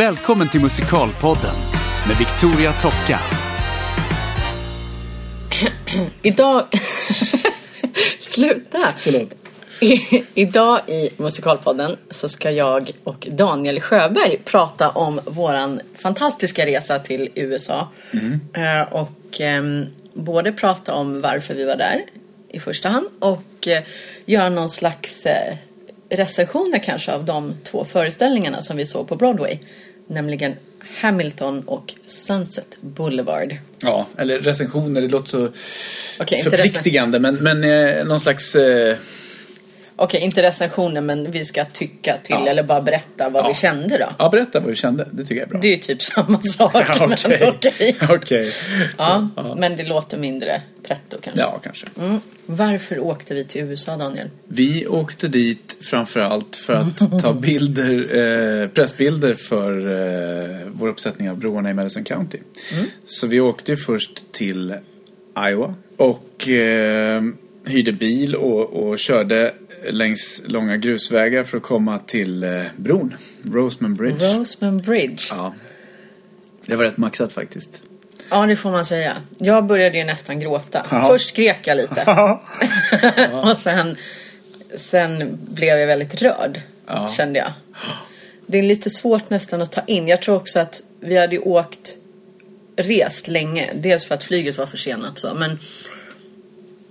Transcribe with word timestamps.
Välkommen 0.00 0.48
till 0.48 0.60
Musikalpodden 0.60 1.54
med 2.08 2.16
Victoria 2.18 2.72
Tocka. 2.72 3.18
Idag... 6.22 6.66
Sluta! 8.20 8.78
Förlåt. 8.98 9.34
I, 9.80 10.24
idag 10.34 10.80
i 10.86 11.10
Musikalpodden 11.16 11.96
så 12.10 12.28
ska 12.28 12.50
jag 12.50 12.90
och 13.04 13.28
Daniel 13.30 13.80
Sjöberg 13.80 14.38
prata 14.44 14.90
om 14.90 15.20
våran 15.24 15.80
fantastiska 15.94 16.66
resa 16.66 16.98
till 16.98 17.28
USA. 17.34 17.88
Eh, 18.52 18.92
och 18.92 19.40
ehm, 19.40 19.86
både 20.14 20.52
prata 20.52 20.94
om 20.94 21.20
varför 21.20 21.54
vi 21.54 21.64
var 21.64 21.76
där 21.76 22.04
i 22.48 22.60
första 22.60 22.88
hand 22.88 23.06
och 23.18 23.68
eh, 23.68 23.82
göra 24.24 24.48
någon 24.48 24.70
slags 24.70 25.26
eh, 25.26 25.56
recensioner 26.10 26.78
kanske 26.78 27.12
av 27.12 27.24
de 27.24 27.54
två 27.64 27.84
föreställningarna 27.84 28.62
som 28.62 28.76
vi 28.76 28.86
såg 28.86 29.08
på 29.08 29.16
Broadway. 29.16 29.58
Nämligen 30.10 30.54
Hamilton 31.00 31.62
och 31.66 31.94
Sunset 32.06 32.78
Boulevard. 32.80 33.56
Ja, 33.82 34.06
eller 34.16 34.38
recensioner, 34.38 35.00
det 35.00 35.08
låter 35.08 35.28
så 35.28 35.48
inte 36.20 36.50
förpliktigande. 36.50 37.18
Men, 37.18 37.34
men 37.34 37.64
eh, 37.64 38.04
någon 38.04 38.20
slags... 38.20 38.56
Eh, 38.56 38.96
Okej, 40.02 40.20
inte 40.20 40.42
recensioner 40.42 41.00
men 41.00 41.30
vi 41.30 41.44
ska 41.44 41.64
tycka 41.64 42.16
till 42.22 42.36
Ja. 42.38 42.46
eller 42.48 42.62
bara 42.62 42.80
berätta 42.82 43.28
vad 43.30 43.44
Ja. 43.44 43.48
vi 43.48 43.54
kände 43.54 43.98
då. 43.98 44.06
ja, 44.18 44.28
berätta 44.28 44.60
vad 44.60 44.68
du 44.70 44.74
kände. 44.76 45.08
Det 45.12 45.22
tycker 45.24 45.34
jag 45.34 45.46
är 45.46 45.50
bra. 45.50 45.60
Det 45.60 45.68
är 45.68 45.72
ju 45.72 45.76
typ 45.82 46.02
samma 46.02 46.40
sak. 46.42 46.74
Ja, 46.74 47.06
men 47.06 47.18
Okej. 47.26 47.52
okej. 47.58 47.96
Okej. 48.10 48.52
Ja, 48.98 49.28
men 49.56 49.76
det 49.76 49.82
låter 49.84 50.18
mindre 50.18 50.62
pretto 50.82 51.16
kanske. 51.22 51.40
Ja, 51.40 51.60
kanske. 51.62 51.86
Mm. 51.98 52.20
Varför 52.46 52.98
åkte 52.98 53.34
vi 53.34 53.44
till 53.44 53.60
USA 53.62 53.96
Daniel? 53.96 54.30
Vi 54.48 54.86
åkte 54.86 55.28
dit 55.28 55.76
framförallt 55.80 56.56
för 56.56 56.74
att 56.74 57.22
ta 57.22 57.32
bilder, 57.32 58.16
eh, 58.62 58.68
pressbilder 58.68 59.34
för 59.34 59.70
eh, 60.50 60.56
vår 60.72 60.88
uppsättning 60.88 61.30
av 61.30 61.36
broarna 61.38 61.70
i 61.70 61.74
Madison 61.74 62.04
County. 62.04 62.38
Så 63.04 63.26
vi 63.26 63.40
åkte 63.40 63.70
ju 63.72 63.76
först 63.76 64.32
till 64.32 64.74
Iowa 65.50 65.74
och 65.96 66.48
eh, 66.48 67.22
hyrde 67.66 67.92
bil 67.92 68.34
och, 68.34 68.72
och 68.72 68.98
körde 68.98 69.54
längs 69.90 70.42
långa 70.46 70.76
grusvägar 70.76 71.42
för 71.42 71.56
att 71.56 71.62
komma 71.62 71.98
till 71.98 72.42
eh, 72.42 72.62
bron, 72.76 73.14
Roseman 73.42 73.94
Bridge. 73.94 74.34
Roseman 74.34 74.78
Bridge. 74.78 75.22
Ja. 75.30 75.54
Det 76.66 76.76
var 76.76 76.84
rätt 76.84 76.96
maxat 76.96 77.32
faktiskt. 77.32 77.82
Ja, 78.30 78.46
det 78.46 78.56
får 78.56 78.70
man 78.70 78.84
säga. 78.84 79.16
Jag 79.38 79.66
började 79.66 79.98
ju 79.98 80.04
nästan 80.04 80.40
gråta. 80.40 80.86
Ja. 80.90 81.04
Först 81.08 81.28
skrek 81.28 81.66
jag 81.66 81.76
lite. 81.76 82.04
och 83.50 83.58
sen, 83.58 83.96
sen 84.74 85.38
blev 85.50 85.78
jag 85.78 85.86
väldigt 85.86 86.22
rörd, 86.22 86.60
Ja. 86.86 87.08
kände 87.08 87.38
jag. 87.38 87.52
Det 88.46 88.58
är 88.58 88.62
lite 88.62 88.90
svårt 88.90 89.30
nästan 89.30 89.62
att 89.62 89.72
ta 89.72 89.80
in. 89.86 90.08
Jag 90.08 90.22
tror 90.22 90.36
också 90.36 90.60
att 90.60 90.82
vi 91.00 91.16
hade 91.18 91.38
åkt, 91.38 91.96
rest 92.76 93.28
länge. 93.28 93.70
Dels 93.74 94.04
för 94.04 94.14
att 94.14 94.24
flyget 94.24 94.58
var 94.58 94.66
försenat 94.66 95.18
så, 95.18 95.34
men 95.34 95.58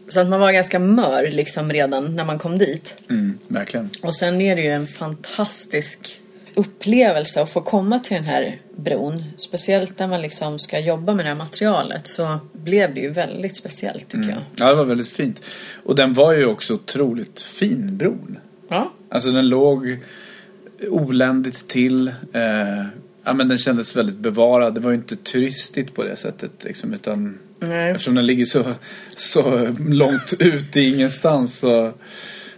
så 0.09 0.19
att 0.19 0.27
man 0.27 0.39
var 0.39 0.51
ganska 0.51 0.79
mör 0.79 1.31
liksom 1.31 1.71
redan 1.71 2.15
när 2.15 2.25
man 2.25 2.39
kom 2.39 2.57
dit. 2.57 2.97
Mm, 3.09 3.37
verkligen. 3.47 3.89
Och 4.01 4.15
sen 4.15 4.41
är 4.41 4.55
det 4.55 4.61
ju 4.61 4.71
en 4.71 4.87
fantastisk 4.87 6.21
upplevelse 6.55 7.41
att 7.41 7.49
få 7.49 7.61
komma 7.61 7.99
till 7.99 8.15
den 8.15 8.25
här 8.25 8.61
bron. 8.75 9.23
Speciellt 9.37 9.99
när 9.99 10.07
man 10.07 10.21
liksom 10.21 10.59
ska 10.59 10.79
jobba 10.79 11.13
med 11.13 11.25
det 11.25 11.29
här 11.29 11.35
materialet 11.35 12.07
så 12.07 12.39
blev 12.53 12.93
det 12.93 12.99
ju 12.99 13.09
väldigt 13.09 13.55
speciellt 13.55 14.09
tycker 14.09 14.29
jag. 14.29 14.41
Ja, 14.55 14.69
det 14.69 14.75
var 14.75 14.85
väldigt 14.85 15.09
fint. 15.09 15.41
Och 15.83 15.95
den 15.95 16.13
var 16.13 16.33
ju 16.33 16.45
också 16.45 16.73
otroligt 16.73 17.41
fin, 17.41 17.97
bron. 17.97 18.39
Ja. 18.69 18.93
Alltså 19.09 19.31
den 19.31 19.49
låg 19.49 19.99
oländigt 20.87 21.67
till. 21.67 22.07
Eh, 22.07 22.85
ja, 23.23 23.33
men 23.33 23.47
den 23.47 23.57
kändes 23.57 23.95
väldigt 23.95 24.17
bevarad. 24.17 24.75
Det 24.75 24.81
var 24.81 24.91
ju 24.91 24.97
inte 24.97 25.15
turistigt 25.15 25.93
på 25.93 26.03
det 26.03 26.15
sättet. 26.15 26.51
Liksom, 26.63 26.93
utan 26.93 27.39
Nej. 27.59 27.91
Eftersom 27.91 28.15
den 28.15 28.25
ligger 28.25 28.45
så, 28.45 28.63
så 29.15 29.75
långt 29.89 30.33
ut 30.39 30.77
i 30.77 30.89
ingenstans 30.89 31.59
så... 31.59 31.93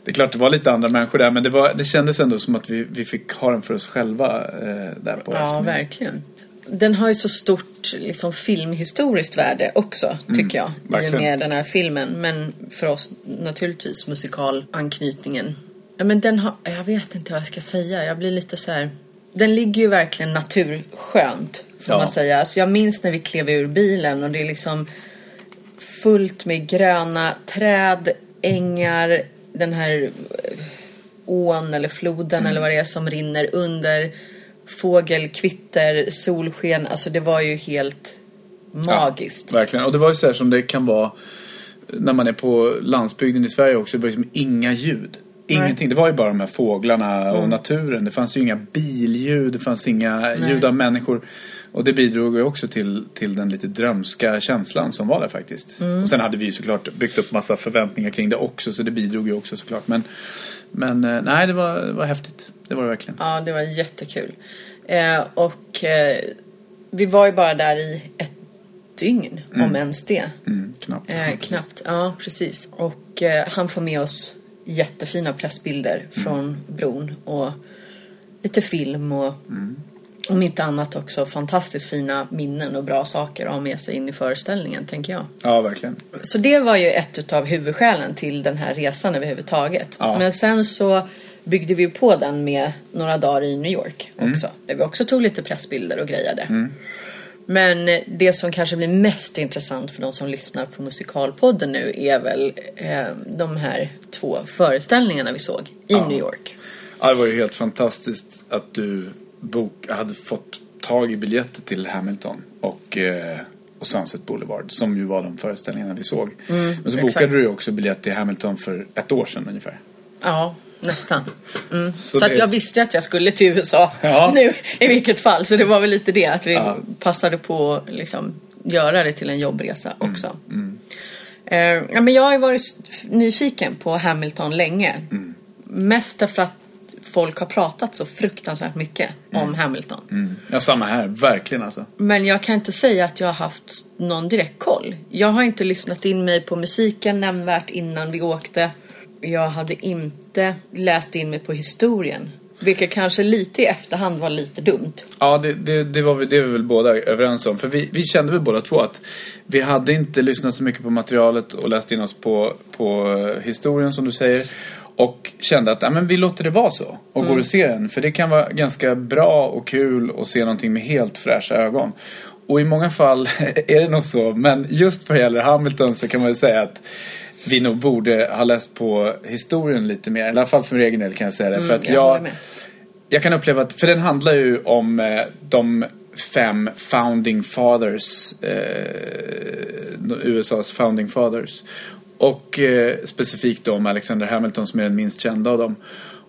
Det 0.03 0.12
är 0.12 0.13
klart 0.13 0.31
det 0.31 0.38
var 0.38 0.50
lite 0.50 0.72
andra 0.72 0.89
människor 0.89 1.17
där 1.17 1.31
men 1.31 1.44
det, 1.44 1.50
var, 1.50 1.73
det 1.73 1.85
kändes 1.85 2.19
ändå 2.19 2.39
som 2.39 2.56
att 2.56 2.69
vi, 2.69 2.84
vi 2.91 3.06
fick 3.06 3.34
ha 3.34 3.51
den 3.51 3.61
för 3.61 3.73
oss 3.73 3.88
själva 3.88 4.47
eh, 4.47 4.97
där 5.03 5.17
på 5.25 5.34
Ja, 5.34 5.61
verkligen. 5.61 6.23
Den 6.67 6.95
har 6.95 7.07
ju 7.07 7.16
så 7.16 7.29
stort 7.29 7.94
liksom, 7.94 8.34
filmhistoriskt 8.34 9.38
värde 9.38 9.72
också, 9.75 10.17
tycker 10.35 10.57
jag. 10.57 10.67
I 10.69 10.88
och 10.88 10.94
verkligen. 10.94 11.23
med 11.23 11.40
den 11.40 11.51
här 11.51 11.63
filmen. 11.63 12.09
Men 12.09 12.53
för 12.69 12.88
oss 12.88 13.09
naturligtvis 13.41 14.07
musikalanknytningen. 14.07 15.56
Ja, 15.97 16.03
men 16.06 16.19
den 16.19 16.40
har, 16.40 16.53
jag 16.63 16.84
vet 16.84 17.16
inte 17.16 17.31
vad 17.31 17.40
jag 17.40 17.47
ska 17.47 17.61
säga. 17.61 18.06
Jag 18.06 18.17
blir 18.17 18.31
lite 18.31 18.57
så 18.57 18.72
här... 18.72 18.90
Den 19.34 19.56
ligger 19.56 19.81
ju 19.81 19.88
verkligen 19.88 20.34
naturskönt, 20.34 21.63
får 21.81 21.93
Ja. 21.93 21.97
man 21.97 22.07
säga. 22.07 22.39
Alltså, 22.39 22.59
jag 22.59 22.69
minns 22.69 23.03
när 23.03 23.11
vi 23.11 23.19
klev 23.19 23.49
ur 23.49 23.67
bilen 23.67 24.23
och 24.23 24.31
det 24.31 24.39
är 24.41 24.45
liksom 24.45 24.87
fullt 26.03 26.45
med 26.45 26.69
gröna 26.69 27.33
träd, 27.45 28.09
ängar, 28.41 29.21
den 29.53 29.73
här 29.73 30.03
eh, 30.03 30.59
ån 31.25 31.73
eller 31.73 31.89
floden 31.89 32.39
Mm. 32.39 32.49
eller 32.49 32.61
vad 32.61 32.69
det 32.71 32.75
är 32.75 32.83
som 32.83 33.09
rinner 33.09 33.49
under. 33.53 34.11
Fågelkvitter, 34.81 36.05
solsken, 36.09 36.87
alltså 36.87 37.09
det 37.09 37.19
var 37.19 37.41
ju 37.41 37.55
helt 37.55 38.15
magiskt. 38.71 39.47
Ja, 39.51 39.57
verkligen. 39.59 39.85
Och 39.85 39.91
det 39.91 39.97
var 39.97 40.09
ju 40.09 40.15
så 40.15 40.27
här 40.27 40.33
som 40.33 40.49
det 40.49 40.61
kan 40.61 40.85
vara 40.85 41.11
när 41.87 42.13
man 42.13 42.27
är 42.27 42.33
på 42.33 42.73
landsbygden 42.81 43.45
i 43.45 43.49
Sverige 43.49 43.75
också. 43.75 43.97
Det 43.97 44.01
var 44.01 44.07
liksom 44.09 44.29
inga 44.33 44.71
ljud. 44.73 45.17
Ingenting. 45.47 45.89
Det 45.89 45.95
var 45.95 46.07
ju 46.07 46.13
bara 46.13 46.27
de 46.27 46.39
här 46.39 46.47
fåglarna 46.47 47.21
Mm. 47.21 47.35
och 47.35 47.49
naturen. 47.49 48.05
Det 48.05 48.11
fanns 48.11 48.37
ju 48.37 48.41
inga 48.41 48.55
billjud. 48.55 49.53
Det 49.53 49.59
fanns 49.59 49.87
inga 49.87 50.35
ljud 50.49 50.65
av 50.65 50.73
människor. 50.75 51.21
Och 51.71 51.83
det 51.83 51.93
bidrog 51.93 52.35
ju 52.35 52.43
också 52.43 52.67
till, 52.67 53.05
till 53.13 53.35
den 53.35 53.49
lite 53.49 53.67
drömska 53.67 54.39
känslan 54.39 54.91
som 54.91 55.07
var 55.07 55.21
där 55.21 55.27
faktiskt. 55.27 55.81
Mm. 55.81 56.03
Och 56.03 56.09
sen 56.09 56.19
hade 56.19 56.37
vi 56.37 56.45
ju 56.45 56.51
såklart 56.51 56.93
byggt 56.93 57.17
upp 57.17 57.31
massa 57.31 57.57
förväntningar 57.57 58.09
kring 58.09 58.29
det 58.29 58.35
också. 58.35 58.73
Så 58.73 58.83
det 58.83 58.91
bidrog 58.91 59.27
ju 59.27 59.33
också 59.33 59.57
såklart. 59.57 59.87
Men, 59.87 60.03
men 60.71 61.03
eh, 61.03 61.21
nej, 61.21 61.47
det 61.47 61.53
var, 61.53 61.81
det 61.81 61.93
var 61.93 62.05
häftigt. 62.05 62.53
Det 62.67 62.75
var 62.75 62.83
det 62.83 62.89
verkligen. 62.89 63.17
Ja, 63.19 63.41
det 63.41 63.51
var 63.51 63.61
jättekul. 63.61 64.31
Eh, 64.85 65.23
och 65.33 65.83
eh, 65.83 66.17
vi 66.89 67.05
var 67.05 67.25
ju 67.25 67.31
bara 67.31 67.53
där 67.53 67.75
i 67.75 68.01
ett 68.17 68.31
dygn, 68.95 69.41
om 69.55 69.75
ens 69.75 70.05
det. 70.05 70.31
Mm, 70.47 70.73
knappt. 70.79 71.09
Eh, 71.09 71.37
knappt, 71.39 71.81
ja 71.85 72.15
precis. 72.19 72.69
Och 72.71 73.23
eh, 73.23 73.47
han 73.47 73.69
får 73.69 73.81
med 73.81 74.01
oss 74.01 74.35
jättefina 74.65 75.33
pressbilder 75.33 76.07
från 76.11 76.57
bron 76.67 77.15
och 77.25 77.51
lite 78.43 78.61
film 78.61 79.11
och 79.11 79.33
om 80.29 80.41
inte 80.41 80.63
annat 80.63 80.95
också 80.95 81.25
fantastiskt 81.25 81.89
fina 81.89 82.27
minnen 82.31 82.75
och 82.75 82.83
bra 82.83 83.05
saker 83.05 83.45
att 83.45 83.51
ha 83.51 83.59
med 83.59 83.79
sig 83.79 83.95
in 83.95 84.09
i 84.09 84.13
föreställningen, 84.13 84.85
tänker 84.85 85.13
jag. 85.13 85.25
Ja, 85.43 85.61
verkligen. 85.61 85.95
Så 86.21 86.37
det 86.37 86.59
var 86.59 86.75
ju 86.75 86.91
ett 86.91 87.19
utav 87.19 87.45
huvudskälen 87.45 88.15
till 88.15 88.43
den 88.43 88.57
här 88.57 88.73
resan 88.73 89.15
överhuvudtaget. 89.15 89.97
Ja. 89.99 90.17
Men 90.17 90.33
sen 90.33 90.65
så 90.65 91.07
byggde 91.43 91.73
vi 91.73 91.87
på 91.87 92.15
den 92.15 92.43
med 92.43 92.71
några 92.91 93.17
dagar 93.17 93.41
i 93.43 93.57
New 93.57 93.71
York 93.71 94.11
också. 94.19 94.47
Där 94.65 94.75
vi 94.75 94.83
också 94.83 95.05
tog 95.05 95.21
lite 95.21 95.43
pressbilder 95.43 95.99
och 95.99 96.07
grejade. 96.07 96.69
Men 97.45 97.89
det 98.07 98.33
som 98.33 98.51
kanske 98.51 98.75
blir 98.75 98.87
mest 98.87 99.37
intressant 99.37 99.91
för 99.91 100.01
de 100.01 100.13
som 100.13 100.27
lyssnar 100.27 100.65
på 100.65 100.81
Musikalpodden 100.81 101.71
nu 101.71 101.93
är 101.97 102.19
väl 102.19 102.53
eh, 102.75 103.07
de 103.25 103.57
här 103.57 103.89
två 104.09 104.39
föreställningarna 104.45 105.31
vi 105.31 105.39
såg 105.39 105.69
i 105.87 105.95
New 105.95 106.19
York. 106.19 106.55
Ja, 106.99 107.07
det 107.07 107.13
var 107.13 107.25
ju 107.25 107.35
helt 107.35 107.55
fantastiskt 107.55 108.43
att 108.49 108.73
du 108.73 109.09
bok, 109.41 109.85
hade 109.90 110.13
fått 110.13 110.59
tag 110.81 111.12
i 111.12 111.18
biljetter 111.18 111.62
till 111.62 111.88
Hamilton 111.88 112.41
och, 112.62 112.97
eh, 112.97 113.38
och 113.79 113.88
Sunset 113.88 114.25
Boulevard 114.25 114.72
som 114.72 114.97
ju 114.97 115.06
var 115.06 115.24
de 115.24 115.38
föreställningarna 115.38 115.94
vi 115.94 116.03
såg. 116.03 116.29
Men 116.47 116.75
så 116.75 116.81
bokade 116.84 117.07
exakt. 117.07 117.31
du 117.31 117.41
ju 117.41 117.47
också 117.47 117.72
biljett 117.72 118.02
till 118.02 118.13
Hamilton 118.13 118.57
för 118.57 118.85
ett 118.96 119.12
år 119.12 119.25
sedan 119.25 119.46
ungefär. 119.50 119.79
Ja, 120.24 120.56
nästan. 120.79 121.22
Mm. 121.72 121.94
Så, 121.94 122.18
Så 122.18 122.25
att 122.25 122.31
det- 122.31 122.38
jag 122.38 122.47
visste 122.47 122.81
att 122.81 122.94
jag 122.94 123.03
skulle 123.03 123.31
till 123.31 123.47
USA 123.47 123.91
Ja. 124.02 124.32
nu 124.35 124.53
i 124.79 124.88
vilket 124.88 125.20
fall. 125.20 125.46
Så 125.46 125.55
det 125.58 125.66
var 125.66 125.79
väl 125.79 125.90
lite 125.90 126.11
det 126.11 126.26
att 126.26 126.47
vi 126.47 126.53
Ja. 126.53 126.78
passade 126.99 127.37
på 127.37 127.73
att 127.73 127.90
liksom, 127.94 128.34
göra 128.64 129.03
det 129.03 129.11
till 129.11 129.29
en 129.29 129.40
jobbresa 129.40 129.94
Mm, 130.02 130.11
också. 130.11 130.37
Eh, 131.46 131.58
ja, 131.59 132.02
men 132.02 132.14
jag 132.14 132.22
har 132.23 132.32
ju 132.32 132.37
varit 132.37 132.61
nyfiken 133.09 133.76
på 133.76 133.97
Hamilton 133.97 134.58
länge. 134.58 135.02
Mm. 135.11 135.34
Mest 135.64 136.20
därför 136.20 136.41
att 136.41 136.52
folk 137.11 137.40
har 137.40 137.46
pratat 137.46 137.96
så 137.96 138.05
fruktansvärt 138.05 138.75
mycket 138.75 139.09
om 139.34 139.53
Hamilton. 139.53 140.02
Mm. 140.11 140.35
Ja, 140.52 140.59
samma 140.59 140.85
här. 140.85 141.08
Verkligen 141.08 141.63
alltså. 141.63 141.85
Men 141.97 142.25
jag 142.25 142.43
kan 142.43 142.55
inte 142.55 142.72
säga 142.72 143.05
att 143.05 143.19
jag 143.19 143.28
har 143.28 143.34
haft 143.34 143.85
någon 143.97 144.29
direkt 144.29 144.59
koll. 144.59 144.96
Jag 145.09 145.28
har 145.28 145.43
inte 145.43 145.63
lyssnat 145.63 146.05
in 146.05 146.25
mig 146.25 146.41
på 146.41 146.55
musiken 146.55 147.19
nämnvärt 147.19 147.69
innan 147.69 148.11
vi 148.11 148.22
åkte. 148.22 148.72
Jag 149.22 149.49
hade 149.49 149.85
inte 149.85 150.55
läst 150.72 151.16
in 151.16 151.29
mig 151.29 151.40
på 151.40 151.53
historien. 151.53 152.29
Vilket 152.63 152.91
kanske 152.91 153.23
lite 153.23 153.61
i 153.61 153.66
efterhand 153.66 154.19
var 154.19 154.29
lite 154.29 154.61
dumt. 154.61 154.93
Ja, 155.19 155.37
det, 155.37 155.53
det, 155.53 155.84
det 155.84 156.02
var 156.02 156.16
vi, 156.16 156.25
det 156.25 156.37
är 156.37 156.41
vi 156.41 156.52
väl 156.52 156.63
båda 156.63 156.90
överens 156.90 157.46
om. 157.46 157.58
För 157.58 157.67
vi, 157.67 157.90
vi 157.93 158.03
kände 158.03 158.31
väl 158.31 158.41
båda 158.41 158.61
två 158.61 158.79
att 158.79 159.02
vi 159.46 159.61
hade 159.61 159.93
inte 159.93 160.22
lyssnat 160.22 160.55
så 160.55 160.63
mycket 160.63 160.84
på 160.84 160.90
materialet 160.90 161.53
och 161.53 161.69
läst 161.69 161.91
in 161.91 162.02
oss 162.02 162.13
på, 162.13 162.53
på 162.78 163.16
historien 163.43 163.93
som 163.93 164.05
du 164.05 164.11
säger. 164.11 164.46
Och 164.96 165.32
kände 165.40 165.72
att 165.72 165.82
ja, 165.82 165.90
men 165.90 166.08
vi 166.08 166.17
låter 166.17 166.43
det 166.43 166.49
vara 166.49 166.72
så 166.72 166.97
och 167.14 167.26
går 167.26 167.40
och 167.40 167.46
ser 167.46 167.67
den. 167.67 167.90
För 167.90 168.02
det 168.02 168.11
kan 168.11 168.29
vara 168.29 168.49
ganska 168.49 168.96
bra 168.96 169.47
och 169.47 169.67
kul 169.67 170.11
att 170.17 170.28
se 170.28 170.40
någonting 170.40 170.73
med 170.73 170.84
helt 170.84 171.17
fräscha 171.17 171.55
ögon. 171.55 171.91
Och 172.47 172.61
i 172.61 172.64
många 172.64 172.90
fall 172.90 173.22
är 173.67 173.82
det 173.82 173.90
nog 173.90 174.03
så. 174.03 174.34
Men 174.34 174.66
just 174.70 175.09
vad 175.09 175.17
gäller 175.17 175.41
Hamilton 175.41 175.96
så 175.96 176.08
kan 176.08 176.22
man 176.22 176.29
ju 176.29 176.35
säga 176.35 176.61
att 176.61 176.82
vi 177.49 177.59
nog 177.59 177.78
borde 177.78 178.29
ha 178.32 178.43
läst 178.43 178.73
på 178.73 179.16
historien 179.23 179.88
lite 179.88 180.11
mer. 180.11 180.26
I 180.26 180.29
alla 180.29 180.46
fall 180.46 180.64
för 180.64 180.76
min 180.76 180.85
egen 180.85 180.99
del 180.99 181.14
kan 181.14 181.26
jag 181.26 181.34
säga 181.34 181.49
det. 181.49 181.64
för 181.64 181.73
att 181.73 181.90
Mm, 181.90 181.94
jag 181.94 182.28
jag 183.14 183.23
kan 183.23 183.34
uppleva 183.34 183.61
att, 183.61 183.73
för 183.73 183.87
den 183.87 183.99
handlar 183.99 184.34
ju 184.34 184.58
om 184.64 184.99
eh, 184.99 185.22
de 185.49 185.85
fem 186.34 186.70
founding 186.76 187.44
fathers, 187.44 188.34
eh, 188.41 188.85
USAs 190.23 190.72
founding 190.72 191.08
fathers. 191.08 191.64
Och 192.22 192.59
eh, 192.59 192.96
specifikt 193.06 193.64
då 193.64 193.73
om 193.73 193.85
Alexander 193.85 194.28
Hamilton 194.28 194.68
som 194.68 194.79
är 194.79 194.84
den 194.84 194.96
minst 194.96 195.22
kända 195.22 195.52
av 195.52 195.58
dem. 195.58 195.76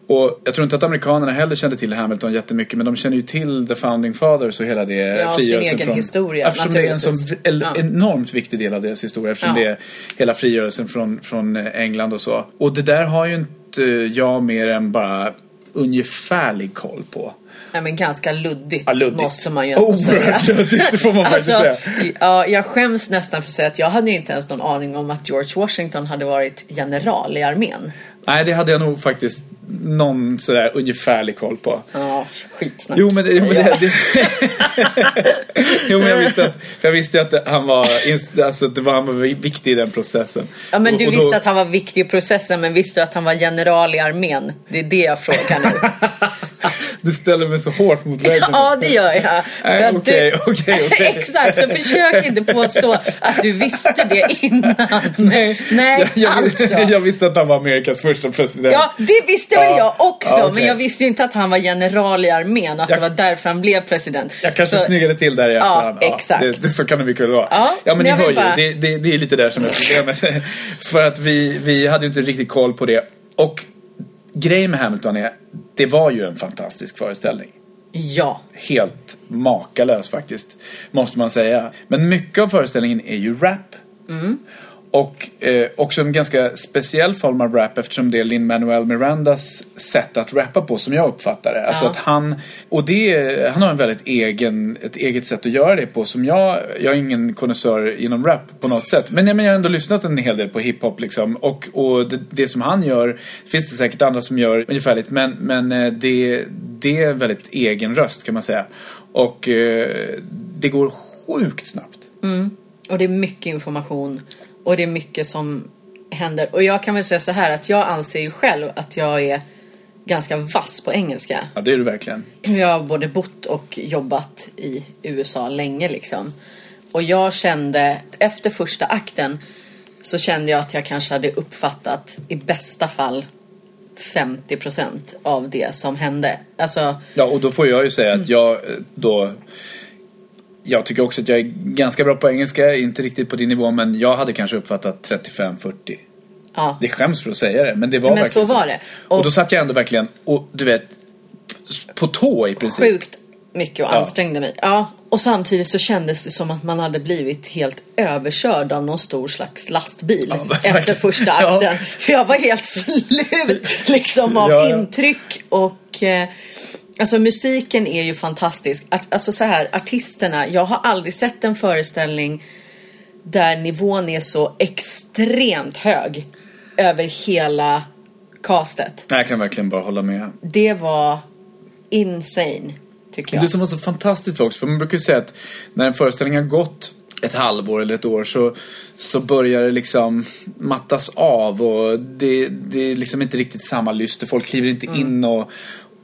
Och 0.06 0.40
jag 0.44 0.54
tror 0.54 0.64
inte 0.64 0.76
att 0.76 0.82
amerikanerna 0.82 1.32
heller 1.32 1.54
kände 1.54 1.76
till 1.76 1.92
Hamilton 1.92 2.32
jättemycket 2.32 2.76
men 2.76 2.86
de 2.86 2.96
känner 2.96 3.16
ju 3.16 3.22
till 3.22 3.66
the 3.68 3.74
founding 3.74 4.14
fathers 4.14 4.60
och 4.60 4.66
hela 4.66 4.84
det 4.84 4.94
Ja, 4.94 5.26
och 5.26 5.32
sin 5.32 5.46
frigörelsen 5.46 5.76
egen 5.76 5.86
från... 5.86 5.96
historia, 5.96 6.48
Eftersom 6.48 6.72
det 6.72 6.80
är 6.88 7.08
en 7.08 7.54
el- 7.54 7.60
Ja. 7.74 7.80
enormt 7.80 8.34
viktig 8.34 8.58
del 8.58 8.74
av 8.74 8.82
deras 8.82 9.04
historia 9.04 9.32
eftersom 9.32 9.54
Ja. 9.56 9.62
det 9.64 9.70
är 9.70 9.78
hela 10.16 10.34
frigörelsen 10.34 10.88
från, 10.88 11.20
från 11.22 11.56
England 11.56 12.12
och 12.12 12.20
så. 12.20 12.44
Och 12.58 12.74
det 12.74 12.82
där 12.82 13.02
har 13.02 13.26
ju 13.26 13.34
inte 13.34 13.82
jag 14.14 14.42
mer 14.42 14.68
än 14.68 14.92
bara 14.92 15.32
ungefärlig 15.72 16.74
koll 16.74 17.02
på. 17.10 17.34
Nej, 17.72 17.82
men 17.82 17.96
ganska 17.96 18.32
luddigt, 18.32 18.84
Ja, 18.86 18.92
luddigt. 18.92 19.22
måste 19.22 19.50
man 19.50 19.68
ju 19.68 19.72
ändå 19.74 19.98
säga. 19.98 20.18
Oerhört 20.18 20.48
luddigt, 20.48 20.90
det 20.90 20.98
får 20.98 21.12
man 21.12 21.24
faktiskt 21.24 21.46
säga. 21.58 21.76
Ja, 22.20 22.46
jag 22.46 22.64
skäms 22.66 23.10
nästan 23.10 23.42
för 23.42 23.48
att 23.48 23.52
säga 23.54 23.68
att 23.68 23.78
jag 23.78 23.90
hade 23.90 24.10
inte 24.10 24.32
ens 24.32 24.48
någon 24.48 24.62
aning 24.62 24.96
om 24.96 25.10
att 25.10 25.28
George 25.28 25.52
Washington 25.56 26.06
hade 26.06 26.24
varit 26.24 26.64
general 26.68 27.36
i 27.36 27.42
armén. 27.42 27.92
Nej, 28.26 28.44
det 28.44 28.52
hade 28.52 28.72
jag 28.72 28.80
nog 28.80 29.00
faktiskt 29.02 29.44
någon 29.68 30.38
sådär 30.38 30.70
ungefärlig 30.74 31.36
koll 31.38 31.56
på. 31.56 31.82
Ja, 31.92 32.26
skitsnack. 32.58 32.98
Jo 32.98 33.10
men, 33.10 33.24
det, 33.24 33.32
jo, 33.32 33.40
men, 33.44 33.54
det, 33.54 33.60
jag. 33.60 33.80
det, 33.80 33.92
jo, 35.88 35.98
men 35.98 36.08
jag 36.08 36.16
visste 36.16 36.44
att, 36.44 36.52
för 36.80 36.88
jag 36.88 36.92
visste 36.92 37.20
att 37.20 37.30
det- 37.30 37.42
han 37.46 37.66
var, 37.66 37.88
alltså, 38.44 38.68
det 38.68 38.80
var, 38.80 38.92
han 38.92 39.06
var 39.06 39.12
viktig 39.34 39.72
i 39.72 39.74
den 39.74 39.90
processen. 39.90 40.48
Ja, 40.72 40.78
men 40.78 40.92
Och- 40.94 40.98
du 41.00 41.06
och 41.06 41.12
då- 41.12 41.18
visste 41.20 41.36
att 41.36 41.44
han 41.44 41.56
var 41.56 41.64
viktig 41.64 42.00
i 42.00 42.08
processen, 42.08 42.60
men 42.60 42.72
visste 42.72 43.00
du 43.00 43.04
att 43.04 43.14
han 43.14 43.24
var 43.24 43.32
general 43.32 43.94
i 43.94 43.98
armén? 43.98 44.52
Det 44.68 44.78
är 44.78 44.82
det 44.82 44.96
jag 44.96 45.20
frågar 45.20 45.58
nu. 45.60 45.88
Du 47.00 47.12
ställer 47.12 47.48
mig 47.48 47.58
så 47.60 47.70
hårt 47.70 48.04
mot 48.04 48.22
väggen. 48.22 48.48
Ja, 48.52 48.76
det 48.80 48.88
gör 48.88 49.12
jag. 49.12 49.42
Okej, 49.96 50.34
okej, 50.46 50.82
okej. 50.92 51.14
Exakt, 51.16 51.58
så 51.58 51.68
försök 51.68 52.26
inte 52.26 52.42
påstå 52.54 52.92
att 53.20 53.42
du 53.42 53.52
visste 53.52 54.06
det 54.10 54.36
innan. 54.40 54.74
Nej, 55.16 55.60
Nej 55.70 56.00
jag, 56.00 56.08
jag, 56.14 56.32
alltså. 56.32 56.64
jag 56.74 57.00
visste 57.00 57.26
att 57.26 57.36
han 57.36 57.48
var 57.48 57.56
Amerikas 57.56 58.00
första 58.00 58.30
president. 58.30 58.72
Ja, 58.74 58.94
det 58.98 59.20
visste 59.26 59.51
väl 59.60 59.70
Ja, 59.70 59.78
jag 59.98 60.08
också. 60.08 60.30
ja, 60.30 60.42
okej. 60.44 60.54
Men 60.54 60.64
jag 60.66 60.74
visste 60.74 61.02
ju 61.02 61.08
inte 61.08 61.24
att 61.24 61.34
han 61.34 61.50
var 61.50 61.58
general 61.58 62.24
i 62.24 62.30
armén 62.30 62.76
och 62.76 62.82
att 62.84 62.90
Jag- 62.90 62.98
det 63.02 63.08
var 63.08 63.16
därför 63.16 63.48
han 63.50 63.60
blev 63.60 63.80
president. 63.80 64.32
Jag 64.42 64.56
kanske 64.56 64.76
Så- 64.78 64.84
snyggade 64.84 65.14
till 65.14 65.36
där 65.36 65.50
i 65.50 65.56
efterhand. 65.56 65.98
exakt. 66.00 66.40
det, 66.42 66.52
det, 66.62 66.68
så 66.68 66.84
kan 66.84 66.98
det 66.98 67.04
mycket 67.04 67.22
väl 67.22 67.30
vara. 67.30 67.48
Ja, 67.84 67.94
men 67.94 68.04
ni 68.04 68.10
hör 68.10 68.18
vill 68.18 68.28
ju, 68.28 68.34
bara- 68.34 68.56
det, 68.56 68.72
det, 68.72 68.98
det 68.98 69.14
är 69.14 69.18
lite 69.18 69.36
där 69.36 69.50
som 69.50 69.64
är 69.64 69.68
problemet. 70.04 70.44
För 70.80 71.04
att 71.04 71.18
vi, 71.18 71.58
vi 71.64 71.86
hade 71.86 72.04
ju 72.04 72.08
inte 72.08 72.20
riktigt 72.22 72.48
koll 72.48 72.72
på 72.74 72.86
det. 72.86 73.08
Och 73.36 73.64
grejen 74.34 74.70
med 74.70 74.80
Hamilton 74.80 75.16
är, 75.16 75.32
det 75.76 75.86
var 75.86 76.10
ju 76.10 76.24
en 76.26 76.36
fantastisk 76.36 76.98
föreställning. 76.98 77.48
Ja. 77.92 78.40
Helt 78.54 79.16
makalös 79.28 80.08
faktiskt, 80.08 80.58
måste 80.90 81.18
man 81.18 81.30
säga. 81.30 81.70
Men 81.88 82.08
mycket 82.08 82.38
av 82.42 82.48
föreställningen 82.48 83.00
är 83.06 83.16
ju 83.16 83.34
rap. 83.34 83.58
Och 84.94 85.28
eh, 85.40 85.66
också 85.76 86.00
en 86.00 86.12
ganska 86.12 86.56
speciell 86.56 87.14
form 87.14 87.40
av 87.40 87.54
rap 87.54 87.78
eftersom 87.78 88.10
det 88.10 88.20
är 88.20 88.24
Lin-Manuel 88.24 88.84
Mirandas 88.84 89.64
sätt 89.80 90.16
att 90.16 90.34
rappa 90.34 90.60
på 90.62 90.78
som 90.78 90.92
jag 90.92 91.08
uppfattar 91.08 91.54
det. 91.54 91.66
Alltså 91.66 91.84
Ja. 91.84 91.90
att 91.90 91.96
han, 91.96 92.34
och 92.68 92.84
det, 92.84 93.52
han 93.52 93.62
har 93.62 93.70
en 93.70 93.76
väldigt 93.76 94.06
egen, 94.06 94.76
ett 94.82 94.96
eget 94.96 95.24
sätt 95.24 95.46
att 95.46 95.52
göra 95.52 95.76
det 95.76 95.86
på 95.86 96.04
som 96.04 96.24
jag, 96.24 96.62
jag 96.80 96.92
är 96.92 96.98
ingen 96.98 97.34
konnässör 97.34 98.00
inom 98.00 98.24
rap 98.24 98.60
på 98.60 98.68
något 98.68 98.88
sätt. 98.88 99.10
Men, 99.10 99.24
men 99.24 99.38
jag 99.38 99.52
har 99.52 99.56
ändå 99.56 99.68
lyssnat 99.68 100.04
en 100.04 100.16
hel 100.18 100.36
del 100.36 100.48
på 100.48 100.58
hiphop 100.60 101.00
liksom. 101.00 101.36
Och, 101.36 101.68
och 101.72 102.08
det, 102.08 102.20
det 102.30 102.48
som 102.48 102.60
han 102.62 102.82
gör 102.82 103.18
finns 103.46 103.70
det 103.70 103.76
säkert 103.76 104.02
andra 104.02 104.20
som 104.20 104.38
gör 104.38 104.64
ungefärligt. 104.68 105.10
Men, 105.10 105.30
men 105.30 105.72
eh, 105.72 105.92
det, 105.92 106.44
det 106.80 107.02
är 107.02 107.10
en 107.10 107.18
väldigt 107.18 107.48
egen 107.50 107.94
röst 107.94 108.24
kan 108.24 108.34
man 108.34 108.42
säga. 108.42 108.66
Och 109.12 109.48
eh, 109.48 109.88
det 110.58 110.68
går 110.68 110.90
sjukt 111.26 111.66
snabbt. 111.66 111.98
Och 112.88 112.98
det 112.98 113.04
är 113.04 113.08
mycket 113.08 113.46
information. 113.46 114.20
Och 114.64 114.76
det 114.76 114.82
är 114.82 114.86
mycket 114.86 115.26
som 115.26 115.70
händer. 116.10 116.48
Och 116.52 116.62
jag 116.62 116.82
kan 116.82 116.94
väl 116.94 117.04
säga 117.04 117.20
så 117.20 117.32
här 117.32 117.50
att 117.50 117.68
jag 117.68 117.88
anser 117.88 118.20
ju 118.20 118.30
själv 118.30 118.70
att 118.76 118.96
jag 118.96 119.22
är 119.22 119.40
ganska 120.04 120.36
vass 120.36 120.80
på 120.80 120.92
engelska. 120.92 121.48
Ja, 121.54 121.60
det 121.60 121.72
är 121.72 121.76
du 121.76 121.84
verkligen. 121.84 122.24
Jag 122.42 122.68
har 122.68 122.82
både 122.82 123.08
bott 123.08 123.46
och 123.46 123.78
jobbat 123.78 124.48
i 124.56 124.84
USA 125.02 125.48
länge 125.48 125.88
liksom. 125.88 126.32
Och 126.92 127.02
jag 127.02 127.34
kände, 127.34 128.00
efter 128.18 128.50
första 128.50 128.84
akten 128.84 129.38
så 130.02 130.18
kände 130.18 130.50
jag 130.50 130.60
att 130.60 130.74
jag 130.74 130.84
kanske 130.84 131.14
hade 131.14 131.32
uppfattat 131.32 132.18
i 132.28 132.36
bästa 132.36 132.88
fall 132.88 133.24
50% 133.96 134.98
av 135.22 135.50
det 135.50 135.74
som 135.74 135.96
hände. 135.96 136.38
Alltså, 136.58 136.96
Ja, 137.14 137.24
och 137.24 137.40
då 137.40 137.50
får 137.50 137.66
jag 137.66 137.84
ju 137.84 137.90
säga 137.90 138.14
att 138.14 138.28
jag 138.28 138.52
eh, 138.52 138.58
då... 138.94 139.32
Jag 140.64 140.86
tycker 140.86 141.02
också 141.02 141.20
att 141.20 141.28
jag 141.28 141.38
är 141.38 141.52
ganska 141.56 142.04
bra 142.04 142.14
på 142.14 142.30
engelska, 142.30 142.74
inte 142.74 143.02
riktigt 143.02 143.28
på 143.30 143.36
din 143.36 143.48
nivå, 143.48 143.70
men 143.70 143.98
jag 143.98 144.16
hade 144.16 144.32
kanske 144.32 144.56
uppfattat 144.56 145.10
35-40. 145.10 145.72
ja. 146.56 146.78
Det 146.80 146.88
skäms 146.88 147.22
för 147.22 147.30
att 147.30 147.36
säga 147.36 147.62
det, 147.64 147.74
men 147.74 147.90
det 147.90 147.98
var 147.98 148.10
Men 148.10 148.18
verkligen 148.18 148.46
så 148.46 148.54
var 148.54 148.66
det. 148.66 148.80
Och, 149.08 149.18
Och- 149.18 149.24
då 149.24 149.30
satt 149.30 149.52
jag 149.52 149.60
ändå 149.62 149.74
verkligen, 149.74 150.08
och 150.24 150.48
du 150.52 150.64
vet, 150.64 150.82
på 151.94 152.06
tå 152.06 152.48
i 152.48 152.54
princip. 152.54 152.84
Sjukt 152.84 153.18
mycket 153.54 153.86
och 153.86 153.92
Ja. 153.92 153.98
ansträngde 153.98 154.40
mig. 154.40 154.54
Ja, 154.62 154.92
och 155.08 155.20
samtidigt 155.20 155.68
så 155.68 155.78
kändes 155.78 156.24
det 156.24 156.30
som 156.30 156.50
att 156.50 156.62
man 156.62 156.78
hade 156.78 156.98
blivit 157.00 157.48
helt 157.48 157.82
överkörd 157.96 158.72
av 158.72 158.84
någon 158.84 158.98
stor 158.98 159.28
slags 159.28 159.70
lastbil 159.70 160.34
Ja, 160.48 160.56
efter 160.64 160.94
första 160.94 161.24
Ja. 161.40 161.54
akten. 161.54 161.76
För 161.98 162.12
jag 162.12 162.24
var 162.24 162.34
helt 162.34 162.66
slut 162.66 163.88
liksom 163.88 164.36
av 164.36 164.50
Ja, 164.50 164.68
ja. 164.68 164.76
intryck 164.78 165.42
och 165.48 166.02
eh, 166.02 166.28
Alltså 166.98 167.18
musiken 167.18 167.86
är 167.86 168.02
ju 168.02 168.14
fantastisk. 168.14 168.86
Alltså 169.08 169.32
så 169.32 169.44
här, 169.44 169.68
artisterna. 169.72 170.48
Jag 170.48 170.64
har 170.64 170.80
aldrig 170.82 171.14
sett 171.14 171.44
en 171.44 171.54
föreställning 171.54 172.44
där 173.22 173.56
nivån 173.56 174.08
är 174.08 174.20
så 174.20 174.52
extremt 174.58 175.76
hög 175.76 176.26
över 176.76 177.04
hela 177.04 177.82
castet. 178.42 179.06
Jag 179.08 179.26
kan 179.26 179.38
verkligen 179.38 179.68
bara 179.68 179.82
hålla 179.82 180.02
med. 180.02 180.30
Det 180.40 180.74
var 180.74 181.18
insane, 181.90 182.74
tycker 183.14 183.36
jag. 183.36 183.44
Det 183.44 183.48
som 183.48 183.60
var 183.60 183.66
så 183.66 183.78
fantastiskt 183.78 184.40
också, 184.40 184.58
för 184.58 184.66
man 184.66 184.78
brukar 184.78 184.94
ju 184.94 185.00
säga 185.00 185.18
att 185.18 185.34
när 185.74 185.86
en 185.86 185.94
föreställning 185.94 186.36
har 186.36 186.44
gått 186.44 186.92
ett 187.22 187.34
halvår 187.34 187.82
eller 187.82 187.94
ett 187.94 188.04
år 188.04 188.24
så, 188.24 188.54
så 188.94 189.20
börjar 189.20 189.62
det 189.62 189.70
liksom 189.70 190.24
mattas 190.58 191.08
av 191.14 191.62
och 191.62 192.00
det, 192.00 192.48
det 192.48 192.92
är 192.92 192.96
liksom 192.96 193.22
inte 193.22 193.36
riktigt 193.36 193.64
samma 193.64 193.92
lyster. 193.92 194.26
Folk 194.26 194.44
kliver 194.46 194.68
inte 194.68 194.86
Mm. 194.86 195.00
in 195.00 195.24
och 195.24 195.50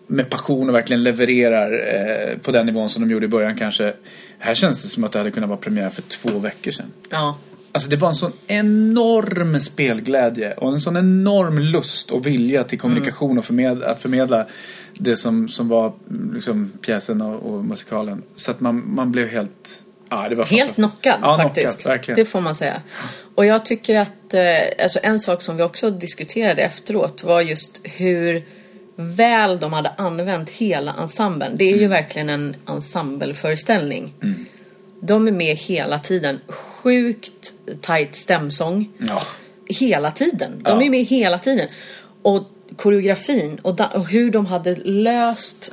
med 0.09 0.31
passion 0.31 0.69
och 0.69 0.75
verkligen 0.75 1.03
levererar 1.03 1.73
eh, 1.73 2.39
på 2.39 2.51
den 2.51 2.67
nivån 2.67 2.89
som 2.89 3.03
de 3.03 3.13
gjorde 3.13 3.25
i 3.25 3.29
början 3.29 3.57
kanske. 3.57 3.95
Här 4.39 4.55
känns 4.55 4.83
det 4.83 4.89
som 4.89 5.05
att 5.05 5.13
det 5.13 5.19
hade 5.19 5.31
kunnat 5.31 5.49
vara 5.49 5.59
premiär 5.59 5.91
för 5.91 6.03
två 6.03 6.39
veckor 6.39 6.71
sedan. 6.71 6.93
Ja. 7.11 7.39
Alltså 7.73 7.91
det 7.91 7.97
var 7.97 8.09
en 8.09 8.15
sån 8.15 8.33
enorm 8.47 9.61
spelglädje 9.61 10.53
och 10.53 10.73
en 10.73 10.81
sån 10.81 10.97
enorm 10.97 11.59
lust 11.59 12.11
och 12.11 12.27
vilja 12.27 12.65
till 12.65 12.79
kommunikation 12.79 13.39
och 13.39 13.45
förmed, 13.45 13.83
att 13.83 14.03
förmedla 14.03 14.47
det 14.93 15.17
som, 15.17 15.49
som 15.49 15.69
var 15.69 15.93
mm, 16.11 16.35
liksom, 16.35 16.73
pjäsen 16.81 17.23
och, 17.23 17.43
och 17.43 17.65
musikalen. 17.65 18.23
Så 18.35 18.51
att 18.51 18.61
man, 18.61 18.95
man 18.95 19.13
blev 19.13 19.29
helt... 19.29 19.85
Ja, 20.11 20.29
det 20.29 20.35
var 20.35 20.45
Helt 20.45 20.75
knockad 20.75 21.19
ja, 21.23 21.37
faktiskt. 21.43 21.83
Knockad. 21.83 22.17
Det 22.17 22.25
får 22.25 22.41
man 22.41 22.55
säga. 22.55 22.83
Och 23.35 23.47
jag 23.47 23.65
tycker 23.65 23.99
att 23.99 24.35
eh, 24.35 24.43
alltså 24.83 24.99
en 25.03 25.19
sak 25.19 25.43
som 25.43 25.57
vi 25.57 25.63
också 25.63 25.91
diskuterade 25.91 26.63
efteråt 26.63 27.25
var 27.25 27.41
just 27.41 27.81
hur 27.85 28.45
väl 29.01 29.59
de 29.59 29.73
hade 29.73 29.89
använt 29.89 30.51
hela 30.51 30.93
ensemblen. 31.01 31.53
Det 31.57 31.65
är 31.65 31.69
Mm. 31.69 31.81
ju 31.81 31.87
verkligen 31.89 32.29
en 32.31 32.57
ensembleföreställning. 32.67 34.13
De 35.01 35.29
är 35.29 35.33
med 35.33 35.57
hela 35.57 35.99
tiden. 35.99 36.41
Sjukt 36.49 37.55
tight 37.81 38.15
stämsång. 38.15 38.89
Ja. 38.99 39.23
Hela 39.67 40.11
tiden. 40.11 40.51
De 40.65 40.71
Ja. 40.81 40.83
är 40.83 40.91
med 40.91 41.05
hela 41.05 41.39
tiden. 41.39 41.69
Och 42.23 42.43
koreografin 42.77 43.59
och, 43.63 43.81
och 43.95 44.09
hur 44.09 44.31
de 44.31 44.47
hade 44.47 44.75
löst 44.75 45.73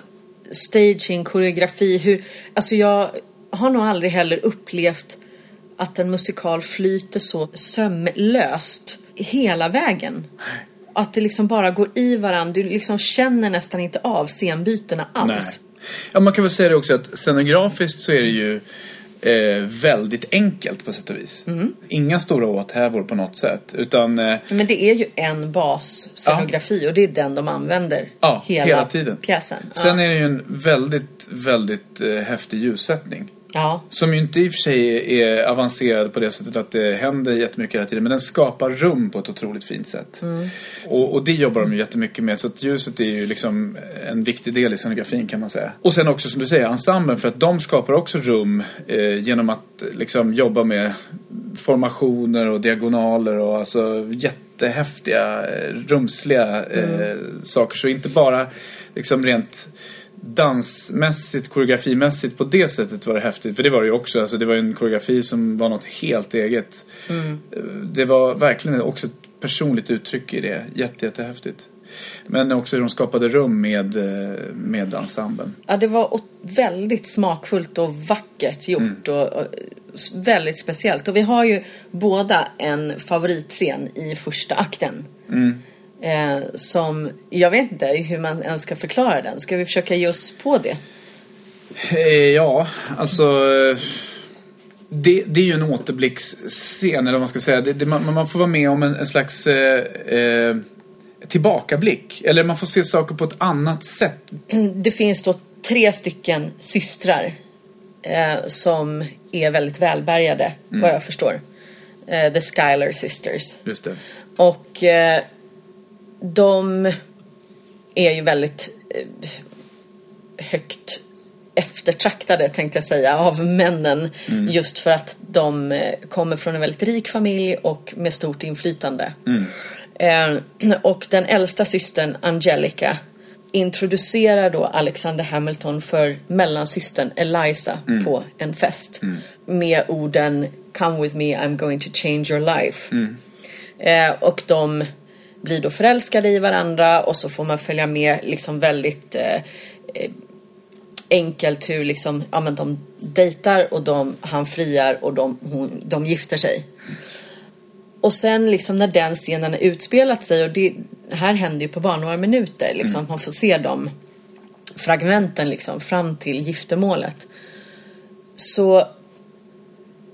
staging, 0.52 1.24
koreografi. 1.24 1.98
Hur, 1.98 2.24
alltså 2.54 2.76
jag 2.76 3.10
har 3.50 3.70
nog 3.70 3.82
aldrig 3.84 4.12
heller 4.12 4.40
upplevt 4.46 5.18
att 5.78 6.00
en 6.00 6.10
musikal 6.12 6.62
flyter 6.62 7.20
så 7.20 7.48
sömlöst 7.54 8.98
hela 9.16 9.70
vägen. 9.70 10.24
Att 10.96 11.14
det 11.14 11.22
liksom 11.22 11.48
bara 11.48 11.72
går 11.72 11.90
i 11.96 12.16
varandra. 12.16 12.54
Du 12.54 12.64
liksom 12.64 13.00
känner 13.00 13.50
nästan 13.50 13.80
inte 13.82 14.00
av 14.04 14.28
scenbytena 14.28 15.06
Nej. 15.14 15.36
alls. 15.36 15.60
Ja, 16.12 16.20
man 16.20 16.34
kan 16.34 16.44
väl 16.44 16.52
säga 16.52 16.70
det 16.70 16.76
också 16.76 16.94
att 16.96 17.18
scenografiskt 17.18 18.00
så 18.00 18.12
är 18.12 18.22
det 18.22 18.30
ju 18.30 18.60
eh, 19.22 19.64
väldigt 19.64 20.26
enkelt 20.32 20.86
på 20.86 20.94
sätt 20.94 21.10
och 21.10 21.16
vis. 21.16 21.44
Mm. 21.48 21.74
Inga 21.88 22.20
stora 22.20 22.48
åthävor 22.48 23.04
på 23.04 23.16
något 23.16 23.38
sätt. 23.38 23.76
Utan 23.78 24.20
eh, 24.20 24.38
Men 24.50 24.68
det 24.68 24.84
är 24.84 24.94
ju 24.94 25.06
en 25.16 25.52
basscenografi 25.52 26.88
och 26.88 26.94
det 26.94 27.04
är 27.04 27.08
den 27.08 27.36
de 27.36 27.48
använder 27.48 28.10
Ja, 28.20 28.44
hela, 28.46 28.66
hela 28.66 28.86
tiden. 28.86 29.18
pjäsen. 29.18 29.58
sen 29.72 30.00
ja. 30.00 30.04
är 30.04 30.10
det 30.10 30.16
ju 30.16 30.26
en 30.26 30.44
väldigt, 30.48 31.28
väldigt 31.32 32.02
eh, 32.02 32.16
häftig 32.16 32.60
ljussättning. 32.60 33.32
Ja. 33.56 33.84
Som 33.90 34.14
ju 34.14 34.20
inte 34.20 34.40
i 34.40 34.48
och 34.48 34.52
för 34.52 34.58
sig 34.58 35.22
är 35.22 35.44
avancerad 35.44 36.14
på 36.14 36.20
det 36.20 36.32
sättet 36.32 36.56
att 36.56 36.72
det 36.72 36.96
händer 36.96 37.32
jättemycket 37.32 37.76
hela 37.76 37.86
tiden. 37.86 38.04
Men 38.04 38.10
den 38.10 38.20
skapar 38.20 38.70
rum 38.70 39.10
på 39.10 39.20
ett 39.20 39.30
otroligt 39.30 39.64
fint 39.64 39.88
sätt. 39.88 40.22
Och, 40.88 41.14
och 41.14 41.24
det 41.24 41.32
jobbar 41.32 41.62
de 41.62 41.74
ju 41.74 41.80
jättemycket 41.80 42.24
med. 42.24 42.40
Så 42.40 42.48
att 42.48 42.64
ljuset 42.64 43.00
är 43.00 43.04
ju 43.04 43.26
liksom 43.26 43.78
en 44.10 44.24
viktig 44.24 44.54
del 44.54 44.74
i 44.74 44.78
scenografin 44.78 45.28
kan 45.28 45.40
man 45.40 45.50
säga. 45.50 45.72
Och 45.82 45.94
sen 45.94 46.08
också 46.08 46.30
som 46.30 46.40
du 46.40 46.48
säger, 46.48 46.68
ensemblen. 46.68 47.18
För 47.18 47.28
att 47.28 47.40
de 47.40 47.60
skapar 47.60 47.94
också 47.94 48.18
rum 48.18 48.64
eh, 48.88 49.20
genom 49.20 49.50
att 49.50 49.84
liksom 49.94 50.34
jobba 50.34 50.64
med 50.64 50.94
formationer 51.56 52.48
och 52.48 52.62
diagonaler 52.62 53.38
och 53.38 53.58
alltså 53.58 54.08
jättehäftiga, 54.12 55.48
eh, 55.48 55.74
rumsliga 55.88 56.66
eh, 56.66 57.18
saker. 57.44 57.78
Så 57.78 57.88
inte 57.88 58.10
bara 58.10 58.48
liksom 58.96 59.26
rent 59.26 59.70
dansmässigt, 60.26 61.48
koreografimässigt 61.50 62.38
på 62.38 62.44
det 62.44 62.70
sättet 62.70 63.08
var 63.08 63.14
det 63.14 63.20
häftigt. 63.20 63.56
För 63.56 63.64
det 63.64 63.70
var 63.70 63.82
det 63.82 63.86
ju 63.88 63.92
också. 63.94 64.22
Alltså 64.22 64.38
det 64.38 64.46
var 64.46 64.54
ju 64.54 64.60
en 64.60 64.74
koreografi 64.74 65.24
som 65.24 65.58
var 65.58 65.70
något 65.70 65.84
helt 65.86 66.34
eget. 66.34 66.86
Eh, 67.10 67.64
Det 67.84 68.06
var 68.06 68.36
verkligen 68.36 68.82
också 68.82 69.08
ett 69.08 69.14
personligt 69.40 69.92
uttryck 69.92 70.34
i 70.34 70.42
det. 70.42 70.66
Jätte, 70.76 71.06
jättehäftigt. 71.06 71.70
Men 72.28 72.52
också 72.52 72.76
hur 72.76 72.82
de 72.82 72.90
skapade 72.90 73.28
rum 73.28 73.62
med, 73.62 73.96
eh, 73.98 74.40
med 74.54 74.94
ensemblen. 74.94 75.56
Ja, 75.68 75.78
det 75.78 75.88
var 75.88 76.20
väldigt 76.42 77.08
smakfullt 77.08 77.78
och 77.78 77.96
vackert 77.96 78.68
gjort 78.68 79.08
och, 79.08 79.28
och 79.34 79.46
s- 79.96 80.16
väldigt 80.16 80.58
speciellt. 80.60 81.08
Och 81.08 81.16
vi 81.16 81.22
har 81.22 81.46
ju 81.46 81.64
båda 81.92 82.48
en 82.58 83.00
favoritscen 83.00 83.98
i 83.98 84.16
första 84.16 84.56
akten. 84.56 85.06
Eh, 86.06 86.40
som, 86.56 87.12
jag 87.30 87.50
vet 87.50 87.72
inte 87.72 87.86
hur 87.88 88.20
man 88.20 88.44
ens 88.44 88.62
ska 88.62 88.76
förklara 88.76 89.22
den. 89.22 89.40
Ska 89.40 89.58
vi 89.58 89.66
försöka 89.66 89.96
ge 89.96 90.08
oss 90.08 90.34
på 90.44 90.58
det? 90.58 90.78
Eh, 91.92 92.08
Ja, 92.08 92.68
alltså... 92.98 93.24
Det, 94.90 95.24
det 95.28 95.40
är 95.40 95.46
ju 95.46 95.54
en 95.54 95.62
återblicksscen, 95.62 97.00
eller 97.00 97.12
vad 97.12 97.22
man 97.22 97.28
ska 97.28 97.40
säga. 97.40 97.62
Det, 97.62 97.74
det, 97.74 97.86
man, 97.86 98.14
man 98.14 98.28
får 98.28 98.40
vara 98.40 98.50
med 98.50 98.70
om 98.70 98.84
en, 98.84 98.96
en 98.96 99.06
slags 99.06 99.48
eh, 99.48 99.84
eh, 100.20 100.56
tillbakablick. 101.28 102.22
Eller 102.26 102.44
man 102.44 102.58
får 102.58 102.68
se 102.68 102.84
saker 102.84 103.16
på 103.16 103.24
ett 103.24 103.36
annat 103.38 103.84
sätt. 103.84 104.32
Det 104.76 104.92
finns 104.92 105.24
då 105.24 105.36
tre 105.68 105.94
stycken 105.94 106.52
systrar 106.60 107.34
eh, 108.02 108.48
som 108.48 109.04
är 109.32 109.52
väldigt 109.52 109.82
välbärgade, 109.82 110.54
vad 110.70 110.90
jag 110.90 111.04
förstår. 111.04 111.42
Eh, 112.08 112.34
the 112.34 112.42
Skylar 112.42 112.92
Sisters. 112.92 113.56
Just 113.64 113.84
det. 113.84 113.96
Och 114.38 114.84
eh, 114.84 115.22
de 116.34 116.92
är 117.96 118.12
ju 118.12 118.22
väldigt 118.22 118.70
eh, 118.90 119.30
högt 120.46 121.00
eftertraktade 121.56 122.50
tänkte 122.50 122.78
jag 122.78 122.84
säga 122.84 123.18
av 123.18 123.46
männen. 123.46 124.10
Just 124.50 124.80
för 124.80 124.92
att 124.92 125.18
de 125.32 125.72
eh, 125.72 125.96
kommer 126.10 126.36
från 126.36 126.56
en 126.56 126.62
väldigt 126.62 126.84
rik 126.84 127.08
familj 127.08 127.56
och 127.56 127.94
med 127.98 128.14
stort 128.14 128.44
inflytande. 128.44 129.14
Eh, 130.00 130.38
och 130.82 131.08
den 131.10 131.26
äldsta 131.26 131.66
systern 131.66 132.18
Angelica 132.22 132.98
introducerar 133.52 134.50
då 134.50 134.66
Alexander 134.66 135.24
Hamilton 135.24 135.82
för 135.82 136.18
mellansystern 136.28 137.12
Eliza 137.16 137.80
på 138.06 138.24
en 138.38 138.54
fest 138.54 139.02
med 139.46 139.84
orden 139.88 140.48
Come 140.78 141.02
with 141.02 141.16
me, 141.16 141.38
I'm 141.38 141.58
going 141.58 141.80
to 141.80 141.90
change 141.94 142.32
your 142.32 142.40
life. 142.40 142.96
Eh, 143.80 144.12
och 144.24 144.44
de 144.48 144.84
blir 145.46 145.62
då 145.62 145.70
förälskade 145.70 146.30
i 146.30 146.40
varandra 146.40 147.04
och 147.04 147.16
så 147.16 147.30
får 147.30 147.46
man 147.46 147.58
följa 147.58 147.88
med 147.88 148.20
liksom 148.24 148.60
väldigt 148.60 149.16
eh, 149.16 149.36
eh, 149.94 150.12
enkelt 151.10 151.70
hur 151.70 151.86
liksom, 151.86 152.24
ja 152.32 152.40
men 152.40 152.56
de 152.56 152.80
dejtar 153.00 153.74
och 153.74 153.84
de, 153.84 154.16
han 154.22 154.46
friar 154.46 154.98
och 155.02 155.14
de, 155.14 155.38
hon, 155.52 155.84
de 155.86 156.06
gifter 156.06 156.38
sig. 156.38 156.66
Och 158.02 158.14
sen 158.14 158.52
liksom 158.52 158.80
när 158.80 158.88
den 158.88 159.16
scenen 159.16 159.52
har 159.54 159.60
utspelat 159.60 160.24
sig 160.24 160.44
och 160.44 160.52
det 160.52 160.74
här 161.12 161.34
händer 161.34 161.62
ju 161.62 161.68
på 161.68 161.80
bara 161.80 161.98
några 161.98 162.18
minuter 162.18 162.74
liksom. 162.76 163.06
Man 163.10 163.20
får 163.20 163.32
se 163.32 163.58
de 163.58 163.90
fragmenten 164.76 165.50
liksom 165.50 165.80
fram 165.80 166.18
till 166.18 166.40
giftermålet. 166.42 167.28
Så 168.36 168.88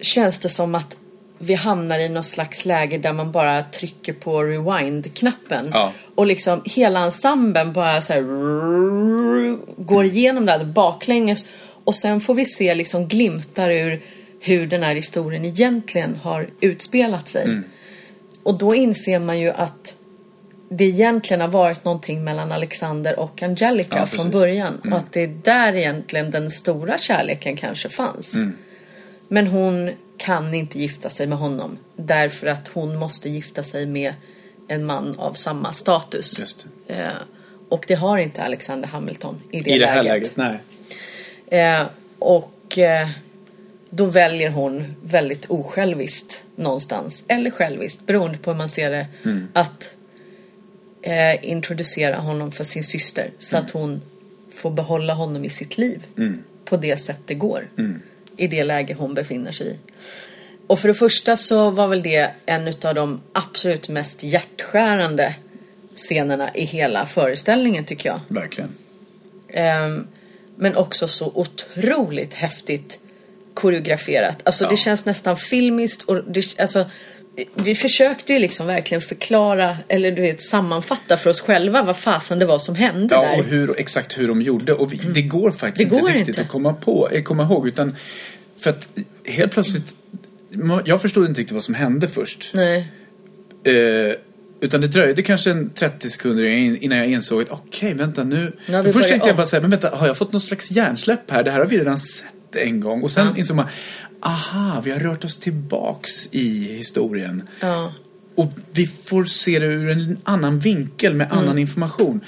känns 0.02 0.40
det 0.40 0.50
som 0.50 0.76
att 0.76 0.98
vi 1.42 1.54
hamnar 1.54 2.00
i 2.00 2.10
något 2.10 2.26
slags 2.26 2.66
läge 2.66 2.98
där 2.98 3.14
man 3.14 3.32
bara 3.32 3.64
trycker 3.64 4.14
på 4.14 4.44
rewind-knappen. 4.44 5.70
Ja. 5.74 5.94
Och 6.16 6.26
liksom 6.26 6.62
hela 6.66 7.00
ensemblen 7.00 7.74
bara 7.74 8.02
så 8.02 8.14
här 8.14 8.22
går 9.84 10.06
igenom 10.06 10.46
det 10.46 10.52
här 10.52 10.66
baklänges. 10.66 11.46
Och 11.84 11.96
sen 11.96 12.22
får 12.22 12.34
vi 12.34 12.46
se 12.46 12.76
liksom 12.76 13.08
glimtar 13.08 13.70
ur 13.70 14.02
hur 14.40 14.68
den 14.68 14.84
här 14.84 14.96
historien 14.96 15.46
egentligen 15.46 16.16
har 16.16 16.48
utspelat 16.60 17.28
sig. 17.28 17.44
Mm. 17.44 17.64
Och 18.44 18.58
då 18.58 18.76
inser 18.76 19.20
man 19.20 19.40
ju 19.40 19.50
att 19.50 19.98
det 20.70 20.84
egentligen 20.84 21.42
har 21.42 21.48
varit 21.48 21.86
någonting 21.86 22.24
mellan 22.24 22.52
Alexander 22.52 23.20
och 23.20 23.44
Angelica 23.44 23.98
Ja, 23.98 24.06
från 24.06 24.32
början. 24.32 24.82
Mm. 24.84 24.94
Och 24.94 25.00
att 25.00 25.14
det 25.14 25.24
är 25.24 25.36
där 25.44 25.76
egentligen 25.76 26.32
den 26.32 26.52
stora 26.52 26.98
kärleken 26.98 27.56
kanske 27.56 27.90
fanns. 27.90 28.36
Mm. 28.36 28.54
Men 29.28 29.48
hon 29.48 29.92
kan 30.24 30.54
inte 30.54 30.80
gifta 30.80 31.10
sig 31.10 31.28
med 31.28 31.38
honom. 31.38 31.78
Därför 31.96 32.48
att 32.48 32.68
hon 32.68 32.96
måste 32.96 33.30
gifta 33.30 33.64
sig 33.64 33.86
med 33.86 34.14
en 34.68 34.86
man 34.86 35.20
av 35.20 35.34
samma 35.34 35.74
status. 35.74 36.40
Just 36.40 36.68
Eh, 36.88 37.08
och 37.70 37.86
det 37.88 37.96
har 37.96 38.18
inte 38.18 38.44
Alexander 38.44 38.88
Hamilton 38.88 39.42
i 39.52 39.62
det, 39.62 39.70
I 39.70 39.80
det 39.80 39.88
här 39.88 40.04
läget. 40.04 40.38
läget, 40.38 40.62
nej. 41.50 41.62
Eh, 41.62 41.88
och 42.20 42.78
eh, 42.78 43.10
då 43.90 44.06
väljer 44.06 44.50
hon 44.50 44.96
väldigt 45.04 45.46
osjälviskt 45.50 46.44
någonstans, 46.56 47.26
eller 47.28 47.52
själviskt 47.52 48.06
beroende 48.06 48.38
på 48.38 48.52
hur 48.52 48.58
man 48.58 48.70
ser 48.70 48.90
det, 48.92 49.08
att 49.54 49.94
eh, 51.02 51.50
introducera 51.50 52.16
honom 52.16 52.52
för 52.52 52.64
sin 52.64 52.84
syster 52.84 53.30
så 53.38 53.58
att 53.58 53.70
hon 53.70 54.02
får 54.56 54.72
behålla 54.72 55.14
honom 55.14 55.46
i 55.46 55.50
sitt 55.50 55.78
liv 55.78 56.06
på 56.66 56.78
det 56.78 56.98
sätt 56.98 57.20
det 57.26 57.36
går 57.36 57.68
i 58.38 58.48
det 58.48 58.64
läge 58.64 58.94
hon 58.94 59.14
befinner 59.14 59.52
sig 59.52 59.68
i. 59.68 59.76
Och 60.68 60.80
för 60.80 60.88
det 60.88 60.94
första 60.94 61.38
så 61.38 61.70
var 61.70 61.88
väl 61.88 62.04
det 62.04 62.32
en 62.46 62.74
av 62.84 62.96
de 62.96 63.22
absolut 63.34 63.90
mest 63.90 64.24
hjärtskärande 64.24 65.36
scenerna 65.96 66.56
i 66.56 66.64
hela 66.66 67.06
föreställningen 67.06 67.86
tycker 67.86 68.10
jag. 68.10 68.20
Verkligen. 68.28 68.70
Ehm, 69.50 70.08
men 70.56 70.76
också 70.76 71.08
så 71.08 71.32
otroligt 71.36 72.34
häftigt 72.34 73.00
koreograferat. 73.54 74.38
Alltså 74.44 74.66
det 74.66 74.72
Ja. 74.72 74.78
känns 74.78 75.06
nästan 75.06 75.38
filmiskt 75.38 76.02
och 76.02 76.24
det, 76.24 76.60
alltså, 76.60 76.86
vi 77.56 77.76
försökte 77.76 78.34
ju 78.34 78.40
liksom 78.40 78.68
verkligen 78.68 79.02
förklara 79.02 79.78
eller 79.88 80.12
du 80.12 80.22
vet 80.22 80.42
sammanfatta 80.42 81.18
för 81.18 81.30
oss 81.30 81.42
själva 81.42 81.82
vad 81.84 81.98
fasen 81.98 82.40
det 82.40 82.46
var 82.46 82.60
som 82.60 82.76
hände 82.76 83.16
Ja, 83.16 83.22
där. 83.22 83.40
och 83.40 83.46
hur, 83.46 83.80
exakt 83.80 84.18
hur 84.20 84.28
de 84.28 84.42
gjorde. 84.42 84.74
Och 84.74 84.94
vi, 84.94 84.98
det 85.14 85.22
går 85.22 85.52
faktiskt 85.52 85.78
Det 85.90 85.96
inte 85.96 86.02
går 86.02 86.08
riktigt 86.14 86.28
inte. 86.28 86.42
att 86.42 86.48
komma, 86.48 86.74
på, 86.74 87.10
eh, 87.12 87.24
komma 87.24 87.44
ihåg. 87.44 87.68
Utan 87.68 87.96
för 88.60 88.70
att 88.70 88.88
helt 89.26 89.52
plötsligt... 89.52 89.96
Jag 90.86 91.02
förstod 91.02 91.26
inte 91.30 91.42
riktigt 91.42 91.54
vad 91.56 91.64
som 91.64 91.74
hände 91.74 92.08
först. 92.08 92.52
Nej. 92.54 92.88
Eh, 93.64 94.16
utan 94.62 94.82
det 94.82 94.88
dröjde 94.88 95.22
kanske 95.24 95.52
en 95.52 95.70
30 95.70 96.10
sekunder 96.10 96.44
in- 96.46 96.78
innan 96.78 96.98
jag 96.98 97.08
insåg 97.08 97.42
att 97.42 97.50
okej, 97.52 97.94
vänta 97.94 98.24
nu. 98.24 98.54
Nu 98.66 98.92
först 98.92 99.10
tänkte 99.10 99.30
jag 99.30 99.38
bara 99.38 99.46
säga, 99.48 99.62
men 99.62 99.70
vänta, 99.70 99.90
har 99.90 100.08
jag 100.08 100.18
fått 100.18 100.32
någon 100.32 100.42
slags 100.42 100.72
hjärnsläpp 100.72 101.32
här? 101.32 101.44
Det 101.44 101.52
här 101.52 101.60
har 101.60 101.66
vi 101.66 101.78
redan 101.80 102.00
sett 102.00 102.28
en 102.56 102.80
gång. 102.80 103.02
Och 103.04 103.12
sen 103.12 103.28
Ja. 103.28 103.38
insåg 103.38 103.56
man, 103.56 103.68
aha, 104.22 104.82
vi 104.86 104.92
har 104.92 105.00
rört 105.00 105.24
oss 105.26 105.38
tillbaks 105.40 106.28
i 106.32 106.76
historien. 106.78 107.44
Ja. 107.60 107.94
Och 108.36 108.52
vi 108.72 108.88
får 109.04 109.26
se 109.26 109.60
det 109.60 109.66
ur 109.66 109.90
en 109.90 110.18
annan 110.24 110.60
vinkel 110.60 111.14
med 111.14 111.28
Mm. 111.28 111.38
annan 111.40 111.58
information. 111.58 112.20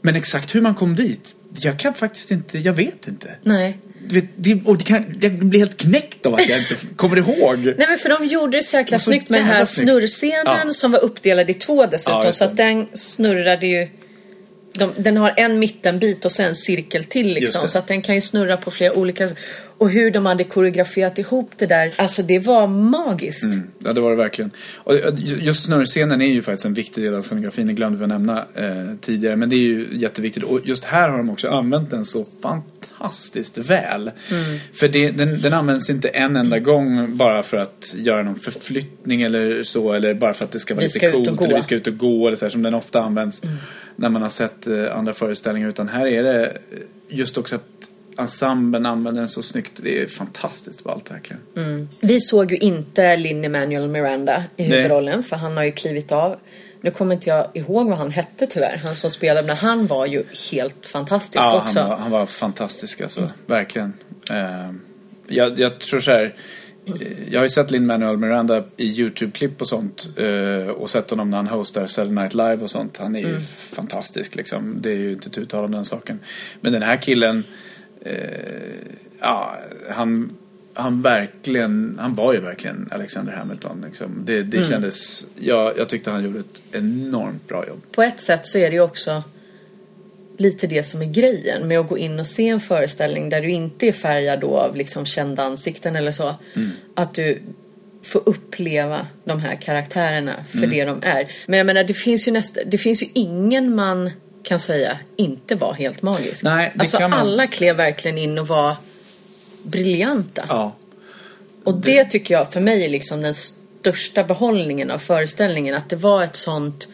Men 0.00 0.16
exakt 0.16 0.54
hur 0.54 0.60
man 0.60 0.74
kom 0.74 0.94
dit, 0.96 1.34
jag 1.56 1.78
kan 1.78 1.94
faktiskt 1.94 2.30
inte, 2.30 2.58
jag 2.58 2.72
vet 2.72 3.08
inte. 3.08 3.30
Nej. 3.42 3.78
Vet, 4.08 4.24
det, 4.36 4.60
och 4.64 4.78
det 4.78 4.84
kan, 4.84 5.04
jag 5.20 5.32
blir 5.38 5.60
helt 5.60 5.76
knäckt 5.76 6.26
av 6.26 6.34
att 6.34 6.48
jag 6.48 6.58
inte 6.58 6.74
kommer 6.96 7.16
ihåg. 7.16 7.58
Nej 7.58 7.86
men 7.88 7.98
för 7.98 8.08
de 8.08 8.26
gjorde 8.26 8.58
det 8.58 8.62
så 8.62 8.76
jäkla 8.76 8.98
så 8.98 9.04
snyggt 9.10 9.30
med 9.30 9.40
den 9.40 9.46
här 9.46 9.64
snyggt. 9.64 9.90
snurrscenen 9.90 10.66
Ja. 10.66 10.72
som 10.72 10.92
var 10.92 11.04
uppdelad 11.04 11.50
i 11.50 11.54
två 11.54 11.86
dessutom. 11.86 12.20
Ja, 12.24 12.32
så 12.32 12.44
att 12.44 12.56
den 12.56 12.86
snurrade 12.94 13.66
ju 13.66 13.88
de, 14.78 14.92
den 14.96 15.16
har 15.16 15.34
en 15.36 15.58
mittenbit 15.58 16.24
och 16.24 16.32
sen 16.32 16.48
en 16.48 16.54
cirkel 16.54 17.04
till 17.04 17.34
liksom. 17.34 17.68
Så 17.68 17.78
att 17.78 17.86
den 17.86 18.02
kan 18.02 18.14
ju 18.14 18.20
snurra 18.20 18.56
på 18.56 18.70
flera 18.70 18.92
olika 18.92 19.28
Och 19.84 19.90
hur 19.90 20.10
de 20.10 20.26
hade 20.26 20.44
koreograferat 20.44 21.18
ihop 21.18 21.50
det 21.56 21.66
där. 21.66 21.94
Alltså 21.98 22.22
det 22.22 22.38
var 22.38 22.66
magiskt. 22.66 23.44
Mm, 23.44 23.62
ja, 23.78 23.92
det 23.92 24.00
var 24.00 24.10
det 24.10 24.16
verkligen. 24.16 24.50
Och 24.76 24.94
eh, 24.94 25.14
just 25.18 25.64
snurrscenen 25.64 26.22
är 26.22 26.32
ju 26.32 26.42
faktiskt 26.42 26.66
en 26.66 26.74
viktig 26.74 27.04
del 27.04 27.14
av 27.14 27.22
scenografin. 27.22 27.66
Det 27.66 27.72
glömde 27.72 27.98
vi 27.98 28.04
att 28.04 28.08
nämna 28.08 28.38
eh, 28.54 28.96
tidigare. 29.00 29.36
Men 29.36 29.48
det 29.48 29.56
är 29.56 29.58
ju 29.58 29.88
jätteviktigt. 29.92 30.42
Och 30.42 30.60
just 30.64 30.84
här 30.84 31.08
har 31.08 31.18
de 31.18 31.30
också 31.30 31.48
använt 31.48 31.92
en 31.92 32.04
så 32.04 32.24
fantastiskt 32.42 33.58
väl. 33.58 34.10
Mm. 34.30 34.58
För 34.72 34.88
det, 34.88 35.10
den, 35.10 35.40
den 35.40 35.52
används 35.52 35.90
inte 35.90 36.08
en 36.08 36.36
enda 36.36 36.58
gång 36.58 37.16
bara 37.16 37.42
för 37.42 37.56
att 37.56 37.94
göra 37.96 38.22
någon 38.22 38.36
förflyttning 38.36 39.22
eller 39.22 39.62
så. 39.62 39.92
Eller 39.92 40.14
bara 40.14 40.32
för 40.32 40.44
att 40.44 40.50
det 40.50 40.58
ska 40.58 40.74
vara 40.74 40.86
Vi 40.86 40.86
lite 40.86 41.10
coolt. 41.10 41.40
Eller 41.40 41.56
vi 41.56 41.62
ska 41.62 41.74
ut 41.74 41.86
och 41.86 41.98
gå. 41.98 42.26
Eller 42.26 42.36
så 42.36 42.44
här, 42.44 42.50
som 42.50 42.62
den 42.62 42.74
ofta 42.74 43.02
används 43.02 43.44
Mm. 43.44 43.56
när 43.96 44.08
man 44.08 44.22
har 44.22 44.28
sett 44.28 44.66
eh, 44.66 44.96
andra 44.96 45.12
föreställningar. 45.12 45.68
Utan 45.68 45.88
här 45.88 46.06
är 46.06 46.22
det 46.22 46.58
just 47.08 47.38
också 47.38 47.54
att 47.54 47.90
ensemblen 48.18 48.86
använder 48.86 49.20
den 49.20 49.28
så 49.28 49.42
snyggt. 49.42 49.72
Det 49.82 50.02
är 50.02 50.06
fantastiskt 50.06 50.84
ballt 50.84 51.10
verkligen. 51.10 51.42
Mm. 51.56 51.88
Vi 52.00 52.20
såg 52.20 52.50
ju 52.52 52.56
inte 52.58 53.16
Lin 53.16 53.44
Emanuel 53.44 53.88
Miranda 53.88 54.44
i 54.56 54.62
huvudrollen 54.62 55.22
för 55.22 55.36
han 55.36 55.56
har 55.56 55.64
ju 55.64 55.72
klivit 55.72 56.12
av. 56.12 56.36
Nu 56.80 56.90
kommer 56.90 57.14
inte 57.14 57.30
jag 57.30 57.46
ihåg 57.54 57.88
vad 57.88 57.98
han 57.98 58.10
hette 58.10 58.46
tyvärr. 58.46 58.76
Han 58.84 58.96
som 58.96 59.10
spelade, 59.10 59.46
men 59.46 59.56
han 59.56 59.86
var 59.86 60.06
ju 60.06 60.22
helt 60.52 60.86
fantastisk 60.86 61.36
Ja, 61.36 61.50
han 61.58 61.66
också. 61.66 61.82
var, 61.84 61.96
han 61.96 62.10
var 62.10 62.26
fantastisk 62.26 63.00
alltså. 63.00 63.30
Verkligen. 63.46 63.92
Eh, 64.30 64.72
jag, 65.26 65.58
jag 65.58 65.78
tror 65.80 66.00
så 66.00 66.10
här. 66.10 66.34
eh, 66.86 66.94
Jag 67.30 67.40
har 67.40 67.44
ju 67.44 67.50
sett 67.50 67.70
Lin-Manuel 67.70 68.16
Miranda 68.16 68.64
i 68.76 68.86
YouTube-klipp 69.00 69.60
och 69.60 69.68
sånt. 69.68 70.08
eh, 70.16 70.68
Och 70.68 70.90
sett 70.90 71.10
honom 71.10 71.30
när 71.30 71.36
han 71.36 71.46
hostar 71.46 71.86
Saturday 71.86 72.14
Night 72.22 72.34
Live 72.34 72.56
och 72.56 72.70
sånt. 72.70 72.96
Han 72.98 73.16
är 73.16 73.20
ju 73.20 73.40
fantastisk 73.70 74.34
liksom. 74.34 74.76
Det 74.80 74.90
är 74.90 74.96
ju 74.96 75.12
inte 75.12 75.30
tu 75.30 75.44
tal 75.44 75.64
om 75.64 75.72
den 75.72 75.84
saken. 75.84 76.20
Men 76.60 76.72
den 76.72 76.82
här 76.82 76.96
killen. 76.96 77.44
Eh, 78.04 78.14
Ja, 79.24 79.56
han, 79.90 80.30
han 80.74 81.02
verkligen, 81.02 81.98
han 82.00 82.14
var 82.14 82.34
ju 82.34 82.40
verkligen 82.40 82.88
Alexander 82.90 83.32
Hamilton. 83.32 83.84
Liksom. 83.86 84.22
Det, 84.24 84.42
det 84.42 84.68
kändes, 84.68 85.26
jag, 85.38 85.78
jag 85.78 85.88
tyckte 85.88 86.10
han 86.10 86.24
gjorde 86.24 86.38
ett 86.38 86.62
enormt 86.72 87.48
bra 87.48 87.66
jobb. 87.66 87.82
På 87.92 88.02
ett 88.02 88.20
sätt 88.20 88.46
så 88.46 88.58
är 88.58 88.70
det 88.70 88.74
ju 88.74 88.80
också 88.80 89.22
lite 90.36 90.66
det 90.66 90.82
som 90.82 91.02
är 91.02 91.06
grejen 91.06 91.68
med 91.68 91.78
att 91.78 91.88
gå 91.88 91.98
in 91.98 92.20
och 92.20 92.26
se 92.26 92.48
en 92.48 92.60
föreställning 92.60 93.28
där 93.28 93.40
du 93.40 93.50
inte 93.50 93.88
är 93.88 93.92
färgad 93.92 94.40
då 94.40 94.58
av 94.58 94.76
liksom 94.76 95.06
kända 95.06 95.42
ansikten 95.42 95.96
eller 95.96 96.12
så. 96.12 96.36
Att 96.94 97.14
du 97.14 97.38
får 98.02 98.22
uppleva 98.26 99.06
de 99.24 99.40
här 99.40 99.54
karaktärerna 99.54 100.44
för 100.48 100.66
det 100.66 100.84
de 100.84 101.02
är. 101.02 101.32
Men 101.46 101.58
jag 101.58 101.66
menar 101.66 101.84
det 101.84 101.94
finns 101.94 102.28
ju 102.28 102.32
nästa, 102.32 102.60
det 102.66 102.78
finns 102.78 103.02
ju 103.02 103.06
ingen 103.14 103.74
man 103.74 104.10
kan 104.44 104.58
säga 104.58 104.98
inte 105.16 105.54
var 105.54 105.72
helt 105.72 106.02
magisk. 106.02 106.42
Nej, 106.42 106.72
det 106.74 106.80
alltså 106.80 106.98
kan 106.98 107.10
man- 107.10 107.20
alla 107.20 107.46
klev 107.46 107.76
verkligen 107.76 108.18
in 108.18 108.38
och 108.38 108.48
var 108.48 108.76
briljanta. 109.62 110.44
Ja, 110.48 110.76
Och 111.64 111.74
det 111.74 112.04
tycker 112.04 112.34
jag 112.34 112.52
för 112.52 112.60
mig 112.60 112.84
är 112.84 112.88
liksom 112.88 113.20
den 113.22 113.34
största 113.34 114.24
behållningen 114.24 114.90
av 114.90 114.98
föreställningen. 114.98 115.74
Att 115.74 115.88
det 115.90 115.96
var 115.96 116.22
ett 116.24 116.36
sånt 116.36 116.88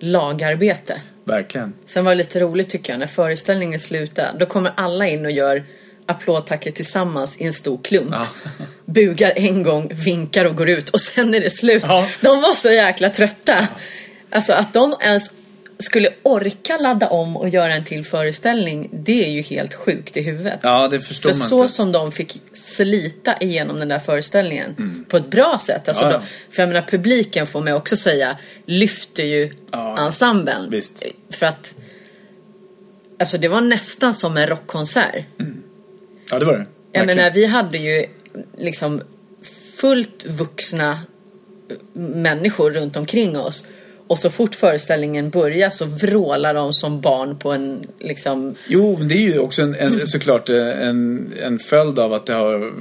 lagarbete. 0.00 1.00
verkligen. 1.24 1.72
Sen 1.86 2.04
var 2.04 2.12
det 2.12 2.18
lite 2.18 2.40
roligt 2.40 2.70
tycker 2.70 2.92
jag 2.92 3.00
när 3.00 3.06
föreställningen 3.06 3.78
slutade. 3.80 4.38
Då 4.38 4.46
kommer 4.46 4.72
alla 4.76 5.06
in 5.08 5.24
och 5.24 5.30
gör 5.32 5.64
applådtacker 6.06 6.70
tillsammans 6.70 7.36
i 7.40 7.44
en 7.44 7.52
stor 7.52 7.78
klump. 7.82 8.10
Ja. 8.12 8.26
Bugar 8.84 9.32
en 9.36 9.62
gång, 9.62 9.90
vinkar 9.94 10.44
och 10.44 10.56
går 10.56 10.68
ut 10.68 10.88
och 10.88 11.00
sen 11.00 11.34
är 11.34 11.40
det 11.40 11.50
slut. 11.50 11.82
Ja. 11.88 12.08
De 12.20 12.40
var 12.42 12.54
så 12.54 12.70
jäkla 12.70 13.10
trötta. 13.10 13.68
Alltså 14.30 14.52
att 14.52 14.72
de 14.72 14.96
ens 15.00 15.30
skulle 15.82 16.08
orka 16.22 16.76
ladda 16.76 17.08
om 17.08 17.36
och 17.36 17.48
göra 17.48 17.74
en 17.74 17.84
till 17.84 18.04
föreställning. 18.04 18.88
Det 18.92 19.24
är 19.24 19.30
ju 19.30 19.42
helt 19.42 19.74
sjukt 19.74 20.16
i 20.16 20.22
huvudet. 20.22 20.60
Ja, 20.62 20.88
det 20.88 21.00
förstår 21.00 21.32
För 21.32 21.38
man 21.38 21.48
så 21.48 21.62
inte. 21.62 21.72
som 21.74 21.92
de 21.92 22.12
fick 22.12 22.40
slita 22.52 23.34
igenom 23.40 23.78
den 23.78 23.88
där 23.88 23.98
föreställningen 23.98 25.04
på 25.08 25.16
ett 25.16 25.30
bra 25.30 25.58
sätt. 25.62 25.88
Alltså 25.88 26.04
Mm. 26.04 26.12
Ja, 26.14 26.18
då, 26.18 26.24
ja. 26.24 26.52
för 26.54 26.62
jag 26.62 26.68
menar 26.68 26.86
publiken 26.90 27.46
får 27.46 27.60
man 27.60 27.72
också 27.72 27.96
säga 27.96 28.38
lyfter 28.66 29.22
ju 29.22 29.52
Ja, 29.70 29.98
ensemblen. 30.06 30.70
visst. 30.70 31.02
För 31.30 31.46
att 31.46 31.74
Alltså 33.20 33.38
det 33.38 33.48
var 33.48 33.60
nästan 33.60 34.14
som 34.14 34.36
en 34.36 34.46
rockkonsert. 34.46 35.24
Ja, 36.30 36.38
det 36.38 36.44
var 36.44 36.52
det. 36.52 36.66
Jag 36.92 37.00
Verkligen. 37.00 37.16
menar 37.16 37.30
vi 37.30 37.46
hade 37.46 37.78
ju 37.78 38.06
liksom 38.58 39.02
fullt 39.76 40.24
vuxna 40.26 40.98
människor 41.94 42.70
runt 42.70 42.96
omkring 42.96 43.38
oss. 43.38 43.64
Och 44.06 44.18
så 44.18 44.30
fort 44.30 44.54
föreställningen 44.54 45.30
börjar 45.30 45.70
så 45.70 45.84
vrålar 45.84 46.54
de 46.54 46.72
som 46.72 47.00
barn 47.00 47.38
på 47.38 47.52
en 47.52 47.86
liksom 47.98 48.54
Jo, 48.68 48.96
men 48.98 49.08
det 49.08 49.14
är 49.14 49.18
ju 49.18 49.38
också 49.38 49.62
en, 49.62 49.74
en, 49.74 50.06
såklart 50.06 50.48
eh, 50.48 50.56
en, 50.86 51.32
en 51.42 51.58
följd 51.58 51.98
av 51.98 52.12
att 52.12 52.26
det 52.26 52.32
har 52.32 52.72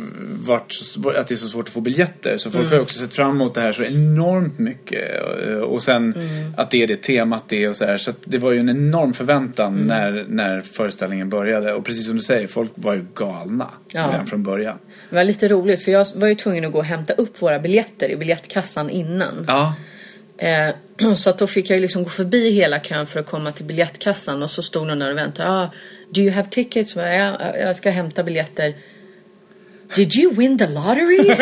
varit 0.46 0.74
så, 0.74 1.10
att 1.10 1.27
det 1.27 1.34
är 1.34 1.36
så 1.36 1.48
svårt 1.48 1.68
att 1.68 1.74
få 1.74 1.81
biljetter. 1.81 2.38
Så 2.38 2.51
folk 2.51 2.68
har 2.68 2.75
ju 2.75 2.81
också 2.81 3.00
sett 3.00 3.14
fram 3.14 3.29
emot 3.36 3.53
det 3.53 3.62
här 3.62 3.72
så 3.72 3.84
enormt 3.84 4.60
mycket. 4.60 5.01
eh, 5.48 5.53
Och 5.53 5.84
sen 5.84 6.14
att 6.57 6.72
det 6.72 6.84
är 6.84 6.88
det 6.88 7.01
temat 7.01 7.44
det 7.48 7.64
är 7.64 7.70
och 7.70 7.75
så 7.75 7.86
här. 7.86 7.98
Så 7.98 8.12
det 8.25 8.38
var 8.38 8.51
ju 8.51 8.60
en 8.60 8.70
enorm 8.70 9.14
förväntan 9.14 9.74
när, 9.75 10.25
när 10.29 10.62
föreställningen 10.62 11.29
började. 11.29 11.74
Och 11.74 11.86
precis 11.86 12.05
som 12.07 12.16
du 12.16 12.22
säger, 12.22 12.48
folk 12.48 12.72
var 12.75 12.94
ju 12.94 13.05
galna 13.16 13.70
Ja. 13.94 14.07
redan 14.12 14.27
från 14.27 14.44
början. 14.44 14.77
Det 15.10 15.16
var 15.16 15.24
lite 15.24 15.48
roligt 15.48 15.84
för 15.84 15.92
jag 15.92 16.05
var 16.16 16.27
ju 16.27 16.36
tvungen 16.36 16.66
att 16.66 16.72
gå 16.72 16.77
och 16.77 16.86
hämta 16.86 17.14
upp 17.14 17.42
våra 17.42 17.60
biljetter 17.60 18.10
i 18.12 18.16
biljettkassan 18.16 18.90
innan. 18.90 19.46
Ja, 19.48 19.75
Eh, 20.38 20.70
så 21.16 21.29
att 21.29 21.37
då 21.37 21.48
fick 21.48 21.70
jag 21.70 21.81
liksom 21.81 22.03
gå 22.03 22.09
förbi 22.09 22.51
hela 22.51 22.79
kön 22.79 23.07
för 23.07 23.20
att 23.20 23.25
komma 23.25 23.51
till 23.51 23.66
biljettkassan 23.66 24.44
och 24.44 24.50
så 24.50 24.61
stod 24.61 24.87
någon 24.87 25.00
där 25.00 25.11
och 25.11 25.18
väntade. 25.18 25.50
Ah, 25.50 25.70
do 26.09 26.22
you 26.22 26.31
have 26.31 26.48
tickets? 26.51 26.96
Ja, 26.96 27.55
jag 27.59 27.75
ska 27.75 27.90
hämta 27.90 28.24
biljetter. 28.24 28.75
Did 29.96 30.16
you 30.16 30.33
win 30.33 30.57
the 30.57 30.68
lottery? 30.68 31.35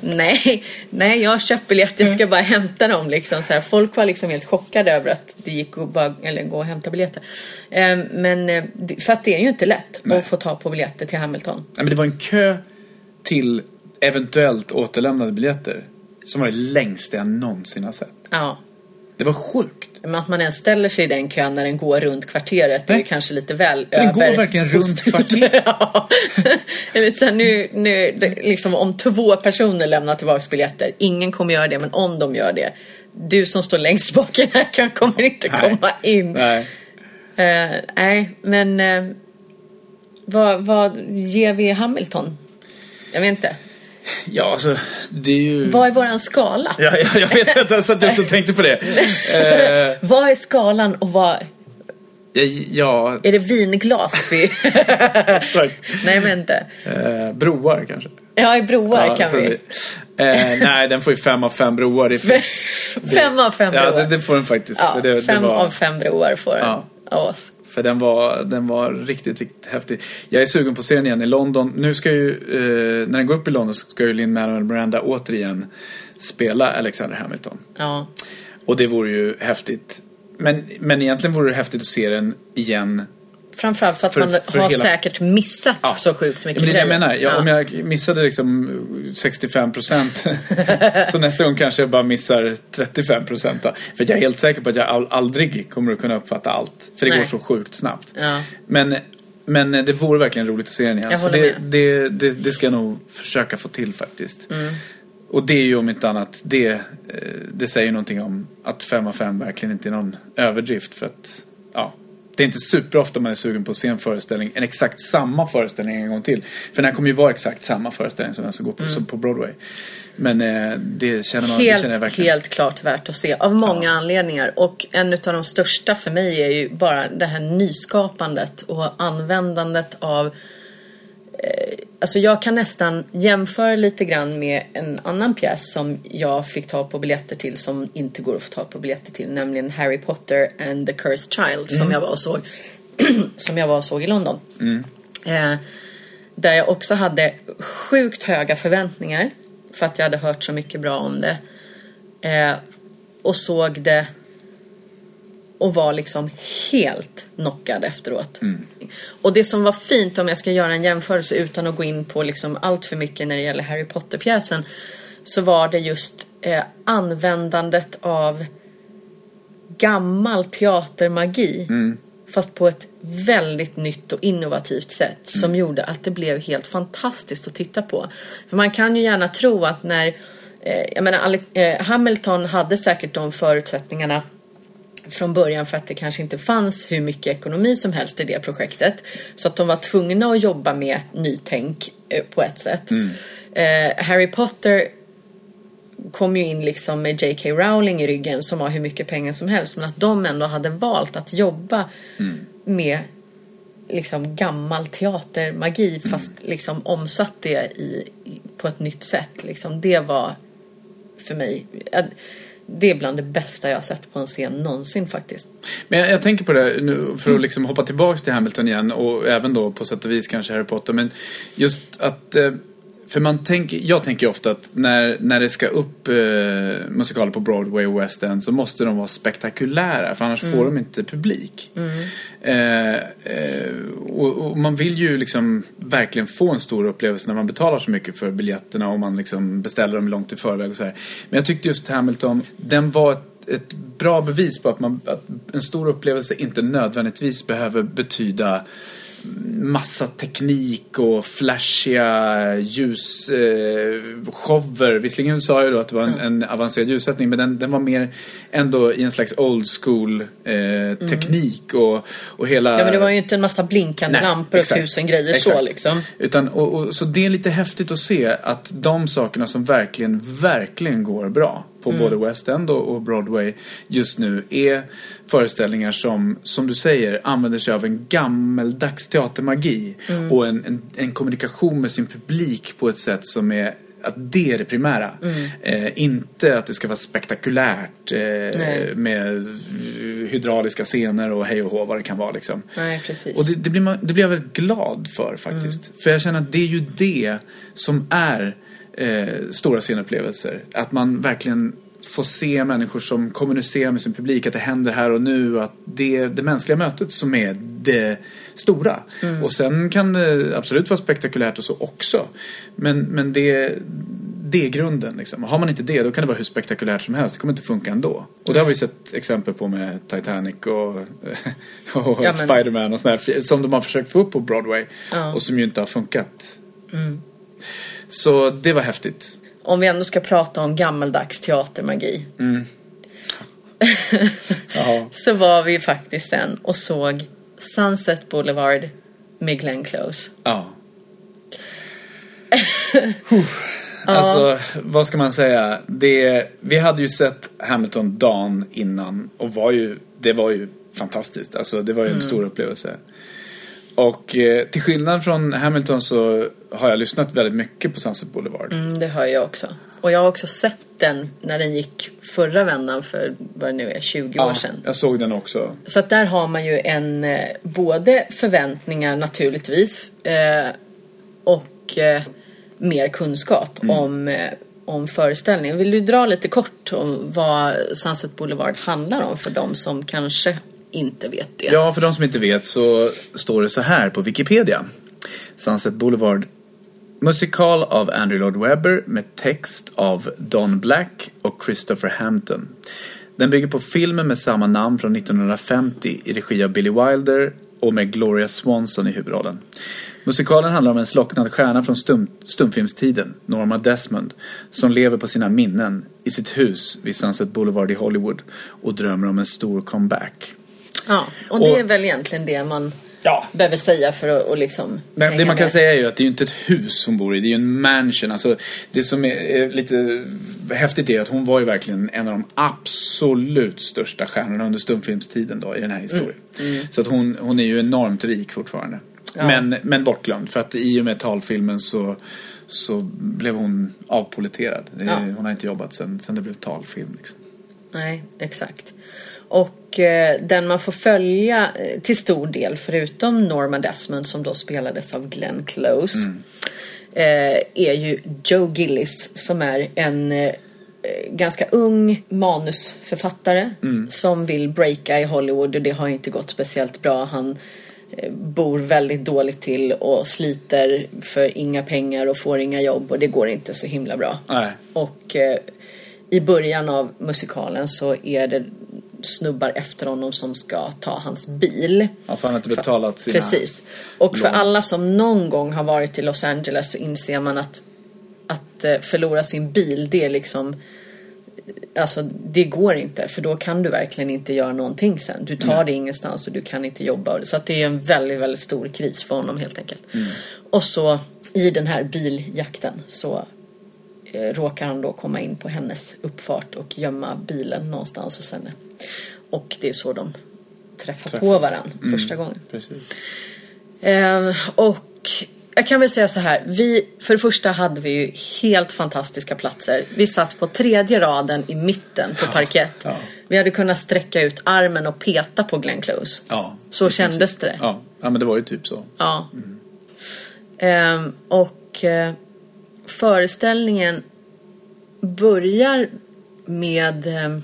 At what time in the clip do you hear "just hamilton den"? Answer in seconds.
241.68-242.90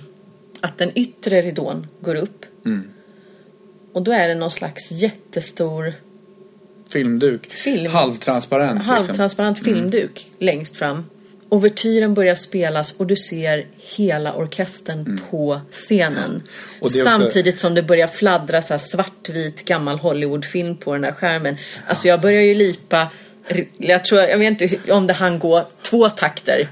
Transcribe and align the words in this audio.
att 0.63 0.79
den 0.79 0.91
yttre 0.95 1.43
ridån 1.43 1.87
går 2.01 2.15
upp. 2.15 2.47
Mm. 2.67 2.91
Och 3.93 4.03
då 4.03 4.13
är 4.13 4.29
det 4.29 4.35
någon 4.35 4.51
slags 4.51 4.93
jättestor 4.93 5.95
Filmduk. 6.93 7.51
Film. 7.51 7.93
Halvtransparent. 7.93 8.75
liksom. 8.79 8.95
halvtransparent 8.95 9.65
filmduk 9.65 10.27
längst 10.39 10.77
fram. 10.77 11.05
Ouvertyren 11.49 12.15
börjar 12.15 12.35
spelas 12.35 12.93
och 12.93 13.07
du 13.07 13.17
ser 13.17 13.67
hela 13.97 14.35
orkestern 14.35 15.21
på 15.31 15.61
scenen. 15.71 16.31
Mm. 16.31 16.43
Det 16.81 16.85
är 16.85 16.85
också- 16.85 17.03
Samtidigt 17.03 17.59
som 17.59 17.75
det 17.75 17.83
börjar 17.83 18.07
fladdra 18.07 18.63
så 18.63 18.75
här 18.75 18.79
svartvit 18.79 19.65
gammal 19.65 19.99
Hollywoodfilm 19.99 20.77
på 20.77 20.93
den 20.93 21.05
här 21.05 21.13
skärmen. 21.13 21.57
Alltså 21.87 22.09
jag 22.09 22.21
börjar 22.21 22.43
ju 22.43 22.55
lipa. 22.55 23.09
Jag 23.77 24.05
tror, 24.05 24.21
jag 24.21 24.39
vet 24.39 24.61
inte 24.61 24.93
om 24.93 25.07
det 25.07 25.13
hann 25.13 25.39
gå 25.39 25.67
två 25.83 26.09
takter 26.11 26.69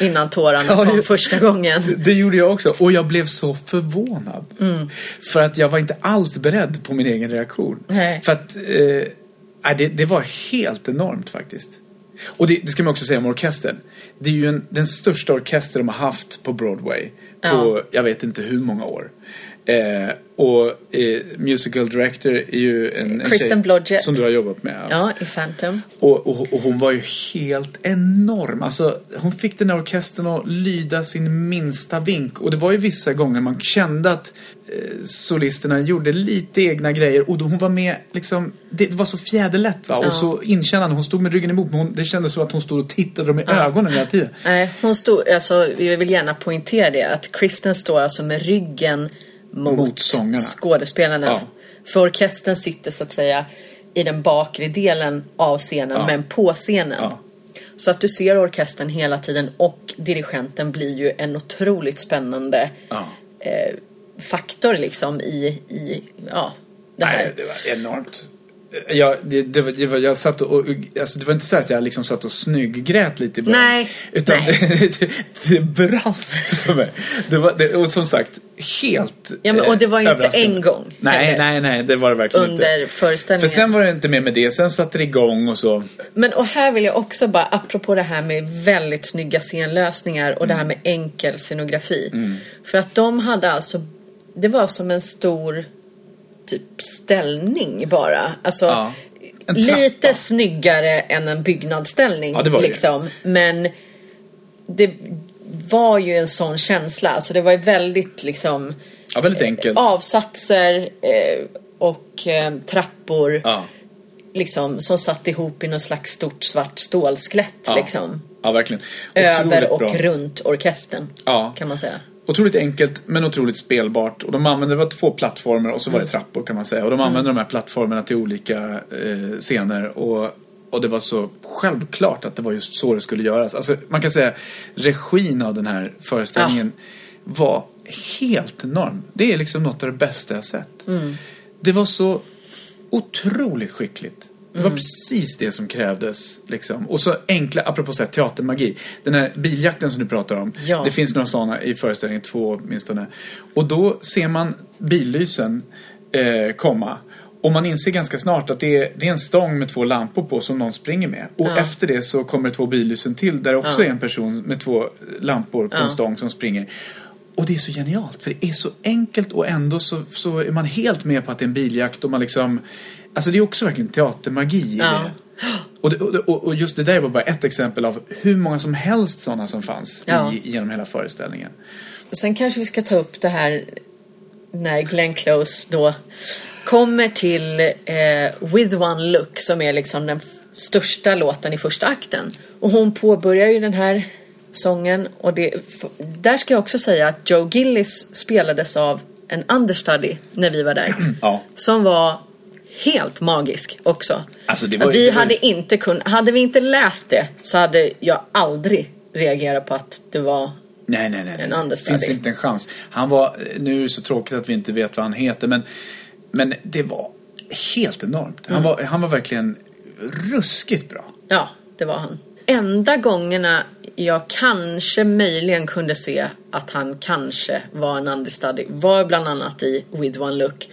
innan 0.00 0.30
tårarna 0.30 0.64
Ja, 0.68 0.84
kom 0.84 0.96
ju- 0.96 1.02
första 1.02 1.38
gången. 1.38 1.82
Det 2.04 2.12
gjorde 2.12 2.36
jag 2.36 2.52
också 2.52 2.74
och 2.78 2.92
jag 2.92 3.06
blev 3.06 3.26
så 3.26 3.54
förvånad. 3.54 4.44
Mm. 4.60 4.88
För 5.32 5.42
att 5.42 5.58
jag 5.58 5.68
var 5.68 5.78
inte 5.78 5.96
alls 6.00 6.36
beredd 6.38 6.84
på 6.84 6.94
min 6.94 7.06
egen 7.06 7.30
reaktion. 7.30 7.84
Nej. 7.88 8.20
För 8.22 8.32
att 8.32 8.56
eh, 8.56 8.62
nej, 9.64 9.74
det, 9.78 9.88
det 9.88 10.04
var 10.04 10.20
helt 10.52 10.88
enormt 10.88 11.30
faktiskt. 11.30 11.70
Och 12.36 12.46
det, 12.46 12.60
det 12.62 12.68
ska 12.72 12.82
man 12.82 12.90
också 12.90 13.04
säga 13.04 13.18
om 13.18 13.26
orkestern. 13.26 13.78
Det 14.18 14.30
är 14.30 14.34
ju 14.34 14.46
en, 14.46 14.66
den 14.68 14.86
största 14.86 15.32
orkester 15.32 15.80
de 15.80 15.88
har 15.88 15.94
haft 15.94 16.42
på 16.42 16.52
Broadway 16.52 17.02
på 17.42 17.48
Ja. 17.78 17.82
jag 17.90 18.02
vet 18.02 18.22
inte 18.22 18.42
hur 18.42 18.58
många 18.60 18.84
år. 18.84 19.10
Eh, 19.66 20.10
och 20.36 20.94
eh, 20.94 21.22
musical 21.36 21.88
director 21.88 22.34
är 22.34 22.58
ju 22.58 22.90
en, 22.90 23.20
en 23.20 23.30
Kristen 23.30 23.48
tjej 23.48 23.62
Blodgett. 23.62 24.02
som 24.02 24.14
du 24.14 24.22
har 24.22 24.30
jobbat 24.30 24.62
med. 24.62 24.86
Ja, 24.90 25.12
i 25.20 25.24
Phantom. 25.24 25.82
Och, 25.98 26.26
och, 26.26 26.52
och 26.52 26.60
hon 26.62 26.78
var 26.78 26.92
ju 26.92 27.02
helt 27.34 27.78
enorm. 27.82 28.62
Alltså, 28.62 29.00
hon 29.16 29.32
fick 29.32 29.58
den 29.58 29.70
här 29.70 29.78
orkestern 29.78 30.26
att 30.26 30.48
lyda 30.48 31.04
sin 31.04 31.48
minsta 31.48 32.00
vink. 32.00 32.40
Och 32.40 32.50
det 32.50 32.56
var 32.56 32.72
ju 32.72 32.78
vissa 32.78 33.12
gånger 33.12 33.40
man 33.40 33.60
kände 33.60 34.10
att 34.12 34.32
eh, 34.68 35.04
solisterna 35.04 35.80
gjorde 35.80 36.12
lite 36.12 36.62
egna 36.62 36.92
grejer. 36.92 37.30
Och 37.30 37.38
då 37.38 37.44
hon 37.44 37.58
var 37.58 37.68
med, 37.68 37.96
liksom, 38.12 38.52
det 38.70 38.92
var 38.92 39.04
så 39.04 39.18
fjäderlätt 39.18 39.88
va? 39.88 39.98
Ja. 40.02 40.06
Och 40.06 40.12
så 40.12 40.42
inkännande. 40.42 40.94
Hon 40.94 41.04
stod 41.04 41.22
med 41.22 41.32
ryggen 41.32 41.50
emot. 41.50 41.70
Men 41.70 41.80
hon, 41.80 41.94
det 41.94 42.04
kändes 42.04 42.32
som 42.32 42.42
att 42.42 42.52
hon 42.52 42.62
stod 42.62 42.80
och 42.80 42.88
tittade 42.88 43.28
dem 43.28 43.40
i 43.40 43.44
ögonen 43.48 43.92
hela 43.92 44.06
tiden. 44.06 44.28
Nej, 44.44 44.70
hon 44.82 44.94
stod, 44.94 45.28
alltså 45.28 45.68
jag 45.78 45.96
vill 45.96 46.10
gärna 46.10 46.34
poängtera 46.34 46.90
det 46.90 47.02
att 47.02 47.32
Kristen 47.32 47.74
står 47.74 48.00
alltså 48.00 48.22
med 48.22 48.42
ryggen 48.42 49.08
mot, 49.52 49.76
Mot 49.76 49.98
sångarna. 49.98 50.36
skådespelarna. 50.40 51.26
Ja. 51.26 51.40
För 51.84 52.00
orkestern 52.00 52.56
sitter 52.56 52.90
så 52.90 53.02
att 53.04 53.12
säga 53.12 53.46
i 53.94 54.02
den 54.02 54.22
bakre 54.22 54.68
delen 54.68 55.24
av 55.36 55.58
scenen 55.58 55.96
Ja. 56.00 56.06
men 56.06 56.22
på 56.22 56.52
scenen. 56.52 56.98
Ja. 57.02 57.18
Så 57.76 57.90
att 57.90 58.00
du 58.00 58.08
ser 58.08 58.38
orkestern 58.38 58.88
hela 58.88 59.18
tiden 59.18 59.50
och 59.56 59.94
dirigenten 59.96 60.72
blir 60.72 60.94
ju 60.96 61.12
en 61.18 61.36
otroligt 61.36 61.98
spännande 61.98 62.70
eh, 63.38 63.74
faktor 64.18 64.74
liksom 64.74 65.20
i, 65.20 65.46
i 65.68 66.02
ja, 66.30 66.52
det 66.96 67.04
här. 67.04 67.16
Nej, 67.24 67.32
det 67.36 67.42
var 67.42 67.78
enormt. 67.78 68.28
Jag, 68.88 69.16
det, 69.22 69.42
det 69.42 69.60
var, 69.60 69.72
det 69.72 69.86
var, 69.86 69.98
jag 69.98 70.16
satt 70.16 70.40
och, 70.40 70.64
alltså 71.00 71.18
det 71.18 71.24
var 71.24 71.32
inte 71.32 71.46
så 71.46 71.56
att 71.56 71.70
jag 71.70 71.82
liksom 71.82 72.04
satt 72.04 72.24
och 72.24 72.32
snygggrät 72.32 73.20
lite 73.20 73.40
i 73.40 73.42
början. 73.42 73.60
Nej, 73.60 73.90
Utan 74.12 74.38
nej. 74.38 74.58
Det, 74.78 75.00
det, 75.00 75.10
det 75.48 75.60
brast 75.60 76.28
för 76.58 76.74
mig. 76.74 76.90
Det 77.28 77.38
var, 77.38 77.76
och 77.76 77.90
som 77.90 78.06
sagt, 78.06 78.30
helt 78.82 79.30
Ja, 79.42 79.52
men, 79.52 79.64
och 79.64 79.78
det 79.78 79.86
var 79.86 80.00
ju 80.00 80.10
inte 80.10 80.26
en 80.26 80.60
gång 80.60 80.84
Nej, 81.00 81.24
heller. 81.24 81.38
nej, 81.38 81.60
nej, 81.60 81.82
det 81.82 81.96
var 81.96 82.10
det 82.10 82.16
verkligen 82.16 82.50
under 82.50 82.80
inte. 82.80 82.92
föreställningen. 82.92 83.50
För 83.50 83.56
sen 83.56 83.72
var 83.72 83.84
det 83.84 83.90
inte 83.90 84.08
mer 84.08 84.20
med 84.20 84.34
det. 84.34 84.50
Sen 84.50 84.70
satte 84.70 84.98
det 84.98 85.04
igång 85.04 85.48
och 85.48 85.58
så. 85.58 85.82
Men 86.14 86.32
och 86.32 86.46
här 86.46 86.72
vill 86.72 86.84
jag 86.84 86.96
också 86.96 87.28
bara, 87.28 87.44
apropå 87.44 87.94
det 87.94 88.02
här 88.02 88.22
med 88.22 88.64
väldigt 88.64 89.06
snygga 89.06 89.40
scenlösningar 89.40 90.38
och 90.38 90.46
det 90.46 90.54
här 90.54 90.64
med 90.64 90.78
enkel 90.84 91.38
scenografi. 91.38 92.10
För 92.64 92.78
att 92.78 92.94
de 92.94 93.18
hade 93.18 93.52
alltså, 93.52 93.80
det 94.34 94.48
var 94.48 94.66
som 94.66 94.90
en 94.90 95.00
stor 95.00 95.64
typ 96.46 96.82
ställning 96.82 97.88
bara. 97.88 98.32
Alltså 98.42 98.66
Ja. 98.66 98.92
Lite 99.54 100.14
snyggare 100.14 101.00
än 101.00 101.28
en 101.28 101.42
byggnadsställning. 101.42 102.34
Ja, 102.34 102.42
det 102.42 102.50
var 102.50 102.60
det 102.62 102.68
liksom. 102.68 103.08
Men 103.22 103.68
det 104.66 104.90
var 105.68 105.98
ju 105.98 106.16
en 106.16 106.28
sån 106.28 106.58
känsla. 106.58 107.10
Alltså 107.10 107.34
det 107.34 107.40
var 107.40 107.52
ju 107.52 107.58
väldigt 107.58 108.22
liksom 108.24 108.74
Ja, 109.14 109.20
väldigt 109.20 109.42
enkelt. 109.42 109.78
avsatser 109.78 110.88
eh, 111.02 111.44
och 111.78 112.26
eh, 112.26 112.52
trappor 112.66 113.40
Ja. 113.44 113.64
liksom, 114.34 114.80
som 114.80 114.98
satt 114.98 115.28
ihop 115.28 115.62
i 115.64 115.68
något 115.68 115.82
slags 115.82 116.10
stort 116.12 116.44
svart 116.44 116.78
stålskelett 116.78 117.68
liksom. 117.76 118.22
Ja, 118.42 118.52
verkligen. 118.52 118.82
Över 119.14 119.44
Otroligt 119.44 119.70
och 119.70 119.78
bra. 119.78 119.88
runt 120.10 120.40
orkestern. 120.44 121.08
Ja. 121.24 121.54
Kan 121.56 121.68
man 121.68 121.78
säga. 121.78 122.00
Otroligt 122.26 122.54
enkelt 122.54 123.02
men 123.06 123.24
otroligt 123.24 123.56
spelbart. 123.56 124.22
Och 124.22 124.32
de 124.32 124.46
använde, 124.46 124.74
det 124.74 124.78
var 124.78 124.90
två 124.90 125.10
plattformar 125.10 125.70
och 125.70 125.82
så 125.82 125.90
var 125.90 126.00
det 126.00 126.06
trappor 126.06 126.42
kan 126.42 126.56
man 126.56 126.64
säga. 126.64 126.84
Och 126.84 126.90
de 126.90 127.00
använde 127.00 127.30
de 127.30 127.36
här 127.36 127.44
plattformarna 127.44 128.02
till 128.02 128.16
olika 128.16 128.58
eh, 128.72 129.38
scener. 129.40 129.98
Och, 129.98 130.30
och 130.70 130.80
det 130.80 130.88
var 130.88 131.00
så 131.00 131.28
självklart 131.42 132.24
att 132.24 132.36
det 132.36 132.42
var 132.42 132.52
just 132.52 132.74
så 132.74 132.94
det 132.94 133.00
skulle 133.00 133.22
göras. 133.22 133.54
Alltså 133.54 133.76
man 133.88 134.02
kan 134.02 134.10
säga 134.10 134.32
regin 134.74 135.42
av 135.42 135.54
den 135.54 135.66
här 135.66 135.92
föreställningen 136.00 136.72
var 137.24 137.64
helt 138.20 138.64
enorm. 138.64 139.02
Det 139.12 139.32
är 139.32 139.38
liksom 139.38 139.62
något 139.62 139.82
av 139.82 139.92
det 139.92 139.98
bästa 139.98 140.34
jag 140.34 140.44
sett. 140.44 140.86
Det 141.60 141.72
var 141.72 141.84
så 141.84 142.20
otroligt 142.90 143.70
skickligt. 143.70 144.28
Det 144.52 144.62
var 144.62 144.70
precis 144.70 145.36
det 145.36 145.52
som 145.52 145.68
krävdes. 145.68 146.40
Liksom. 146.46 146.86
Och 146.90 147.00
så 147.00 147.16
enkla, 147.28 147.62
apropå 147.62 147.92
så 147.92 148.02
här, 148.02 148.10
teatermagi. 148.10 148.76
Den 149.04 149.14
här 149.14 149.32
biljakten 149.36 149.90
som 149.90 150.02
du 150.02 150.08
pratar 150.08 150.36
om. 150.36 150.52
Ja. 150.66 150.82
Det 150.84 150.90
finns 150.90 151.14
några 151.14 151.26
sådana 151.26 151.62
i 151.62 151.74
föreställningen, 151.74 152.22
två 152.22 152.58
åtminstone. 152.62 153.06
Och 153.54 153.64
då 153.64 153.98
ser 154.00 154.28
man 154.28 154.54
billysen 154.78 155.62
eh, 156.12 156.52
komma. 156.56 156.98
Och 157.42 157.52
man 157.52 157.66
inser 157.66 157.90
ganska 157.90 158.18
snart 158.18 158.50
att 158.50 158.60
det 158.60 158.76
är, 158.76 158.92
det 158.96 159.06
är 159.06 159.10
en 159.12 159.18
stång 159.18 159.58
med 159.58 159.68
två 159.68 159.84
lampor 159.84 160.22
på 160.22 160.40
som 160.40 160.58
någon 160.58 160.72
springer 160.72 161.08
med. 161.08 161.26
Och 161.36 161.46
Ja. 161.46 161.56
efter 161.56 161.86
det 161.86 162.02
så 162.02 162.24
kommer 162.24 162.50
två 162.50 162.66
billysen 162.66 163.14
till 163.14 163.42
där 163.42 163.52
det 163.52 163.58
också 163.58 163.80
Ja. 163.82 163.86
är 163.86 163.90
en 163.90 163.98
person 163.98 164.38
med 164.38 164.60
två 164.60 164.88
lampor 165.20 165.68
på 165.68 165.76
en 165.76 165.90
stång 165.90 166.16
som 166.16 166.30
springer. 166.30 166.68
Och 167.34 167.46
det 167.46 167.54
är 167.54 167.58
så 167.58 167.72
genialt 167.72 168.22
för 168.22 168.34
det 168.40 168.48
är 168.48 168.52
så 168.52 168.68
enkelt 168.84 169.32
och 169.32 169.48
ändå 169.48 169.78
så, 169.80 170.02
så 170.10 170.38
är 170.38 170.50
man 170.50 170.64
helt 170.64 171.04
med 171.04 171.24
på 171.24 171.30
att 171.32 171.38
det 171.38 171.44
är 171.44 171.46
en 171.46 171.52
biljakt 171.54 172.04
och 172.04 172.10
man 172.10 172.20
liksom 172.20 172.60
Alltså 173.14 173.30
det 173.30 173.38
är 173.38 173.42
också 173.42 173.64
verkligen 173.64 173.88
teatermagi 173.90 174.56
i 174.58 174.76
Ja. 174.78 175.00
det. 175.04 175.10
Och, 175.80 175.92
och, 176.28 176.44
och- 176.44 176.54
just 176.54 176.76
det 176.76 176.82
där 176.82 177.00
var 177.00 177.08
bara 177.08 177.22
ett 177.22 177.44
exempel 177.44 177.84
av 177.84 178.00
hur 178.08 178.36
många 178.36 178.58
som 178.58 178.74
helst 178.74 179.20
sådana 179.20 179.46
som 179.46 179.62
fanns 179.62 180.04
Ja. 180.06 180.32
i, 180.32 180.50
genom 180.50 180.70
hela 180.70 180.84
föreställningen. 180.84 181.50
Sen 182.12 182.34
kanske 182.34 182.60
vi 182.60 182.66
ska 182.66 182.82
ta 182.82 182.96
upp 182.96 183.20
det 183.20 183.28
här 183.28 183.64
när 184.52 184.82
Glenn 184.82 185.14
Close 185.14 185.66
då 185.70 185.94
kommer 186.64 187.08
till 187.08 187.60
eh, 187.60 187.74
With 188.54 188.74
One 188.80 189.02
Look 189.04 189.38
som 189.38 189.62
är 189.62 189.72
liksom 189.72 190.06
den 190.06 190.20
största 190.56 191.14
låten 191.14 191.52
i 191.52 191.58
första 191.58 191.86
akten. 191.86 192.30
Och 192.60 192.70
hon 192.70 192.92
påbörjar 192.94 193.48
ju 193.48 193.60
den 193.60 193.72
här 193.74 194.06
sången 194.52 195.08
och 195.18 195.34
det, 195.34 195.54
där 195.98 196.36
ska 196.36 196.54
jag 196.54 196.58
också 196.60 196.78
säga 196.78 197.08
att 197.08 197.30
Joe 197.30 197.48
Gillis 197.52 198.14
spelades 198.16 198.76
av 198.76 199.00
en 199.28 199.44
understudy 199.48 200.16
när 200.32 200.50
vi 200.50 200.62
var 200.62 200.74
där. 200.74 200.94
Ja. 201.22 201.42
Som 201.54 201.82
var 201.82 202.20
helt 202.84 203.20
magisk 203.20 203.78
också. 203.82 204.22
Alltså, 204.46 204.66
det 204.66 204.76
ju- 204.76 204.90
vi 204.90 205.04
det 205.06 205.10
var 205.12 205.20
hade 205.20 205.46
inte 205.46 205.76
kunnat, 205.76 206.08
hade 206.08 206.32
vi 206.32 206.40
inte 206.40 206.60
läst 206.60 207.10
det 207.10 207.28
så 207.42 207.58
hade 207.58 207.90
jag 208.00 208.20
aldrig 208.32 208.90
reagerat 209.14 209.66
på 209.66 209.74
att 209.74 210.00
det 210.10 210.18
var 210.18 210.50
Nej, 210.86 211.10
nej, 211.10 211.24
nej. 211.24 211.36
En 211.40 211.52
understudy. 211.52 211.98
finns 211.98 212.10
inte 212.10 212.28
en 212.28 212.36
chans. 212.36 212.68
Han 212.90 213.08
var, 213.08 213.36
nu 213.58 213.78
är 213.78 213.82
det 213.82 213.88
så 213.88 214.02
tråkigt 214.02 214.38
att 214.38 214.48
vi 214.48 214.52
inte 214.52 214.72
vet 214.72 214.96
vad 214.96 215.04
han 215.04 215.12
heter, 215.12 215.48
men, 215.48 215.62
men 216.30 216.54
det 216.62 216.82
var 216.82 217.10
helt 217.74 218.02
enormt. 218.04 218.46
Mm. 218.48 218.54
Han, 218.54 218.62
var, 218.62 218.82
han 218.82 219.00
var 219.00 219.08
verkligen 219.08 219.56
ruskigt 220.32 220.88
bra. 220.90 221.04
Ja, 221.28 221.48
det 221.78 221.84
var 221.84 221.96
han. 221.98 222.18
Enda 222.46 222.96
gångerna 222.96 223.62
jag 223.96 224.28
kanske 224.28 225.04
möjligen 225.04 225.66
kunde 225.66 225.94
se 225.94 226.26
att 226.50 226.70
han 226.70 226.98
kanske 226.98 227.62
var 227.72 227.98
en 227.98 228.08
understudy 228.08 228.64
var 228.68 229.04
bland 229.04 229.28
annat 229.28 229.62
i 229.62 229.84
With 229.92 230.20
One 230.22 230.34
Look. 230.34 230.68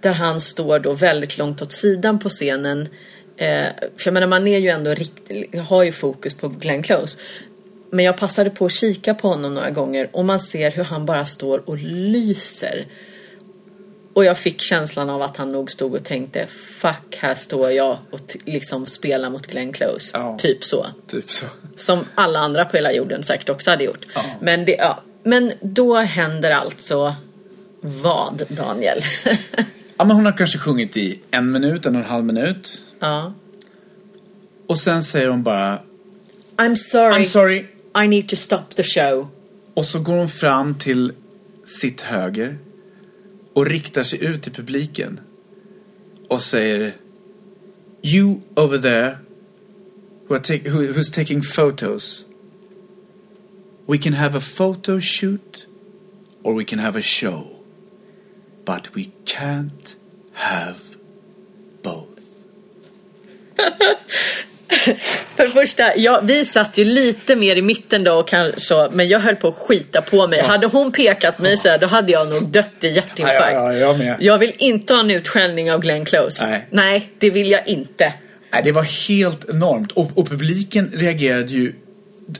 Där 0.00 0.12
han 0.12 0.40
står 0.40 0.78
då 0.78 0.92
väldigt 0.92 1.38
långt 1.38 1.62
åt 1.62 1.72
sidan 1.72 2.18
på 2.18 2.28
scenen. 2.28 2.88
Eh, 3.36 3.66
för 3.96 4.06
jag 4.06 4.14
menar 4.14 4.26
man 4.26 4.48
är 4.48 4.58
ju 4.58 4.68
ändå 4.68 4.90
rikt, 4.94 5.58
har 5.68 5.82
ju 5.82 5.92
fokus 5.92 6.34
på 6.34 6.48
Glenn 6.48 6.82
Close. 6.82 7.18
Men 7.90 8.04
jag 8.04 8.16
passade 8.18 8.50
på 8.50 8.66
att 8.66 8.72
kika 8.72 9.14
på 9.14 9.28
honom 9.28 9.54
några 9.54 9.70
gånger 9.70 10.08
och 10.12 10.24
man 10.24 10.40
ser 10.40 10.70
hur 10.70 10.84
han 10.84 11.06
bara 11.06 11.26
står 11.26 11.62
och 11.70 11.78
lyser. 11.78 12.86
Och 14.14 14.24
jag 14.24 14.38
fick 14.38 14.60
känslan 14.60 15.10
av 15.10 15.22
att 15.22 15.36
han 15.36 15.52
nog 15.52 15.70
stod 15.70 15.94
och 15.94 16.04
tänkte 16.04 16.46
Fuck, 16.80 17.16
här 17.18 17.34
står 17.34 17.70
jag 17.70 17.98
och 18.10 18.20
liksom 18.44 18.86
spelar 18.86 19.30
mot 19.30 19.46
Glenn 19.46 19.72
Close. 19.72 20.10
Ja. 20.12 20.36
Typ 20.38 20.64
så. 20.64 20.86
Typ 21.06 21.30
så. 21.30 21.46
Som 21.76 22.04
alla 22.14 22.38
andra 22.38 22.64
på 22.64 22.76
hela 22.76 22.92
jorden 22.92 23.22
säkert 23.22 23.48
också 23.48 23.70
hade 23.70 23.84
gjort. 23.84 24.06
Ja. 24.14 24.22
Men, 24.40 24.64
det, 24.64 24.72
ja. 24.72 25.02
Men 25.22 25.52
då 25.60 25.94
händer 25.94 26.50
alltså 26.50 27.14
vad, 27.80 28.42
Daniel? 28.48 29.00
Ja, 29.96 30.04
men 30.04 30.16
hon 30.16 30.24
har 30.24 30.32
kanske 30.32 30.58
sjungit 30.58 30.96
i 30.96 31.20
en 31.30 31.50
minut, 31.50 31.86
en 31.86 31.96
och 31.96 32.02
en 32.02 32.08
halv 32.08 32.24
minut. 32.24 32.80
ja. 33.00 33.34
Och 34.68 34.78
sen 34.78 35.02
säger 35.02 35.28
hon 35.28 35.42
bara 35.42 35.82
I'm 36.56 36.74
sorry. 36.76 37.24
I'm 37.24 37.26
sorry. 37.26 37.66
I 38.04 38.08
need 38.08 38.28
to 38.28 38.36
stop 38.36 38.74
the 38.74 38.82
show. 38.82 39.28
Och 39.74 39.84
så 39.86 39.98
går 40.00 40.16
hon 40.16 40.28
fram 40.28 40.74
till 40.74 41.12
sitt 41.64 42.00
höger 42.00 42.58
och 43.52 43.66
riktar 43.66 44.02
sig 44.02 44.24
ut 44.24 44.42
till 44.42 44.52
publiken 44.52 45.20
och 46.28 46.42
säger 46.42 46.94
You 48.02 48.40
over 48.54 48.78
there 48.78 49.18
who 50.28 50.34
are 50.34 50.42
take, 50.42 50.70
who, 50.70 50.82
who's 50.82 51.14
taking 51.14 51.42
photos 51.42 52.24
We 53.86 53.98
can 53.98 54.12
have 54.12 54.38
a 54.38 54.40
photo 54.40 55.00
shoot 55.00 55.66
or 56.42 56.54
we 56.58 56.64
can 56.64 56.78
have 56.78 56.98
a 56.98 57.02
show 57.02 57.55
but 58.66 58.96
we 58.96 59.04
can't 59.24 59.96
have 60.32 60.76
both. 61.82 62.20
För 65.36 65.44
det 65.44 65.50
första, 65.50 65.96
ja, 65.96 66.20
vi 66.22 66.44
satt 66.44 66.78
ju 66.78 66.84
lite 66.84 67.36
mer 67.36 67.56
i 67.56 67.62
mitten 67.62 68.04
då 68.04 68.12
och 68.12 68.28
kanske, 68.28 68.88
men 68.92 69.08
jag 69.08 69.20
höll 69.20 69.36
på 69.36 69.48
att 69.48 69.54
skita 69.54 70.02
på 70.02 70.26
mig. 70.26 70.42
Hade 70.42 70.66
hon 70.66 70.92
pekat 70.92 71.38
mig 71.38 71.56
så 71.56 71.68
här, 71.68 71.78
då 71.78 71.86
hade 71.86 72.12
jag 72.12 72.28
nog 72.28 72.48
dött 72.48 72.70
i 72.80 72.88
hjärtinfarkt. 72.88 73.52
Ja, 73.52 73.72
ja, 73.72 73.96
ja, 73.98 74.04
jag. 74.04 74.22
Jag 74.22 74.38
vill 74.38 74.52
inte 74.58 74.94
ha 74.94 75.00
en 75.00 75.10
utskällning 75.10 75.72
av 75.72 75.80
Glenn 75.80 76.04
Close. 76.04 76.62
Nej. 76.70 77.10
det 77.18 77.30
vill 77.30 77.50
jag 77.50 77.68
inte. 77.68 78.12
Nej, 78.52 78.62
det 78.64 78.72
var 78.72 79.08
helt 79.08 79.48
enormt. 79.48 79.92
Och, 79.92 80.18
och 80.18 80.28
publiken 80.28 80.90
reagerade 80.94 81.52
ju... 81.52 81.74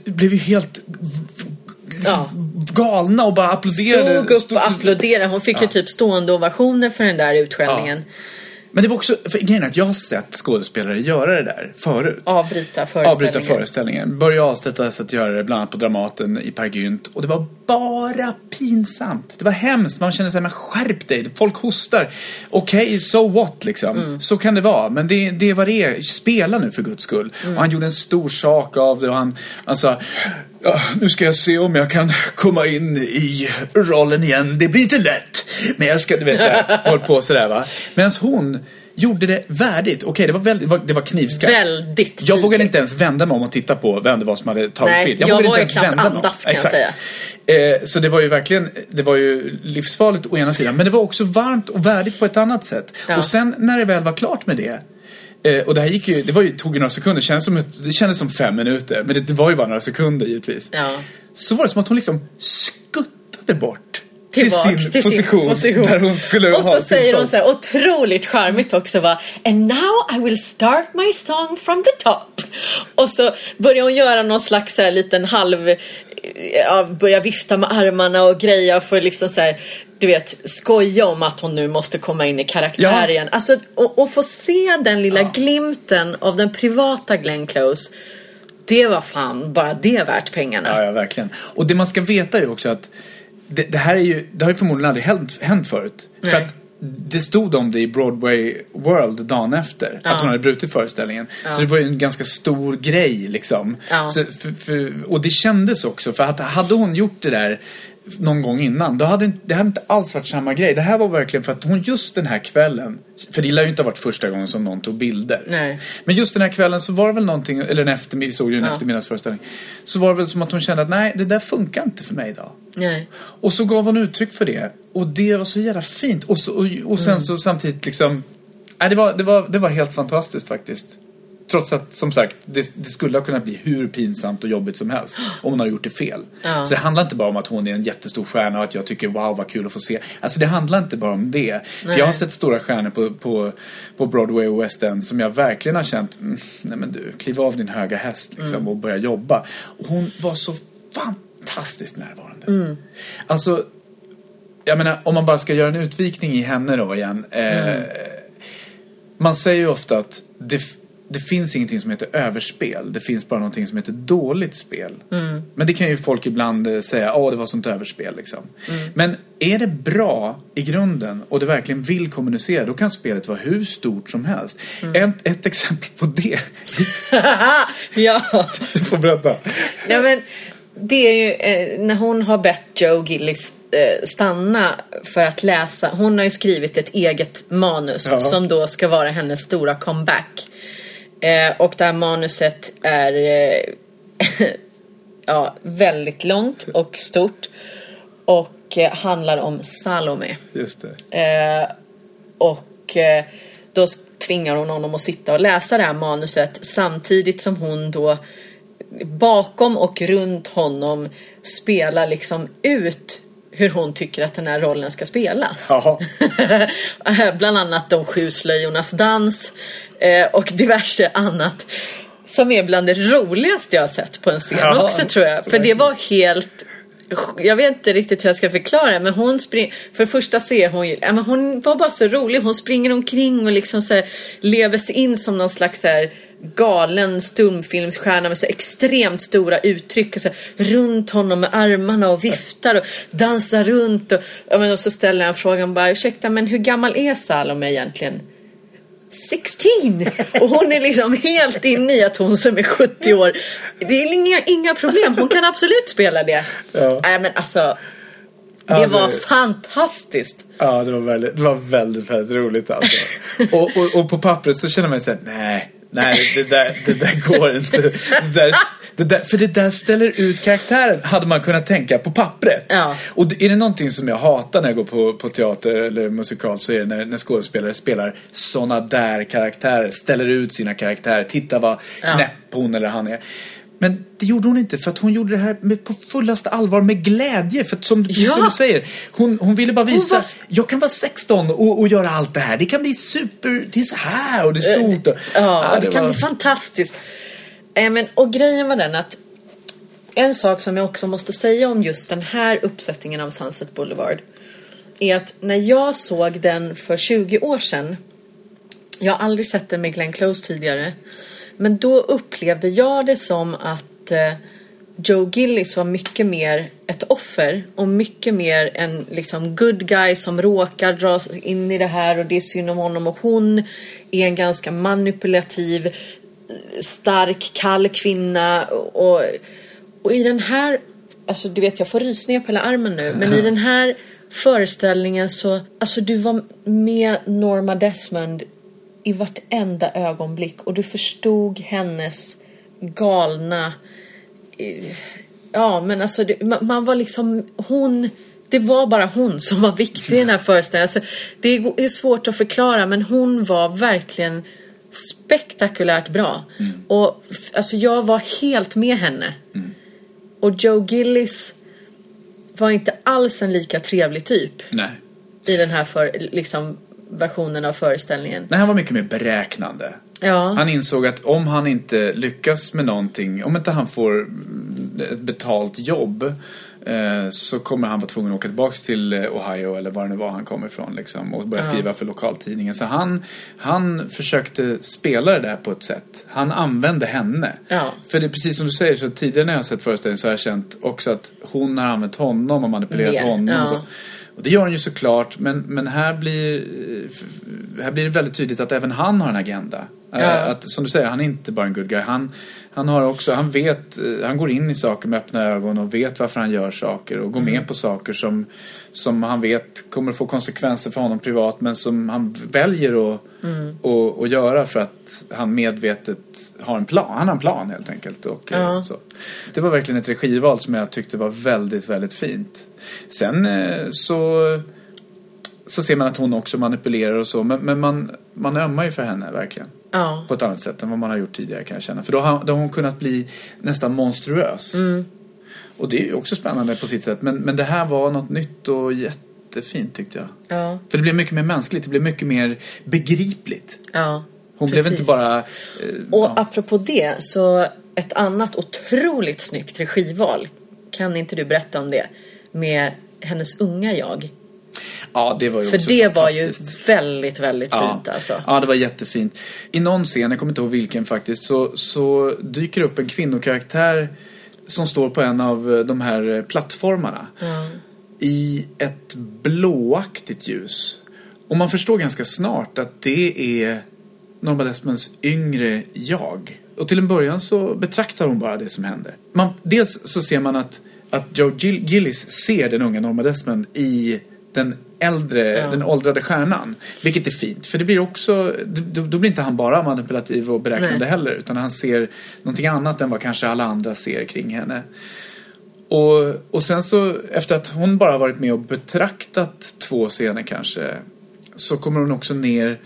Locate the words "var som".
44.24-44.48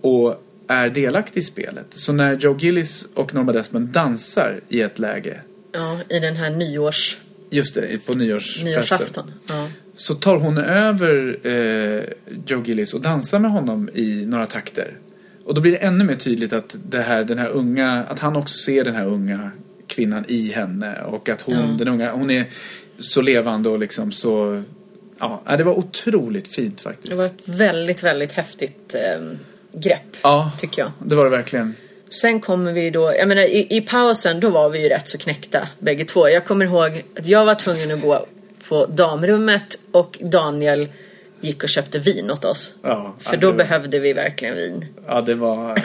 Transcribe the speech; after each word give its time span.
och 0.00 0.42
är 0.68 0.88
delaktig 0.90 1.40
i 1.40 1.42
spelet. 1.42 1.86
Så 1.90 2.12
när 2.12 2.36
Joe 2.36 2.56
Gillis 2.58 3.08
och 3.14 3.34
Norma 3.34 3.52
Desmond 3.52 3.88
dansar 3.88 4.60
i 4.68 4.80
ett 4.80 4.98
läge, 4.98 5.40
Ja, 5.72 5.98
i 6.08 6.18
den 6.18 6.36
här 6.36 6.50
nyårs, 6.50 7.18
just 7.50 7.74
det, 7.74 8.06
på 8.06 8.12
nyårsfesten. 8.12 8.64
nyårsafton. 8.70 9.32
Ja. 9.48 9.68
Så 9.96 10.14
tar 10.14 10.36
hon 10.36 10.58
över 10.58 11.38
eh, 11.46 12.02
Joe 12.46 12.62
Gillis 12.64 12.94
och 12.94 13.00
dansar 13.00 13.38
med 13.38 13.50
honom 13.50 13.90
i 13.94 14.26
några 14.26 14.46
takter. 14.46 14.96
Och 15.44 15.54
då 15.54 15.60
blir 15.60 15.72
det 15.72 15.78
ännu 15.78 16.04
mer 16.04 16.14
tydligt 16.14 16.52
att 16.52 16.76
det 16.88 17.00
här, 17.02 17.24
den 17.24 17.38
här 17.38 17.48
unga, 17.48 18.04
att 18.08 18.18
han 18.18 18.36
också 18.36 18.54
ser 18.56 18.84
den 18.84 18.94
här 18.94 19.06
unga 19.06 19.50
kvinnan 19.86 20.24
i 20.28 20.52
henne 20.52 21.02
och 21.02 21.28
att 21.28 21.42
hon, 21.42 21.54
Ja. 21.54 21.76
den 21.78 21.88
unga, 21.88 22.12
hon 22.12 22.30
är 22.30 22.46
så 22.98 23.20
levande 23.20 23.68
och 23.68 23.78
liksom 23.78 24.12
så, 24.12 24.62
ja, 25.18 25.42
det 25.58 25.64
var 25.64 25.78
otroligt 25.78 26.48
fint 26.48 26.80
faktiskt. 26.80 27.10
Det 27.10 27.16
var 27.16 27.24
ett 27.24 27.40
väldigt, 27.44 28.02
väldigt 28.02 28.32
häftigt 28.32 28.94
eh, 28.94 29.26
grepp, 29.80 30.16
Ja, 30.22 30.52
tycker 30.58 30.82
jag. 30.82 30.92
det 31.04 31.14
var 31.14 31.24
det 31.24 31.30
verkligen. 31.30 31.74
Sen 32.08 32.40
kommer 32.40 32.72
vi 32.72 32.90
då, 32.90 33.12
jag 33.18 33.28
menar 33.28 33.42
i, 33.42 33.66
i 33.76 33.80
pausen 33.80 34.40
då 34.40 34.50
var 34.50 34.70
vi 34.70 34.82
ju 34.82 34.88
rätt 34.88 35.08
så 35.08 35.18
knäckta 35.18 35.68
bägge 35.78 36.04
två. 36.04 36.28
Jag 36.28 36.44
kommer 36.44 36.64
ihåg 36.64 37.02
att 37.18 37.26
jag 37.26 37.44
var 37.44 37.54
tvungen 37.54 37.90
att 37.90 38.00
gå 38.02 38.26
på 38.68 38.86
damrummet 38.86 39.78
och 39.90 40.18
Daniel 40.22 40.88
gick 41.40 41.62
och 41.62 41.68
köpte 41.68 41.98
vin 41.98 42.30
åt 42.30 42.44
oss. 42.44 42.74
Ja, 42.82 43.14
För 43.18 43.36
då 43.36 43.50
det 43.50 43.56
behövde 43.56 43.98
vi 43.98 44.12
verkligen 44.12 44.56
vin. 44.56 44.84
Ja, 45.06 45.20
det 45.20 45.34
var, 45.34 45.78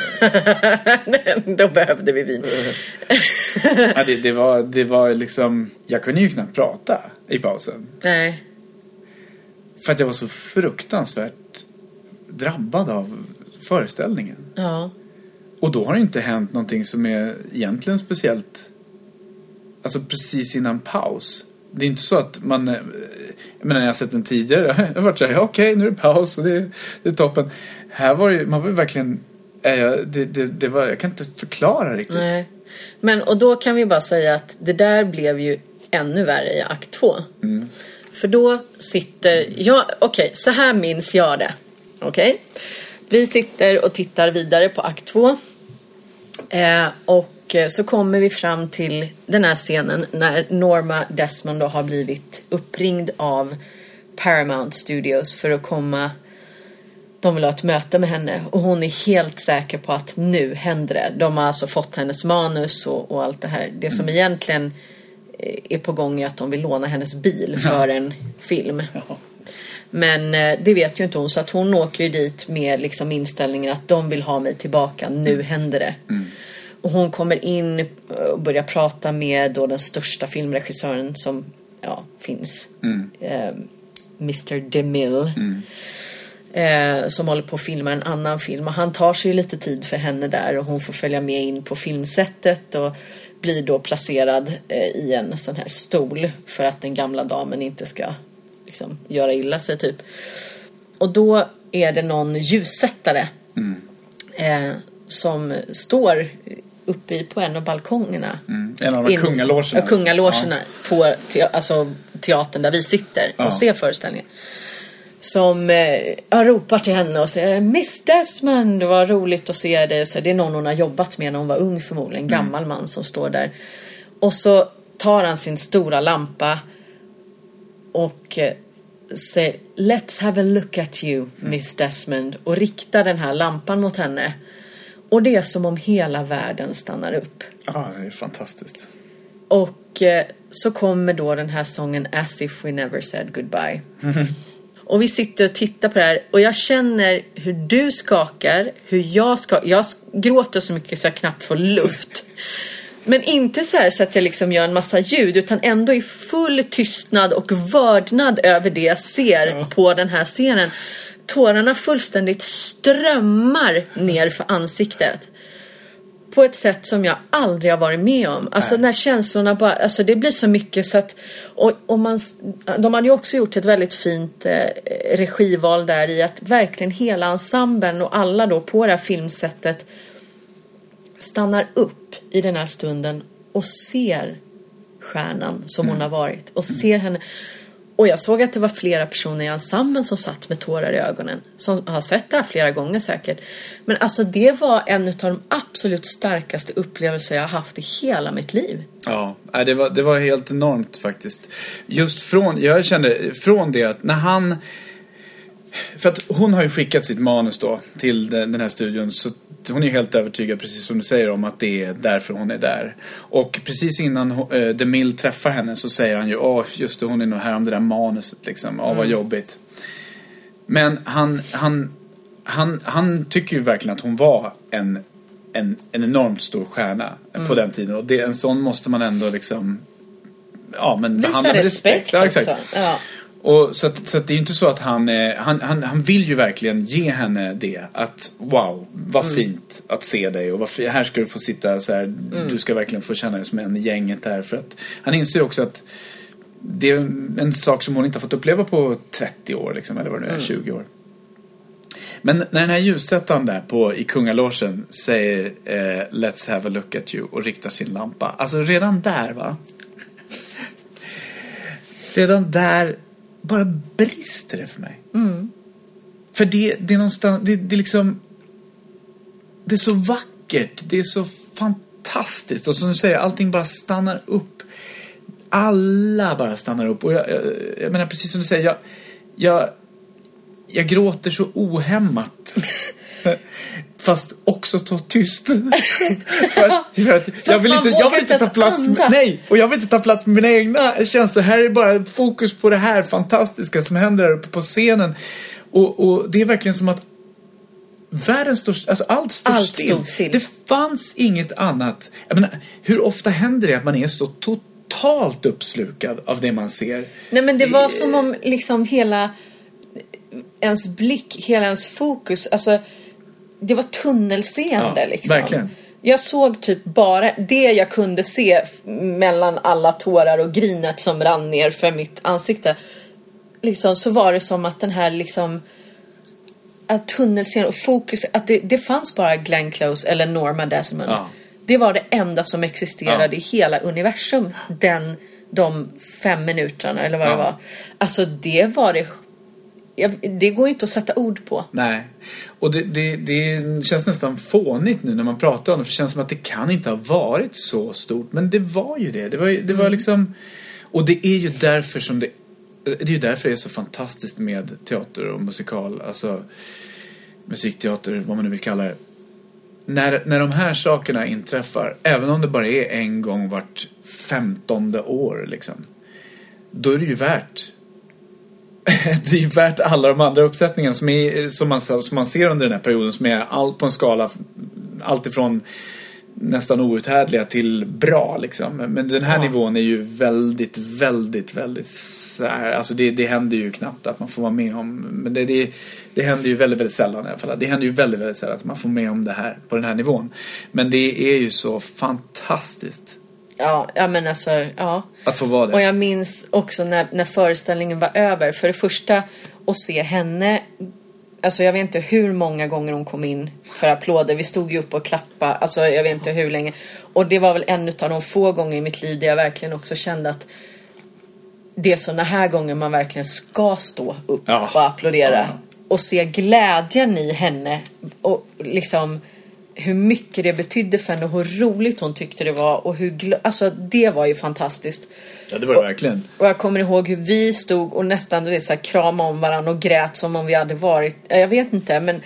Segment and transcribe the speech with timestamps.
[1.57, 2.43] då behövde vi vin.
[3.95, 7.87] ja, det, det var, det var liksom, jag kunde ju knappt prata i pausen.
[8.03, 8.43] Nej.
[9.85, 11.65] För att jag var så fruktansvärt
[12.27, 13.25] drabbad av
[13.61, 14.37] föreställningen.
[14.55, 14.91] Ja.
[15.59, 18.71] Och då har det inte hänt någonting som är egentligen speciellt
[19.83, 21.45] Alltså precis innan paus.
[21.73, 22.73] Det är inte så att man eh,
[23.59, 24.65] Jag menar när jag sett den tidigare
[24.95, 26.69] Jag har varit såhär, ja, okej nu är det paus och det,
[27.03, 27.49] det är toppen.
[27.89, 29.19] Här var det man var ju verkligen
[29.63, 32.15] eh, jag- det, det, det var, Jag kan inte förklara riktigt.
[32.15, 32.45] Nej.
[32.99, 35.57] Men och då kan vi bara säga att det där blev ju
[35.91, 37.15] ännu värre i akt två.
[38.11, 41.53] För då sitter, ja okej så här minns jag det.
[41.99, 42.41] Okej?
[43.09, 45.37] Vi sitter och tittar vidare på akt två.
[46.49, 51.67] Eh, och eh, så kommer vi fram till den här scenen när Norma Desmond då
[51.67, 53.55] har blivit uppringd av
[54.15, 56.11] Paramount Studios för att komma
[57.21, 60.55] de vill ha ett möte med henne och hon är helt säker på att nu
[60.55, 61.13] händer det.
[61.17, 63.69] De har alltså fått hennes manus och, och allt det här.
[63.79, 64.73] Det som egentligen
[65.39, 68.83] eh, är på gång är att de vill låna hennes bil för en film.
[69.89, 73.11] Men eh, det vet ju inte hon så att hon åker ju dit med liksom
[73.11, 75.95] inställningen att de vill ha mig tillbaka, nu händer det.
[76.81, 77.85] Och hon kommer in
[78.31, 81.45] och börjar prata med då den största filmregissören som
[81.81, 82.69] ja, finns.
[83.19, 83.49] Eh,
[84.19, 85.33] Mr DeMille.
[86.53, 89.85] Eh, som håller på att filma en annan film och han tar sig lite tid
[89.85, 92.95] för henne där och hon får följa med in på filmsättet och
[93.41, 97.85] blir då placerad eh, i en sån här stol för att den gamla damen inte
[97.85, 98.13] ska
[98.65, 99.95] liksom, göra illa sig typ.
[100.97, 103.27] Och då är det någon ljussättare
[104.33, 104.71] eh,
[105.07, 106.27] som står
[106.85, 108.39] uppe i- på en av balkongerna.
[108.47, 108.75] Mm.
[108.81, 109.79] En av de In- kungalogerna.
[109.81, 110.57] Ja, kungalogerna
[110.89, 113.45] på te, alltså, teatern där vi sitter Ja.
[113.45, 114.25] och ser föreställningen.
[115.19, 115.75] Som eh,
[116.29, 120.01] ja, ropar till henne och säger Miss Desmond, det var roligt att se dig.
[120.01, 122.23] Och så, det är någon hon har jobbat med när hon var ung förmodligen.
[122.23, 123.51] En gammal man som står där.
[124.19, 124.67] Och så
[124.97, 126.59] tar han sin stora lampa
[127.91, 128.53] och eh,
[129.33, 132.35] säger Let's have a look at you, Miss Desmond.
[132.43, 134.33] Och riktar den här lampan mot henne.
[135.11, 137.43] Och det är som om hela världen stannar upp.
[137.65, 138.87] Ja, det är fantastiskt.
[139.47, 143.81] Och eh, så kommer då den här sången As if we never said goodbye.
[144.85, 149.15] Och vi sitter och tittar på det här och jag känner hur du skakar, hur
[149.15, 149.67] jag skakar.
[149.67, 152.23] Jag gråter så mycket så jag knappt får luft.
[153.03, 156.01] Men inte så här så att jag liksom gör en massa ljud utan ändå i
[156.01, 160.69] full tystnad och vördnad över det jag ser på den här scenen.
[161.33, 165.29] Tårarna fullständigt strömmar ner för ansiktet.
[166.35, 168.49] på ett sätt som jag aldrig har varit med om.
[168.51, 168.81] Alltså Nej.
[168.81, 171.15] när känslorna bara, alltså det blir så mycket så att
[171.55, 172.19] och, och man,
[172.77, 174.67] de hade ju också gjort ett väldigt fint eh,
[175.15, 179.85] regival där i att verkligen hela ensemblen och alla då på det här filmsättet
[181.17, 184.37] stannar upp i den här stunden och ser
[184.99, 187.19] stjärnan som hon har varit och ser henne.
[188.01, 190.97] Och jag såg att det var flera personer i ensemblen som satt med tårar i
[190.97, 191.41] ögonen.
[191.57, 193.41] Som har sett det här flera gånger säkert.
[193.85, 198.31] Men alltså det var en av de absolut starkaste upplevelser jag har haft i hela
[198.31, 198.83] mitt liv.
[199.05, 199.35] Ja,
[199.65, 201.51] det var, det var helt enormt faktiskt.
[201.85, 204.55] Just från, jag kände från det att när han...
[205.97, 209.29] För att hon har ju skickat sitt manus då till den här studion så
[209.69, 212.57] hon är helt övertygad, precis som du säger, om att det är därför hon är
[212.57, 212.95] där.
[213.13, 217.21] Och precis innan uh, DeMille träffar henne så säger han ju åh, just det, hon
[217.21, 218.79] är nog här om det där manuset liksom.
[218.79, 219.57] Åh, vad jobbigt.
[220.65, 221.93] Men han, han,
[222.43, 224.99] han, han tycker ju verkligen att hon var en,
[225.53, 227.13] en, en enormt stor stjärna
[227.47, 227.95] på den tiden.
[227.95, 229.79] Och det, en sån måste man ändå liksom
[230.73, 232.39] ja, men Visa behandla med respekt, Ja, också.
[232.39, 232.73] exakt.
[232.75, 232.99] Ja.
[233.43, 235.83] Och så att, så att det är ju inte så att han, eh, han, han,
[235.83, 237.81] han vill ju verkligen ge henne det.
[237.91, 239.35] Att wow, vad Mm.
[239.35, 242.03] fint att se dig och vad här ska du få sitta så här.
[242.03, 242.47] Mm.
[242.49, 244.41] Du ska verkligen få känna dig som en i gänget här.
[244.41, 245.83] För att han inser också att
[246.61, 246.97] det är
[247.37, 250.27] en sak som hon inte har fått uppleva på 30 år liksom, eller vad det
[250.27, 250.83] nu är, 20 år.
[252.21, 256.95] Men när den här ljussättaren där på, i kungalogen säger eh, Let's have a look
[256.95, 258.35] at you och riktar sin lampa.
[258.37, 259.57] Alltså redan där va.
[262.15, 262.95] Redan där
[263.41, 263.65] bara
[263.97, 264.99] brister det för mig.
[266.33, 268.19] För det, det är någonstans, det, det är liksom
[269.65, 274.21] Det är så vackert, det är så fantastiskt och som du säger, allting bara stannar
[274.25, 274.63] upp.
[275.49, 277.41] Alla bara stannar upp och jag, jag,
[277.77, 278.77] jag menar precis som du säger, jag,
[279.35, 279.69] jag,
[280.67, 282.57] jag gråter så ohämmat.
[284.01, 285.47] Fast också så tyst.
[286.49, 289.57] för att, för att jag vill inte, jag vill inte ta plats med, nej, och
[289.57, 291.43] jag vill inte ta plats med mina egna känslor.
[291.43, 295.15] Här är bara fokus på det här fantastiska som händer där uppe på scenen.
[295.71, 297.01] Och, och det är verkligen som att
[298.09, 299.87] världen står, alltså allt står Allt still.
[299.87, 300.31] stod still.
[300.31, 302.11] Det fanns inget annat.
[302.27, 306.69] Jag menar, hur ofta händer det att man är så totalt uppslukad av det man
[306.69, 307.05] ser?
[307.29, 309.29] Nej men det var som om liksom hela
[310.61, 312.79] ens blick, hela ens fokus, alltså
[313.61, 315.29] det var tunnelseende Ja, liksom.
[315.35, 315.69] verkligen.
[316.01, 318.61] Jag såg typ bara det jag kunde se
[319.01, 322.75] mellan alla tårar och grinet som rann ner för mitt ansikte.
[323.61, 325.61] Liksom så var det som att den här liksom
[326.87, 331.09] att tunnelseende och fokus, att det, det fanns bara Glenn Close eller Norma Desmond.
[331.09, 331.29] Ja.
[331.65, 333.31] Det var det enda som existerade Ja.
[333.33, 334.49] i hela universum.
[334.79, 335.15] Den,
[335.49, 335.89] de
[336.23, 337.31] fem minuterna eller vad Ja.
[337.31, 337.55] det var.
[337.97, 339.07] Alltså det var det...
[340.39, 341.65] Det går inte att sätta ord på.
[341.71, 342.07] Nej.
[342.59, 345.85] Och det, det, det känns nästan fånigt nu när man pratar om det.
[345.85, 348.33] För det känns som att det kan inte ha varit så stort.
[348.33, 349.29] Men det var ju det.
[349.29, 350.33] Det var, ju- det var liksom...
[350.81, 352.27] Och det är ju därför som det...
[352.83, 356.01] Det är ju därför det är så fantastiskt med teater och musikal.
[356.01, 356.43] Alltså
[357.45, 358.95] musikteater, vad man nu vill kalla det.
[359.85, 365.01] När, när de här sakerna inträffar, även om det bara är en gång vart femtonde
[365.01, 365.75] år liksom.
[366.71, 367.71] Då är det ju värt
[369.31, 372.65] det är värt alla de andra uppsättningarna som, är, som, man, som man ser under
[372.65, 374.29] den här perioden som är allt på en skala
[375.01, 375.61] allt ifrån
[376.35, 378.77] nästan outhärdliga till bra liksom.
[378.77, 379.41] Men den här Ja.
[379.41, 384.19] nivån är ju väldigt, väldigt, väldigt så här, alltså det, det händer ju knappt att
[384.19, 385.73] man får vara med om, men det, det,
[386.13, 387.59] det händer ju väldigt, väldigt sällan i alla fall.
[387.59, 389.85] Det händer ju väldigt, väldigt sällan att man får med om det här på den
[389.85, 390.33] här nivån.
[390.71, 393.17] Men det är ju så fantastiskt
[393.61, 395.03] Ja, ja men alltså, ja.
[395.23, 395.73] att få vara det.
[395.73, 398.51] Och jag minns också när, när föreställningen var över.
[398.51, 399.23] För det första
[399.67, 400.61] att se henne.
[401.43, 404.35] Alltså jag vet inte hur många gånger hon kom in för applåder.
[404.35, 405.53] Vi stod ju upp och klappade.
[405.53, 406.73] Alltså jag vet inte hur länge.
[407.13, 409.73] Och det var väl en av de få gånger i mitt liv där jag verkligen
[409.73, 410.47] också kände att
[411.75, 414.69] det är såna här gånger man verkligen ska stå upp Ja.
[414.73, 415.37] och applådera.
[415.37, 415.47] Ja.
[415.87, 417.81] Och se glädjen i henne.
[418.21, 419.21] Och liksom
[419.81, 422.87] hur mycket det betydde för henne och hur roligt hon tyckte det var.
[422.87, 425.07] Och hur alltså det var ju fantastiskt.
[425.51, 426.23] Ja, det var det verkligen.
[426.37, 429.39] Och jag kommer ihåg hur vi stod och nästan du vet, så här, kramade om
[429.39, 432.21] varandra och grät som om vi hade varit, ja, jag vet inte men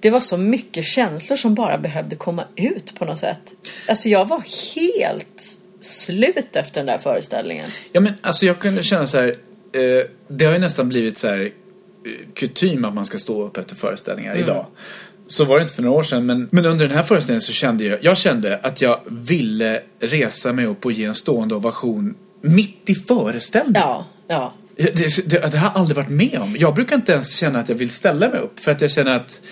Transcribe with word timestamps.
det 0.00 0.10
var 0.10 0.20
så 0.20 0.36
mycket 0.36 0.84
känslor 0.84 1.36
som 1.36 1.54
bara 1.54 1.78
behövde 1.78 2.16
komma 2.16 2.44
ut 2.56 2.94
på 2.98 3.04
något 3.04 3.18
sätt. 3.18 3.52
Alltså 3.88 4.08
jag 4.08 4.28
var 4.28 4.42
helt 4.74 5.42
slut 5.80 6.56
efter 6.56 6.80
den 6.80 6.86
där 6.86 6.98
föreställningen. 6.98 7.70
Ja 7.92 8.00
men 8.00 8.12
alltså 8.20 8.46
jag 8.46 8.58
kunde 8.58 8.82
känna 8.82 9.06
så 9.06 9.16
här. 9.16 9.28
Eh, 9.72 10.06
det 10.28 10.44
har 10.44 10.52
ju 10.52 10.58
nästan 10.58 10.88
blivit 10.88 11.18
så 11.18 11.28
här 11.28 11.42
eh, 11.42 11.50
kutym 12.34 12.84
att 12.84 12.94
man 12.94 13.06
ska 13.06 13.18
stå 13.18 13.44
upp 13.44 13.56
efter 13.56 13.74
föreställningar 13.74 14.36
idag. 14.36 14.66
Så 15.28 15.44
var 15.44 15.56
det 15.56 15.62
inte 15.62 15.74
för 15.74 15.82
några 15.82 15.98
år 15.98 16.02
sedan 16.02 16.26
men, 16.26 16.48
men 16.52 16.66
under 16.66 16.86
den 16.88 16.96
här 16.96 17.04
föreställningen 17.04 17.40
så 17.40 17.52
kände 17.52 17.84
jag, 17.84 17.98
jag 18.02 18.16
kände 18.18 18.56
att 18.62 18.80
jag 18.80 19.00
ville 19.08 19.82
resa 20.00 20.52
mig 20.52 20.66
upp 20.66 20.84
och 20.84 20.92
ge 20.92 21.04
en 21.04 21.14
stående 21.14 21.54
ovation 21.54 22.14
mitt 22.40 22.90
i 22.90 22.94
föreställningen. 22.94 23.82
Ja, 23.82 24.06
ja. 24.28 24.54
Det, 24.76 24.90
det, 24.94 25.52
det 25.52 25.58
har 25.58 25.66
jag 25.68 25.76
aldrig 25.76 25.96
varit 25.96 26.08
med 26.08 26.38
om. 26.42 26.56
Jag 26.58 26.74
brukar 26.74 26.96
inte 26.96 27.12
ens 27.12 27.36
känna 27.36 27.58
att 27.58 27.68
jag 27.68 27.76
vill 27.76 27.90
ställa 27.90 28.30
mig 28.30 28.40
upp 28.40 28.60
för 28.60 28.72
att 28.72 28.80
jag 28.80 28.90
känner 28.90 29.16
att 29.16 29.42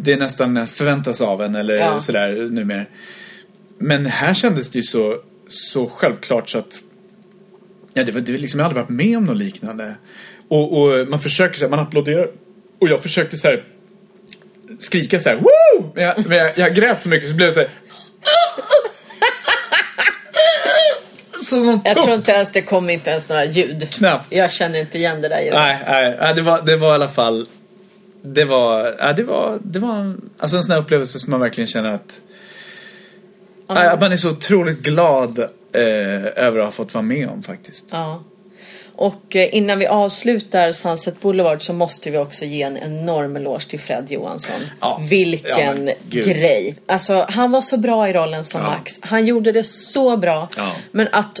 det 0.00 0.16
nästan 0.16 0.66
förväntas 0.66 1.20
av 1.20 1.42
en 1.42 1.54
eller 1.54 1.74
Ja. 1.74 2.00
sådär 2.00 2.48
numera. 2.50 2.84
Men 3.78 4.06
här 4.06 4.34
kändes 4.34 4.70
det 4.70 4.78
ju 4.78 4.82
så, 4.82 5.16
så 5.48 5.86
självklart 5.86 6.48
så 6.48 6.58
att 6.58 6.80
Ja, 7.94 8.04
det 8.04 8.12
var, 8.12 8.20
det 8.20 8.32
var 8.32 8.38
liksom, 8.38 8.60
jag 8.60 8.64
har 8.64 8.68
aldrig 8.70 8.84
varit 8.84 8.96
med 9.06 9.16
om 9.18 9.24
något 9.24 9.36
liknande. 9.36 9.94
Och, 10.48 10.82
och 10.82 11.08
man 11.08 11.20
försöker 11.20 11.58
så 11.58 11.64
här, 11.64 11.70
man 11.70 11.78
applåderar. 11.78 12.28
Och 12.80 12.88
jag 12.88 13.02
försökte 13.02 13.36
så 13.36 13.48
här 13.48 13.64
skrika 14.80 15.18
så 15.18 15.28
här, 15.28 15.36
Woo! 15.36 15.90
Men, 15.94 16.04
jag, 16.04 16.28
men 16.28 16.38
jag, 16.38 16.58
jag 16.58 16.74
grät 16.74 17.02
så 17.02 17.08
mycket 17.08 17.28
så 17.28 17.34
blev 17.34 17.48
det 17.48 17.54
så 17.54 17.60
här. 17.60 17.68
Jag 21.84 21.96
tror 21.96 22.14
inte 22.14 22.32
ens 22.32 22.52
det 22.52 22.62
kom 22.62 22.90
inte 22.90 23.10
ens 23.10 23.28
några 23.28 23.44
ljud. 23.44 23.90
Knappt. 23.90 24.26
Jag 24.32 24.50
känner 24.50 24.80
inte 24.80 24.98
igen 24.98 25.20
det 25.20 25.28
där 25.28 25.40
ljudet. 25.40 25.54
Nej, 25.58 25.82
nej, 25.86 26.16
nej 26.20 26.34
det, 26.34 26.42
var, 26.42 26.62
det 26.62 26.76
var 26.76 26.90
i 26.90 26.94
alla 26.94 27.08
fall 27.08 27.46
Det 28.22 28.44
var, 28.44 28.94
ja, 28.98 29.12
det 29.12 29.22
var, 29.22 29.58
det 29.62 29.78
var 29.78 29.96
en- 29.96 30.30
alltså 30.38 30.56
en 30.56 30.62
sån 30.62 30.72
här 30.72 30.80
upplevelse 30.80 31.18
som 31.18 31.30
man 31.30 31.40
verkligen 31.40 31.68
känner 31.68 31.92
att 31.92 32.20
ja. 33.68 33.90
att 33.90 34.00
Man 34.00 34.12
är 34.12 34.16
så 34.16 34.30
otroligt 34.30 34.78
glad 34.78 35.38
eh, 35.72 36.44
över 36.44 36.58
att 36.58 36.64
ha 36.64 36.70
fått 36.70 36.94
vara 36.94 37.02
med 37.02 37.28
om 37.28 37.42
faktiskt. 37.42 37.84
Ja. 37.90 38.24
Och 38.96 39.36
eh, 39.36 39.54
innan 39.54 39.78
vi 39.78 39.86
avslutar 39.86 40.72
Sunset 40.72 41.20
Boulevard 41.20 41.62
så 41.62 41.72
måste 41.72 42.10
vi 42.10 42.18
också 42.18 42.44
ge 42.44 42.62
en 42.62 42.76
enorm 42.76 43.36
eloge 43.36 43.68
till 43.68 43.80
Fred 43.80 44.10
Johansson. 44.10 44.60
Ja. 44.80 45.00
Vilken 45.10 45.86
Ja, 45.86 45.94
grej! 46.22 46.76
Alltså 46.86 47.26
han 47.28 47.50
var 47.50 47.60
så 47.60 47.76
bra 47.76 48.08
i 48.08 48.12
rollen 48.12 48.44
som 48.44 48.60
Ja. 48.60 48.70
Max. 48.70 48.98
Han 49.02 49.26
gjorde 49.26 49.52
det 49.52 49.64
så 49.64 50.16
bra. 50.16 50.48
Men 50.90 51.08
att 51.12 51.40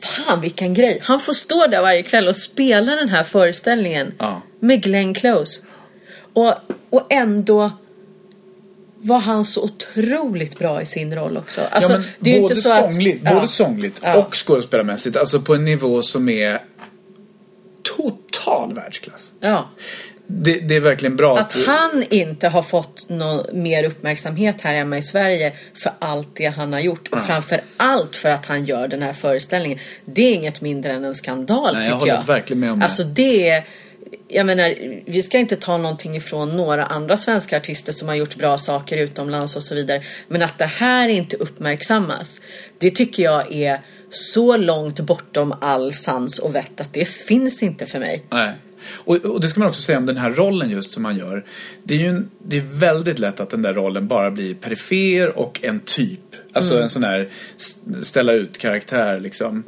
Fan 0.00 0.40
vilken 0.40 0.74
grej! 0.74 0.98
Han 1.02 1.20
får 1.20 1.32
stå 1.32 1.66
där 1.66 1.82
varje 1.82 2.02
kväll 2.02 2.28
och 2.28 2.36
spela 2.36 2.94
den 2.94 3.08
här 3.08 3.24
föreställningen 3.24 4.14
med 4.60 4.82
Glenn 4.82 5.14
Close. 5.14 5.62
Och, 6.32 6.54
och 6.90 7.06
ändå 7.10 7.70
var 9.00 9.18
han 9.18 9.44
så 9.44 9.62
otroligt 9.64 10.58
bra 10.58 10.82
i 10.82 10.86
sin 10.86 11.14
roll 11.14 11.36
också. 11.36 11.60
Alltså, 11.70 11.92
ja, 11.92 12.00
det 12.18 12.30
är 12.36 12.40
både 12.40 12.54
inte 12.54 12.62
så 12.68 12.72
att... 12.72 12.84
sångligt, 12.94 13.20
Ja. 13.24 13.34
både 13.34 13.48
sångligt 13.48 14.00
Ja. 14.04 14.14
och 14.16 14.34
skådespelarmässigt. 14.46 15.16
Alltså 15.16 15.40
på 15.40 15.54
en 15.54 15.64
nivå 15.64 16.02
som 16.02 16.28
är 16.28 16.62
total 17.96 18.74
världsklass. 18.74 19.32
Ja. 19.40 19.70
Det, 20.30 20.60
det 20.60 20.76
är 20.76 20.80
verkligen 20.80 21.16
bra 21.16 21.38
Att 21.38 21.56
han 21.66 22.04
inte 22.10 22.48
har 22.48 22.62
fått 22.62 23.06
någon 23.08 23.62
mer 23.62 23.84
uppmärksamhet 23.84 24.60
här 24.60 24.74
hemma 24.74 24.98
i 24.98 25.02
Sverige 25.02 25.52
för 25.74 25.92
allt 25.98 26.28
det 26.36 26.46
han 26.46 26.72
har 26.72 26.80
gjort 26.80 27.08
och 27.08 27.18
framför 27.18 27.60
allt 27.76 28.16
för 28.16 28.28
att 28.30 28.46
han 28.46 28.64
gör 28.64 28.88
den 28.88 29.02
här 29.02 29.12
föreställningen. 29.12 29.78
Det 30.04 30.22
är 30.22 30.34
inget 30.34 30.60
mindre 30.60 30.92
än 30.92 31.04
en 31.04 31.14
skandal 31.14 31.74
Nej, 31.74 31.74
jag 31.74 31.84
tycker 31.84 31.98
håller 31.98 32.14
jag. 32.14 32.26
verkligen 32.26 32.60
med 32.60 32.72
om 32.72 32.78
det. 32.78 32.84
Alltså 32.84 33.04
det 33.04 33.48
är 33.48 33.64
jag 34.28 34.46
menar, 34.46 34.74
vi 35.10 35.22
ska 35.22 35.38
inte 35.38 35.56
ta 35.56 35.78
någonting 35.78 36.16
ifrån 36.16 36.56
några 36.56 36.86
andra 36.86 37.16
svenska 37.16 37.56
artister 37.56 37.92
som 37.92 38.08
har 38.08 38.14
gjort 38.14 38.36
bra 38.36 38.58
saker 38.58 38.96
utomlands 38.96 39.56
och 39.56 39.62
så 39.62 39.74
vidare. 39.74 40.02
Men 40.28 40.42
att 40.42 40.58
det 40.58 40.66
här 40.66 41.08
inte 41.08 41.36
uppmärksammas, 41.36 42.40
det 42.78 42.90
tycker 42.90 43.22
jag 43.22 43.52
är 43.52 43.80
så 44.10 44.56
långt 44.56 45.00
bortom 45.00 45.54
all 45.60 45.92
sans 45.92 46.38
och 46.38 46.54
vett 46.54 46.80
att 46.80 46.92
det 46.92 47.04
finns 47.08 47.62
inte 47.62 47.86
för 47.86 47.98
mig. 47.98 48.22
Nej. 48.30 48.54
Och, 49.04 49.16
och 49.16 49.40
det 49.40 49.48
ska 49.48 49.60
man 49.60 49.68
också 49.68 49.82
säga 49.82 49.98
om 49.98 50.06
den 50.06 50.16
här 50.16 50.30
rollen 50.30 50.70
just 50.70 50.90
som 50.90 51.02
man 51.02 51.16
gör. 51.18 51.44
Det 51.82 51.94
är 51.94 51.98
ju 51.98 52.06
en, 52.06 52.30
det 52.38 52.56
är 52.56 52.60
väldigt 52.62 53.18
lätt 53.18 53.40
att 53.40 53.50
den 53.50 53.62
där 53.62 53.74
rollen 53.74 54.08
bara 54.08 54.30
blir 54.30 54.54
perifer 54.54 55.38
och 55.38 55.60
en 55.64 55.80
typ. 55.80 56.20
Alltså 56.52 56.82
en 56.82 56.90
sån 56.90 57.04
här 57.04 57.28
s- 57.56 57.76
ställa 58.02 58.32
ut 58.32 58.58
karaktär 58.58 59.20
liksom. 59.20 59.62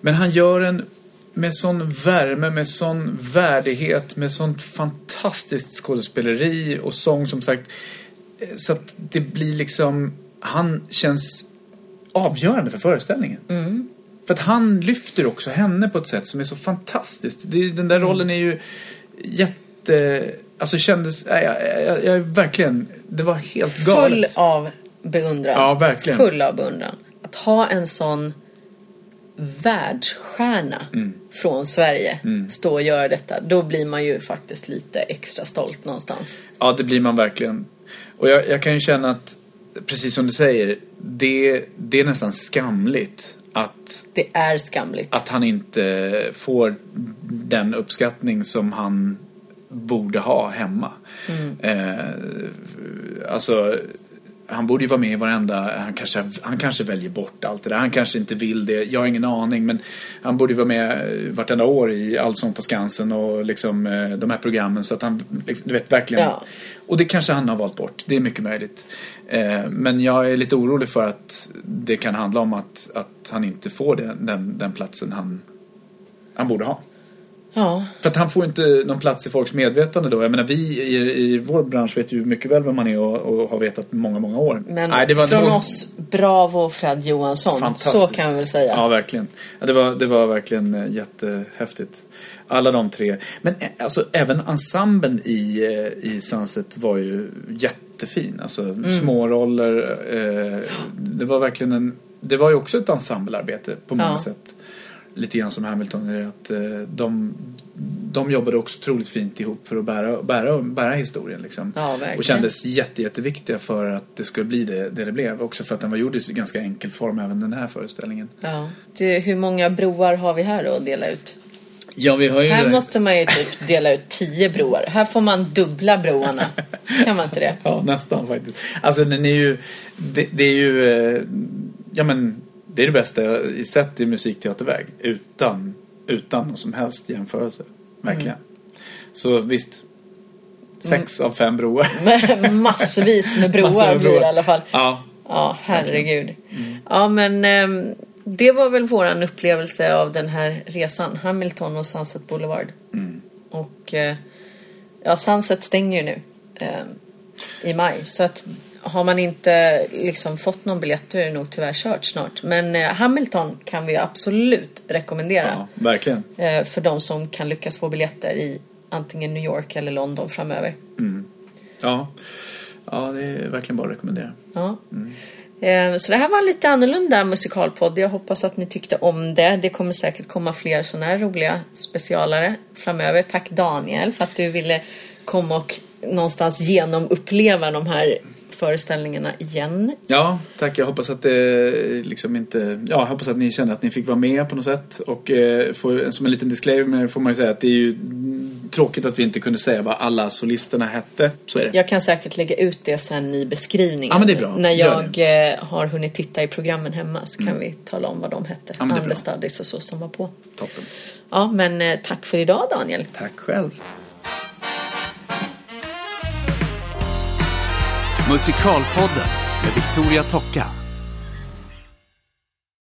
Men 0.00 0.14
han 0.14 0.30
gör 0.30 0.60
en 0.60 0.84
med 1.34 1.54
sån 1.54 1.88
värme, 1.88 2.50
med 2.50 2.68
sån 2.68 3.18
värdighet, 3.20 4.16
med 4.16 4.32
sånt 4.32 4.62
fantastiskt 4.62 5.82
skådespeleri 5.84 6.78
och 6.82 6.94
sång 6.94 7.26
som 7.26 7.42
sagt. 7.42 7.70
Eh, 8.40 8.48
Så 8.56 8.72
att 8.72 8.94
det 8.96 9.20
blir 9.20 9.54
liksom, 9.54 10.12
han 10.40 10.82
känns 10.90 11.44
avgörande 12.12 12.70
för 12.70 12.78
föreställningen. 12.78 13.40
För 14.26 14.34
att 14.34 14.40
han 14.40 14.80
lyfter 14.80 15.26
också 15.26 15.50
henne 15.50 15.88
på 15.88 15.98
ett 15.98 16.08
sätt 16.08 16.26
som 16.26 16.40
är 16.40 16.44
så 16.44 16.56
fantastiskt. 16.56 17.40
Det, 17.44 17.70
den 17.70 17.88
där 17.88 18.00
rollen 18.00 18.30
är 18.30 18.34
ju 18.38 18.58
jätte... 19.24 20.30
Alltså 20.58 20.78
kändes... 20.78 21.26
Jag, 21.26 21.42
jag, 21.44 22.04
jag 22.04 22.16
är 22.16 22.18
verkligen... 22.18 22.88
Det 23.08 23.22
var 23.22 23.34
helt 23.34 23.72
Full 23.72 23.94
galet. 23.94 24.32
av 24.34 24.70
beundran. 25.02 25.54
Ja, 25.58 25.74
verkligen. 25.74 26.18
Full 26.18 26.42
av 26.42 26.56
beundran. 26.56 26.94
Att 27.22 27.34
ha 27.34 27.68
en 27.68 27.86
sån 27.86 28.34
världsstjärna 29.36 30.86
Mm. 30.92 31.12
från 31.30 31.66
Sverige 31.66 32.18
stå 32.48 32.72
och 32.72 32.82
göra 32.82 33.08
detta. 33.08 33.40
Då 33.40 33.62
blir 33.62 33.86
man 33.86 34.04
ju 34.04 34.20
faktiskt 34.20 34.68
lite 34.68 35.00
extra 35.00 35.44
stolt 35.44 35.84
någonstans. 35.84 36.38
Ja, 36.58 36.74
det 36.78 36.84
blir 36.84 37.00
man 37.00 37.16
verkligen. 37.16 37.66
Och 38.18 38.28
jag, 38.28 38.48
jag 38.48 38.62
kan 38.62 38.74
ju 38.74 38.80
känna 38.80 39.10
att, 39.10 39.36
precis 39.86 40.14
som 40.14 40.26
du 40.26 40.32
säger, 40.32 40.78
det, 40.98 41.64
det 41.76 42.00
är 42.00 42.04
nästan 42.04 42.32
skamligt 42.32 43.38
att, 43.52 44.06
Det 44.12 44.26
är 44.32 44.58
skamligt. 44.58 45.08
att 45.14 45.28
han 45.28 45.42
inte 45.44 46.30
får 46.32 46.74
den 47.22 47.74
uppskattning 47.74 48.44
som 48.44 48.72
han 48.72 49.18
borde 49.68 50.18
ha 50.18 50.50
hemma. 50.50 50.92
Eh, 51.60 51.98
alltså, 53.28 53.78
han 54.46 54.66
borde 54.66 54.84
ju 54.84 54.88
vara 54.88 55.00
med 55.00 55.12
i 55.12 55.16
varenda, 55.16 55.78
han 55.78 55.92
kanske, 55.92 56.24
han 56.42 56.58
kanske 56.58 56.84
väljer 56.84 57.10
bort 57.10 57.44
allt 57.44 57.62
det 57.62 57.70
där. 57.70 57.76
Han 57.76 57.90
kanske 57.90 58.18
inte 58.18 58.34
vill 58.34 58.66
det, 58.66 58.84
jag 58.84 59.00
har 59.00 59.06
ingen 59.06 59.24
aning. 59.24 59.66
Men 59.66 59.78
han 60.22 60.36
borde 60.36 60.52
ju 60.52 60.56
vara 60.56 60.68
med 60.68 61.08
vartenda 61.30 61.64
år 61.64 61.90
i 61.90 62.18
Allsång 62.18 62.52
på 62.52 62.62
Skansen 62.62 63.12
och 63.12 63.44
liksom 63.44 63.86
eh, 63.86 64.10
de 64.10 64.30
här 64.30 64.38
programmen. 64.38 64.84
Så 64.84 64.94
att 64.94 65.02
han, 65.02 65.22
liksom, 65.46 65.68
du 65.68 65.74
vet 65.74 65.92
verkligen. 65.92 66.24
Ja. 66.24 66.42
Och 66.86 66.96
det 66.96 67.04
kanske 67.04 67.32
han 67.32 67.48
har 67.48 67.56
valt 67.56 67.76
bort, 67.76 68.04
det 68.06 68.16
är 68.16 68.20
mycket 68.20 68.44
möjligt. 68.44 68.86
Eh, 69.28 69.68
men 69.70 70.00
jag 70.00 70.32
är 70.32 70.36
lite 70.36 70.56
orolig 70.56 70.88
för 70.88 71.08
att 71.08 71.48
det 71.64 71.96
kan 71.96 72.14
handla 72.14 72.40
om 72.40 72.52
att, 72.52 72.90
att 72.94 73.30
han 73.30 73.44
inte 73.44 73.70
får 73.70 73.96
den, 73.96 74.26
den, 74.26 74.58
den 74.58 74.72
platsen 74.72 75.12
han, 75.12 75.42
han 76.34 76.48
borde 76.48 76.64
ha. 76.64 76.80
Ja, 77.56 77.84
För 78.00 78.08
att 78.10 78.16
han 78.16 78.30
får 78.30 78.44
inte 78.44 78.62
någon 78.86 78.98
plats 79.00 79.26
i 79.26 79.30
folks 79.30 79.52
medvetande 79.52 80.08
då. 80.08 80.22
Jag 80.22 80.30
menar 80.30 80.44
vi 80.44 80.54
i, 80.82 81.22
i 81.34 81.38
vår 81.38 81.62
bransch 81.62 81.96
vet 81.98 82.12
ju 82.12 82.24
mycket 82.24 82.50
väl 82.50 82.62
vem 82.62 82.76
man 82.76 82.86
är 82.88 82.98
och, 82.98 83.16
och 83.16 83.50
har 83.50 83.58
vetat 83.58 83.86
många, 83.92 84.18
många 84.18 84.38
år. 84.38 84.62
men 84.66 84.90
Nej, 84.90 85.06
det 85.06 85.14
var, 85.14 85.26
från 85.26 85.44
det 85.44 85.50
var 85.50 85.56
oss, 85.56 85.88
bravo 86.10 86.68
Fred 86.70 87.04
Johansson. 87.06 87.60
fantastiskt. 87.60 87.96
Så 87.98 88.06
kan 88.06 88.30
vi 88.30 88.36
väl 88.36 88.46
säga. 88.46 88.72
Ja, 88.76 88.88
verkligen. 88.88 89.28
Ja, 89.60 89.66
det, 89.66 89.72
var, 89.72 89.94
det 89.94 90.06
var 90.06 90.26
verkligen 90.26 90.74
eh, 90.74 90.90
jättehäftigt. 90.92 92.02
Alla 92.48 92.72
de 92.72 92.90
tre. 92.90 93.16
Men 93.42 93.54
eh, 93.58 93.68
alltså 93.78 94.04
även 94.12 94.40
ensemblen 94.48 95.20
i, 95.24 95.58
eh, 95.64 96.10
i 96.10 96.20
Sunset 96.20 96.78
var 96.78 96.96
ju 96.96 97.30
jättefin. 97.48 98.40
Alltså 98.42 98.62
Mm. 98.62 98.92
små 99.00 99.28
roller. 99.28 99.98
Eh, 100.14 100.60
det 100.98 101.24
var 101.24 101.38
verkligen 101.38 101.72
en... 101.72 101.92
Det 102.20 102.36
var 102.36 102.50
ju 102.50 102.56
också 102.56 102.78
ett 102.78 102.88
ensemblearbete 102.88 103.76
på 103.86 103.94
många 103.94 104.10
Ja. 104.10 104.18
sätt. 104.18 104.54
Lite 105.14 105.38
grann 105.38 105.50
som 105.50 105.64
Hamilton. 105.64 106.08
är 106.08 106.26
Att, 106.26 106.50
eh, 106.50 106.58
de, 106.94 107.34
de 108.12 108.30
jobbade 108.30 108.56
också 108.56 108.78
otroligt 108.78 109.08
fint 109.08 109.40
ihop 109.40 109.68
för 109.68 109.76
att 109.76 109.84
bära, 109.84 110.22
bära, 110.22 110.62
bära 110.62 110.94
historien. 110.94 111.42
Liksom. 111.42 111.72
Ja, 111.76 111.98
och 112.16 112.24
kändes 112.24 112.64
jätte, 112.64 113.02
jätteviktiga 113.02 113.58
för 113.58 113.90
att 113.90 114.16
det 114.16 114.24
skulle 114.24 114.46
bli 114.46 114.64
det 114.64 114.90
det, 114.90 115.04
det 115.04 115.12
blev. 115.12 115.42
Också 115.42 115.64
för 115.64 115.74
att 115.74 115.80
den 115.80 115.90
var 115.90 115.96
gjord 115.98 116.16
i 116.16 116.32
ganska 116.32 116.60
enkel 116.60 116.90
form, 116.90 117.18
även 117.18 117.40
den 117.40 117.52
här 117.52 117.66
föreställningen. 117.66 118.28
Ja. 118.40 118.70
Det, 118.98 119.18
hur 119.18 119.36
många 119.36 119.70
broar 119.70 120.14
har 120.16 120.34
vi 120.34 120.42
här 120.42 120.64
då 120.64 120.74
att 120.76 120.84
dela 120.84 121.08
ut? 121.10 121.36
Ja, 121.96 122.16
vi 122.16 122.28
har 122.28 122.42
ju... 122.42 122.48
Här 122.48 122.68
måste 122.68 123.00
man 123.00 123.18
ju 123.18 123.26
typ 123.26 123.66
dela 123.68 123.92
ut 123.92 124.08
tio 124.08 124.50
broar. 124.50 124.84
Här 124.88 125.04
får 125.04 125.20
man 125.20 125.46
dubbla 125.54 125.98
broarna. 125.98 126.46
Kan 127.04 127.16
man 127.16 127.24
inte 127.24 127.40
det? 127.40 127.56
Ja, 127.62 127.82
nästan 127.86 128.26
faktiskt. 128.26 128.58
Alltså 128.82 129.04
den 129.04 129.26
är 129.26 129.34
ju... 129.34 129.58
Det, 129.96 130.28
det 130.32 130.44
är 130.44 130.54
ju... 130.54 130.90
eh, 131.16 131.22
Ja 131.96 132.04
men, 132.04 132.36
det 132.74 132.82
är 132.82 132.86
det 132.86 132.92
bästa 132.92 133.42
i 133.42 133.64
sett 133.64 134.00
i 134.00 134.06
musikteaterväg. 134.06 134.86
Utan, 134.98 135.74
utan 136.06 136.46
någon 136.46 136.56
som 136.56 136.72
helst 136.72 137.08
jämförelse. 137.08 137.62
Verkligen. 138.00 138.36
Så 139.12 139.38
visst. 139.38 139.82
Sex 140.78 141.20
av 141.20 141.30
fem 141.30 141.56
broar. 141.56 142.50
Massvis 142.50 143.36
med 143.36 143.50
broar 143.50 143.68
Massor 143.68 143.86
med 143.86 143.98
blir 143.98 144.10
det 144.10 144.20
i 144.20 144.24
alla 144.24 144.42
fall. 144.42 144.60
Ja. 144.70 145.02
Ja, 145.28 145.58
herregud. 145.60 146.34
Ja, 146.90 147.08
men 147.08 147.44
ehm, 147.44 147.94
det 148.24 148.52
var 148.52 148.70
väl 148.70 148.86
våran 148.86 149.22
upplevelse 149.22 149.94
av 149.94 150.12
den 150.12 150.28
här 150.28 150.62
resan. 150.66 151.16
Hamilton 151.16 151.76
och 151.76 151.86
Sunset 151.86 152.26
Boulevard. 152.26 152.66
Och 153.50 153.94
eh, 153.94 154.16
ja, 155.04 155.16
Sunset 155.16 155.64
stänger 155.64 155.98
ju 155.98 156.04
nu 156.04 156.20
ehm, 156.54 156.88
i 157.62 157.74
maj. 157.74 158.00
Så 158.04 158.22
att 158.22 158.46
har 158.84 159.04
man 159.04 159.18
inte 159.18 159.86
liksom 159.92 160.38
fått 160.38 160.64
någon 160.64 160.80
biljett 160.80 161.02
då 161.08 161.18
är 161.18 161.24
det 161.24 161.32
nog 161.32 161.50
tyvärr 161.50 161.72
kört 161.72 162.04
snart. 162.04 162.42
Men 162.42 162.76
eh, 162.76 162.88
Hamilton 162.92 163.58
kan 163.64 163.86
vi 163.86 163.96
absolut 163.96 164.82
rekommendera. 164.88 165.46
ja, 165.58 165.68
verkligen. 165.74 166.22
Eh, 166.36 166.64
för 166.64 166.80
de 166.80 167.00
som 167.00 167.28
kan 167.28 167.48
lyckas 167.48 167.78
få 167.78 167.88
biljetter 167.88 168.30
i 168.34 168.60
antingen 168.88 169.34
New 169.34 169.44
York 169.44 169.76
eller 169.76 169.92
London 169.92 170.28
framöver. 170.28 170.74
Ja. 171.82 172.08
ja, 172.90 173.12
det 173.12 173.22
är 173.24 173.48
verkligen 173.48 173.76
bara 173.76 173.86
att 173.86 173.92
rekommendera. 173.96 174.32
Ja. 174.54 174.76
Eh, 175.68 175.96
Så 175.96 176.12
det 176.12 176.18
här 176.18 176.28
var 176.28 176.38
en 176.38 176.46
lite 176.46 176.68
annorlunda 176.68 177.24
musikalpodd. 177.24 177.98
Jag 177.98 178.08
hoppas 178.08 178.44
att 178.44 178.56
ni 178.56 178.66
tyckte 178.66 178.96
om 178.96 179.34
det. 179.34 179.56
Det 179.62 179.68
kommer 179.68 179.92
säkert 179.92 180.28
komma 180.28 180.52
fler 180.52 180.82
sådana 180.82 181.06
här 181.06 181.18
roliga 181.18 181.60
specialare 181.72 182.54
framöver. 182.74 183.22
Tack 183.22 183.50
Daniel 183.50 184.12
för 184.12 184.24
att 184.24 184.34
du 184.36 184.50
ville 184.50 184.80
komma 185.24 185.56
och 185.56 185.80
någonstans 186.02 186.60
genomuppleva 186.60 187.70
de 187.70 187.86
här 187.86 188.18
föreställningarna 188.54 189.32
igen. 189.38 189.96
Ja, 190.06 190.38
tack. 190.58 190.78
Jag 190.78 190.86
hoppas 190.86 191.10
att 191.10 191.22
det 191.22 192.04
liksom 192.04 192.36
inte... 192.36 192.58
Ja, 192.88 193.00
jag 193.00 193.06
hoppas 193.06 193.28
att 193.28 193.36
ni 193.36 193.52
känner 193.52 193.72
att 193.72 193.82
ni 193.82 193.90
fick 193.90 194.06
vara 194.06 194.18
med 194.18 194.48
på 194.48 194.56
något 194.56 194.64
sätt. 194.64 195.00
Och 195.06 195.30
eh, 195.30 195.72
får, 195.72 196.10
som 196.10 196.26
en 196.26 196.32
liten 196.32 196.48
disclaimer 196.48 197.06
får 197.06 197.20
man 197.20 197.30
ju 197.30 197.34
säga 197.34 197.50
att 197.50 197.60
det 197.60 197.66
är 197.66 197.70
ju 197.70 197.98
tråkigt 198.70 199.04
att 199.04 199.18
vi 199.18 199.22
inte 199.22 199.40
kunde 199.40 199.58
säga 199.58 199.82
vad 199.82 199.96
alla 199.98 200.30
solisterna 200.30 200.86
hette. 200.86 201.30
Så 201.46 201.58
är 201.58 201.64
det. 201.64 201.70
Jag 201.74 201.88
kan 201.88 202.00
säkert 202.00 202.36
lägga 202.36 202.56
ut 202.56 202.78
det 202.82 202.98
sen 202.98 203.34
i 203.34 203.46
beskrivningen. 203.46 204.08
Ja, 204.12 204.18
men 204.18 204.26
det 204.26 204.32
är 204.32 204.38
bra. 204.38 204.56
När 204.56 204.70
jag 204.70 205.18
eh, 205.18 205.58
har 205.58 205.86
hunnit 205.86 206.14
titta 206.14 206.42
i 206.42 206.48
programmen 206.48 206.92
hemma 206.92 207.20
så 207.26 207.44
kan 207.44 207.58
vi 207.58 207.74
tala 207.84 208.08
om 208.08 208.20
vad 208.20 208.30
de 208.30 208.44
hette. 208.44 208.72
Ja. 208.78 208.84
Understudies 209.02 209.60
och 209.60 209.66
så 209.66 209.80
som 209.80 209.98
var 209.98 210.08
på. 210.08 210.30
Toppen. 210.56 210.84
Ja, 211.30 211.52
men 211.52 211.82
eh, 211.82 211.98
tack 212.04 212.26
för 212.26 212.38
idag 212.38 212.66
Daniel. 212.70 213.04
Tack 213.12 213.32
själv. 213.36 213.80
Musikalpodden 218.34 219.28
med 219.62 219.74
Victoria 219.74 220.22
Tocka. 220.22 220.83